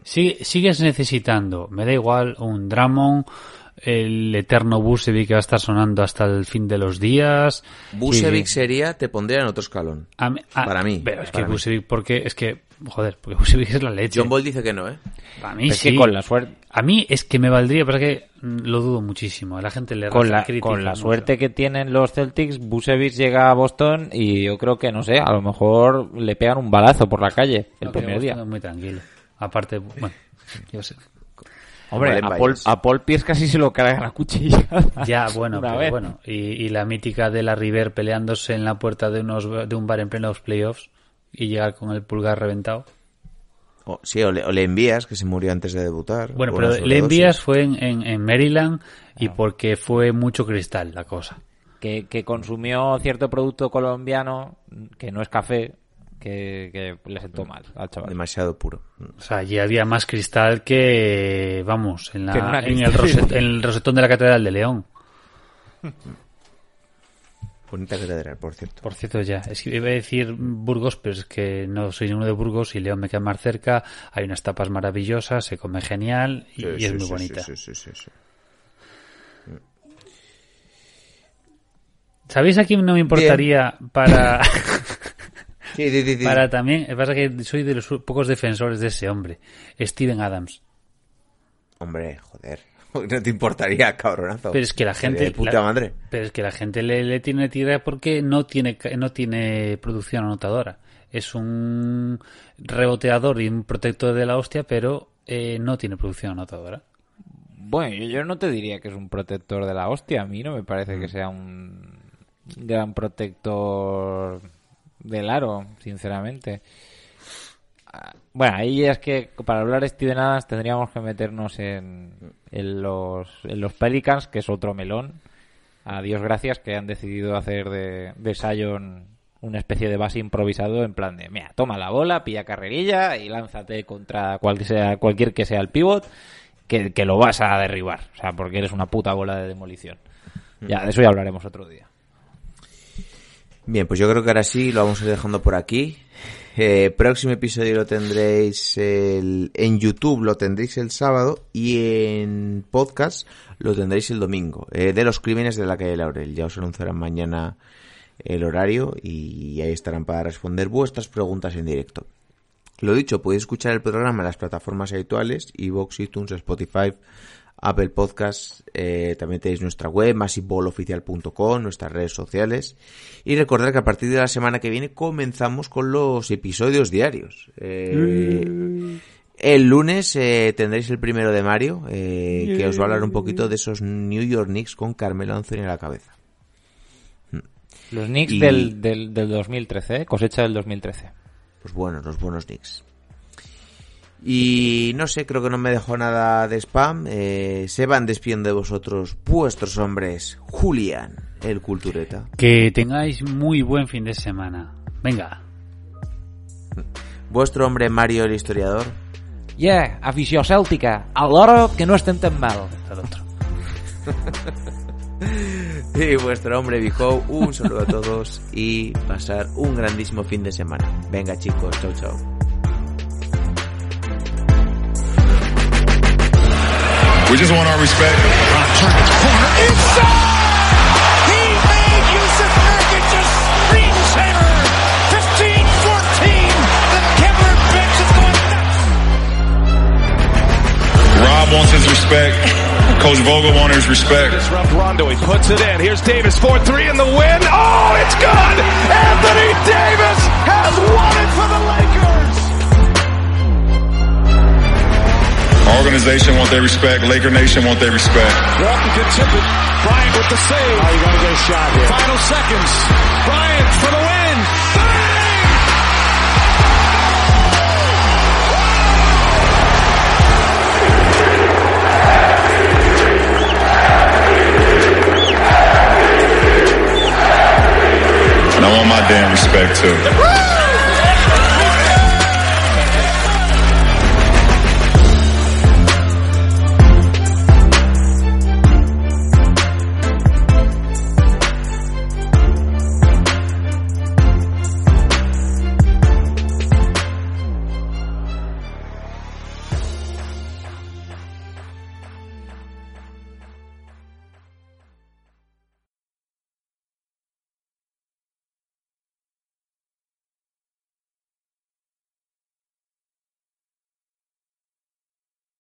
Sí- 0.04 0.38
sigues 0.42 0.80
necesitando, 0.82 1.68
me 1.70 1.86
da 1.86 1.94
igual, 1.94 2.36
un 2.40 2.68
Dramon, 2.70 3.26
el 3.78 4.34
eterno 4.36 4.82
Busevic 4.82 5.28
que 5.28 5.34
va 5.34 5.40
a 5.40 5.42
estar 5.42 5.60
sonando 5.60 6.02
hasta 6.02 6.24
el 6.26 6.46
fin 6.46 6.68
de 6.68 6.78
los 6.78 7.00
días. 7.00 7.64
Busevic 7.94 8.46
sería, 8.48 8.98
te 8.98 9.10
pondría 9.10 9.42
en 9.42 9.48
otro 9.48 9.62
escalón. 9.62 10.08
A 10.18 10.30
mí- 10.30 10.42
a- 10.54 10.66
para 10.66 10.82
mí, 10.84 11.02
Pero 11.04 11.24
es 11.24 11.32
que. 11.32 11.44
Busevic, 11.44 11.86
porque 11.86 12.24
es 12.26 12.34
que, 12.36 12.62
joder, 12.88 13.18
porque 13.20 13.38
Busevic 13.38 13.70
es 13.72 13.84
la 13.84 13.92
leche. 13.92 14.20
John 14.22 14.30
Ball 14.30 14.44
dice 14.44 14.64
que 14.64 14.72
no, 14.72 14.88
¿eh? 14.88 14.98
Para 15.42 15.56
mí 15.56 15.68
es 15.70 15.78
sí. 15.78 15.90
que 15.92 15.96
con 15.98 16.14
la 16.14 16.22
suerte 16.22 16.56
A 16.70 16.82
mí 16.82 17.06
es 17.10 17.26
que 17.26 17.38
me 17.40 17.50
valdría, 17.50 17.86
pero 17.86 17.98
es 17.98 18.04
que 18.04 18.28
mm, 18.42 18.58
lo 18.66 18.80
dudo 18.80 19.02
muchísimo. 19.02 19.58
A 19.58 19.62
la 19.62 19.70
gente 19.72 19.94
le 19.96 20.08
con 20.10 20.30
la, 20.30 20.44
crítica 20.46 20.70
con 20.70 20.84
la 20.86 20.92
mucho. 20.92 21.02
suerte 21.02 21.38
que 21.38 21.50
tienen 21.50 21.92
los 21.92 22.14
Celtics, 22.14 22.58
Busevich 22.60 23.14
llega 23.16 23.52
a 23.52 23.54
Boston 23.54 24.10
y 24.14 24.44
yo 24.44 24.58
creo 24.58 24.78
que, 24.78 24.92
no 24.94 25.04
sé, 25.04 25.20
a 25.20 25.32
lo 25.34 25.42
mejor 25.42 26.18
le 26.18 26.36
pegan 26.38 26.58
un 26.60 26.72
balazo 26.72 27.08
por 27.10 27.22
la 27.22 27.32
calle 27.32 27.72
el 27.82 27.88
No, 27.88 27.92
primer 27.92 28.20
día. 28.22 28.36
Muy 28.46 28.60
tranquilo. 28.62 29.02
Aparte, 29.38 29.78
bueno, 29.80 30.12
yo 30.72 30.82
sé. 30.84 30.96
Hombre, 31.92 32.20
a 32.22 32.30
Paul, 32.30 32.56
a 32.66 32.82
Paul 32.82 33.02
Pierce 33.02 33.26
casi 33.26 33.48
se 33.48 33.58
lo 33.58 33.72
cargan 33.72 34.04
a 34.04 34.12
cuchillada. 34.12 34.66
Ya, 35.06 35.28
bueno, 35.36 35.62
pero 35.62 35.78
vez. 35.78 35.92
bueno. 35.92 36.20
Y, 36.26 36.34
y 36.34 36.70
la 36.70 36.84
mítica 36.86 37.30
de 37.30 37.44
la 37.44 37.56
River 37.56 37.94
peleándose 37.94 38.54
en 38.54 38.66
la 38.66 38.80
puerta 38.80 39.10
de, 39.12 39.22
unos, 39.22 39.70
de 39.70 39.76
un 39.76 39.86
bar 39.86 40.00
en 40.00 40.10
plenos 40.10 40.40
playoffs 40.40 40.90
y 41.32 41.48
llegar 41.48 41.76
con 41.76 41.92
el 41.92 42.02
pulgar 42.02 42.40
reventado. 42.40 42.86
O, 43.86 44.00
sí, 44.02 44.24
o 44.24 44.32
le, 44.32 44.44
o 44.44 44.52
le 44.52 44.64
envías, 44.64 45.06
que 45.06 45.16
se 45.16 45.26
murió 45.26 45.52
antes 45.52 45.74
de 45.74 45.84
debutar. 45.84 46.34
Bueno, 46.34 46.54
pero 46.56 46.72
le 46.76 46.98
envías 46.98 47.40
fue 47.40 47.62
en, 47.62 47.76
en, 47.84 48.02
en 48.02 48.22
Maryland 48.26 48.82
y 49.20 49.30
porque 49.30 49.76
fue 49.76 50.12
mucho 50.12 50.46
cristal 50.48 50.92
la 50.96 51.04
cosa. 51.04 51.38
que, 51.80 52.08
que 52.08 52.24
consumió 52.26 52.98
cierto 52.98 53.30
producto 53.30 53.70
colombiano 53.70 54.58
que 54.98 55.12
no 55.12 55.22
es 55.22 55.30
café, 55.30 55.76
que, 56.20 56.70
que 57.04 57.10
le 57.12 57.20
sentó 57.22 57.46
mal 57.46 57.64
al 57.76 57.90
chaval. 57.90 58.10
Demasiado 58.10 58.58
puro. 58.58 58.82
O 59.18 59.22
sea, 59.22 59.38
allí 59.38 59.60
había 59.60 59.86
más 59.86 60.06
cristal 60.06 60.64
que, 60.64 61.64
vamos, 61.66 62.12
en, 62.16 62.26
la- 62.26 62.34
Que 62.34 62.40
en 62.40 62.46
una 62.46 62.60
en 62.60 62.80
el, 62.80 62.92
cristalera. 62.94 63.28
roset- 63.28 63.32
en 63.38 63.44
el 63.44 63.64
rosetón 63.64 63.96
de 63.96 64.02
la 64.02 64.08
Catedral 64.10 64.44
de 64.44 64.52
León. 64.52 64.86
Bonita 67.72 67.98
catedral, 67.98 68.38
por 68.38 68.54
cierto. 68.54 68.82
Por 68.84 68.94
cierto, 68.94 69.22
ya, 69.22 69.40
es 69.40 69.62
que 69.64 69.76
iba 69.76 69.88
a 69.88 69.92
decir 69.92 70.34
Burgos, 70.38 70.96
pero 70.98 71.14
es 71.14 71.26
que 71.26 71.66
no 71.68 71.92
soy 71.92 72.08
ninguno 72.08 72.26
de 72.28 72.32
Burgos 72.32 72.76
y 72.76 72.80
León 72.80 73.00
me 73.00 73.10
queda 73.10 73.20
más 73.20 73.42
cerca. 73.42 73.84
Hay 74.12 74.24
unas 74.24 74.44
tapas 74.44 74.70
maravillosas, 74.70 75.44
se 75.44 75.58
come 75.58 75.82
genial 75.82 76.48
y, 76.56 76.62
Sí, 76.62 76.68
y 76.78 76.86
es 76.86 76.92
sí, 76.92 76.98
muy 76.98 77.06
sí, 77.06 77.12
bonita. 77.12 77.42
sí, 77.42 77.56
sí, 77.58 77.76
sí, 77.76 77.90
sí. 77.94 78.12
¿Sabéis 82.28 82.58
a 82.58 82.66
quién 82.66 82.86
no 82.86 82.94
me 82.94 83.00
importaría 83.00 83.78
para, 83.92 84.42
Sí, 85.76 85.90
sí, 85.90 86.02
sí, 86.04 86.18
sí. 86.18 86.24
para 86.24 86.50
también? 86.50 86.86
Pasa 86.96 87.14
que 87.14 87.44
soy 87.44 87.64
de 87.64 87.76
los 87.76 87.88
pocos 87.88 88.28
defensores 88.28 88.80
de 88.80 88.88
ese 88.88 89.10
hombre, 89.10 89.40
Steven 89.80 90.22
Adams. 90.22 90.62
Hombre, 91.80 92.18
joder. 92.18 92.60
No 92.96 93.22
te 93.22 93.30
importaría, 93.30 93.98
cabronazo. 93.98 94.54
Pero 94.54 94.64
es 94.64 94.74
que 94.74 94.86
la 94.86 94.94
gente. 94.94 95.26
De 95.26 95.32
puta 95.32 95.52
la- 95.52 95.62
madre. 95.64 95.92
Pero 96.10 96.24
es 96.28 96.32
que 96.32 96.42
la 96.42 96.52
gente 96.52 96.82
le, 96.82 97.04
le 97.04 97.20
tiene 97.20 97.50
tira 97.50 97.84
porque 97.84 98.22
no 98.22 98.46
tiene, 98.46 98.78
no 98.98 99.12
tiene 99.12 99.78
producción 99.82 100.24
anotadora. 100.24 100.80
Es 101.12 101.36
un 101.36 102.20
reboteador 102.58 103.42
y 103.42 103.50
un 103.50 103.66
protector 103.66 104.14
de 104.14 104.26
la 104.26 104.38
hostia, 104.38 104.64
pero 104.64 105.10
eh, 105.28 105.58
no 105.60 105.78
tiene 105.78 105.98
producción 105.98 106.32
anotadora. 106.32 106.84
Bueno, 107.58 107.96
yo, 107.98 108.06
yo 108.06 108.24
no 108.24 108.38
te 108.38 108.50
diría 108.50 108.80
que 108.80 108.88
es 108.88 108.94
un 108.94 109.10
protector 109.10 109.66
de 109.66 109.74
la 109.74 109.90
hostia. 109.90 110.22
A 110.22 110.26
mí 110.26 110.42
no 110.42 110.56
me 110.56 110.64
parece 110.64 110.98
que 110.98 111.10
sea 111.10 111.28
un 111.28 112.00
gran 112.56 112.94
protector 112.94 114.40
del 115.06 115.30
aro, 115.30 115.66
sinceramente. 115.80 116.62
Ah, 117.92 118.14
Bueno, 118.34 118.58
ahí 118.58 118.86
es 118.86 119.00
que 119.00 119.30
para 119.46 119.62
hablar 119.62 119.82
de 119.82 119.90
Steven 119.90 120.18
Adams 120.18 120.48
tendríamos 120.48 120.90
que 120.92 121.00
meternos 121.00 121.60
en, 121.60 122.14
en 122.52 122.82
los, 122.82 123.30
en 123.44 123.62
los 123.62 123.74
Pelicans, 123.74 124.28
que 124.28 124.40
es 124.40 124.50
otro 124.50 124.74
melón. 124.74 125.22
A 125.86 126.02
Dios 126.02 126.22
gracias 126.22 126.60
que 126.60 126.76
han 126.76 126.88
decidido 126.88 127.36
hacer 127.38 127.70
de, 127.70 128.14
de 128.18 128.34
Sion 128.34 129.06
una 129.42 129.60
especie 129.60 129.88
de 129.88 129.98
base 129.98 130.18
improvisado 130.18 130.84
en 130.84 130.96
plan 130.96 131.16
de, 131.18 131.30
mira, 131.30 131.52
toma 131.54 131.78
la 131.78 131.92
bola, 131.92 132.24
pilla 132.24 132.44
carrerilla 132.44 133.16
y 133.18 133.30
lánzate 133.30 133.84
contra 133.84 134.40
cual 134.40 134.58
cualquier 135.00 135.34
que 135.36 135.46
sea 135.46 135.60
el 135.60 135.70
pivot, 135.70 136.08
que, 136.68 136.92
que 136.94 137.06
lo 137.06 137.20
vas 137.20 137.42
a 137.42 137.56
derribar. 137.60 138.00
O 138.16 138.18
sea, 138.18 138.32
porque 138.32 138.58
eres 138.58 138.72
una 138.72 138.88
puta 138.88 139.14
bola 139.14 139.38
de 139.38 139.48
demolición. 139.48 140.00
Ya, 140.62 140.84
de 140.84 140.90
eso 140.90 141.02
ya 141.04 141.10
hablaremos 141.10 141.46
otro 141.46 141.68
día. 141.68 141.88
Bien, 143.68 143.88
pues 143.88 144.00
yo 144.00 144.10
creo 144.10 144.24
que 144.24 144.30
ahora 144.30 144.44
sí 144.44 144.72
lo 144.72 144.84
vamos 144.84 145.02
a 145.02 145.06
ir 145.06 145.12
dejando 145.12 145.42
por 145.42 145.56
aquí. 145.56 145.98
Eh, 146.58 146.94
próximo 146.96 147.34
episodio 147.34 147.76
lo 147.76 147.86
tendréis 147.86 148.78
el- 148.78 149.52
en 149.54 149.80
YouTube, 149.80 150.24
lo 150.24 150.36
tendréis 150.36 150.78
el 150.78 150.92
sábado 150.92 151.46
y 151.52 151.78
en 152.22 152.64
podcast 152.70 153.28
lo 153.60 153.74
tendréis 153.76 154.12
el 154.12 154.20
domingo. 154.20 154.68
eh, 154.72 154.94
de 154.94 155.04
los 155.04 155.20
crímenes 155.20 155.56
de 155.58 155.66
la 155.66 155.78
calle 155.78 155.98
Laurel. 155.98 156.36
Ya 156.36 156.46
os 156.46 156.58
anunciarán 156.58 156.98
mañana 156.98 157.58
el 158.20 158.44
horario 158.44 158.94
y 159.02 159.60
ahí 159.62 159.72
estarán 159.72 160.06
para 160.06 160.24
responder 160.24 160.70
vuestras 160.70 161.08
preguntas 161.08 161.56
en 161.56 161.66
directo. 161.66 162.06
Lo 162.80 162.94
dicho, 162.94 163.22
podéis 163.22 163.44
escuchar 163.44 163.74
el 163.74 163.82
programa 163.82 164.22
en 164.22 164.26
las 164.28 164.38
plataformas 164.38 164.94
habituales, 164.94 165.52
iVoox, 165.58 166.00
iTunes, 166.02 166.32
Spotify, 166.32 166.94
Apple 167.62 167.90
Podcasts, 167.90 168.64
eh, 168.74 169.16
también 169.18 169.42
tenéis 169.42 169.62
nuestra 169.62 169.90
web, 169.90 170.16
masiveboloficial.com, 170.16 171.62
nuestras 171.64 171.92
redes 171.92 172.14
sociales. 172.14 172.78
Y 173.24 173.36
recordad 173.36 173.72
que 173.72 173.80
a 173.80 173.84
partir 173.84 174.10
de 174.10 174.18
la 174.18 174.28
semana 174.28 174.60
que 174.60 174.70
viene 174.70 174.94
comenzamos 174.94 175.68
con 175.70 175.92
los 175.92 176.30
episodios 176.32 176.92
diarios. 176.92 177.50
Eh, 177.58 179.00
el 179.38 179.64
lunes 179.64 180.16
eh, 180.16 180.54
tendréis 180.56 180.90
el 180.90 181.00
primero 181.00 181.32
de 181.34 181.44
Mario, 181.44 181.84
eh, 181.90 182.54
que 182.58 182.68
os 182.68 182.78
va 182.78 182.84
a 182.84 182.86
hablar 182.86 183.04
un 183.04 183.12
poquito 183.12 183.50
de 183.50 183.56
esos 183.56 183.82
New 183.82 184.24
York 184.24 184.48
Knicks 184.48 184.76
con 184.76 184.94
Carmelo 184.94 185.36
Anthony 185.36 185.60
a 185.64 185.68
la 185.68 185.78
cabeza. 185.78 186.14
Los 187.92 188.08
Knicks 188.08 188.32
Y- 188.34 188.40
del, 188.40 188.82
del, 188.82 189.14
del 189.14 189.30
2013, 189.30 189.96
¿eh? 189.98 190.06
cosecha 190.06 190.44
del 190.44 190.54
2013. 190.54 191.12
Los 191.64 191.74
buenos, 191.74 192.06
los 192.06 192.18
buenos 192.20 192.46
Knicks. 192.46 192.85
Y 194.28 194.94
no 194.96 195.06
sé, 195.06 195.28
creo 195.28 195.44
que 195.44 195.52
no 195.52 195.60
me 195.60 195.70
dejó 195.70 195.96
nada 195.98 196.48
de 196.48 196.58
spam. 196.60 197.06
Eh, 197.08 197.66
se 197.70 197.86
van 197.86 198.08
despidiendo 198.08 198.50
de 198.50 198.54
vosotros 198.54 199.16
vuestros 199.24 199.78
hombres. 199.78 200.40
Julián, 200.50 201.16
el 201.44 201.62
cultureta. 201.62 202.26
Que 202.36 202.72
tengáis 202.72 203.22
muy 203.22 203.62
buen 203.62 203.88
fin 203.88 204.04
de 204.04 204.16
semana. 204.16 204.74
Venga. 205.04 205.44
Vuestro 207.30 207.68
hombre 207.68 207.88
Mario 207.90 208.24
el 208.24 208.34
historiador. 208.34 208.86
Yeah, 209.58 210.00
afició 210.02 210.44
cèltica. 210.44 211.06
Alhora 211.14 211.70
que 211.78 211.86
no 211.86 211.94
estem 211.94 212.18
tan 212.18 212.40
mal. 212.40 212.68
El 212.90 213.00
otro. 213.06 213.24
Y 215.96 216.16
vuestro 216.18 216.60
hombre 216.60 216.80
Bijo, 216.80 217.24
un 217.30 217.54
saludo 217.54 217.82
a 217.82 217.86
todos 217.86 218.42
y 218.52 218.92
pasar 219.08 219.48
un 219.56 219.76
grandísimo 219.76 220.24
fin 220.24 220.42
de 220.42 220.52
semana. 220.52 220.86
Venga 221.12 221.38
chicos, 221.38 221.80
chau 221.80 221.94
chau. 221.94 222.35
We 227.32 227.38
just 227.38 227.52
want 227.52 227.68
our 227.68 227.80
respect. 227.82 228.16
Inside, 229.66 230.14
He 231.26 231.42
made 231.66 232.06
Yusuf 232.16 232.52
Nurkic 232.64 233.08
a 233.12 233.24
screensaver. 233.66 234.54
15-14. 235.10 236.54
The 236.94 237.02
Kevlar 237.20 237.56
bench 237.74 237.98
is 238.06 238.12
going 238.16 238.40
nuts. 238.54 238.78
Rob 241.26 241.48
wants 241.54 241.72
his 241.74 241.86
respect. 241.90 242.38
Coach 243.02 243.18
Vogel 243.26 243.54
wants 243.54 243.76
his 243.76 243.88
respect. 243.90 244.32
Disrupt 244.34 244.72
Rondo. 244.72 245.10
He 245.10 245.16
puts 245.26 245.50
it 245.50 245.60
in. 245.62 245.80
Here's 245.82 246.02
Davis. 246.02 246.38
4-3 246.40 246.90
in 246.92 246.98
the 246.98 247.06
win. 247.06 247.40
Oh, 247.50 248.02
it's 248.06 248.16
good. 248.16 248.56
Anthony 248.90 249.52
Davis 249.66 250.20
has 250.46 250.74
won 250.78 251.14
it 251.18 251.30
for 251.36 251.48
the 251.50 251.60
Lakers. 251.74 251.95
Organization 255.80 256.38
want 256.38 256.50
their 256.52 256.62
respect. 256.62 257.04
Laker 257.04 257.32
Nation 257.32 257.66
want 257.66 257.80
their 257.80 257.92
respect. 257.92 258.36
Walton 258.62 258.92
can 258.94 259.08
tip 259.14 259.30
it. 259.30 259.46
Bryant 259.86 260.16
with 260.18 260.30
the 260.30 260.38
save. 260.38 260.78
Oh, 260.82 260.90
you 260.94 261.02
gotta 261.02 261.22
get 261.22 261.32
a 261.34 261.42
shot 261.46 261.70
here. 261.74 261.88
Final 261.88 262.20
seconds. 262.22 262.72
Bryant 263.26 263.70
for 263.82 263.92
the 263.92 264.02
win. 264.02 264.38
Bang! 264.76 265.06
And 278.56 278.64
I 278.66 278.70
want 278.78 278.88
my 278.88 279.02
damn 279.08 279.32
respect 279.32 279.76
too. 279.82 280.55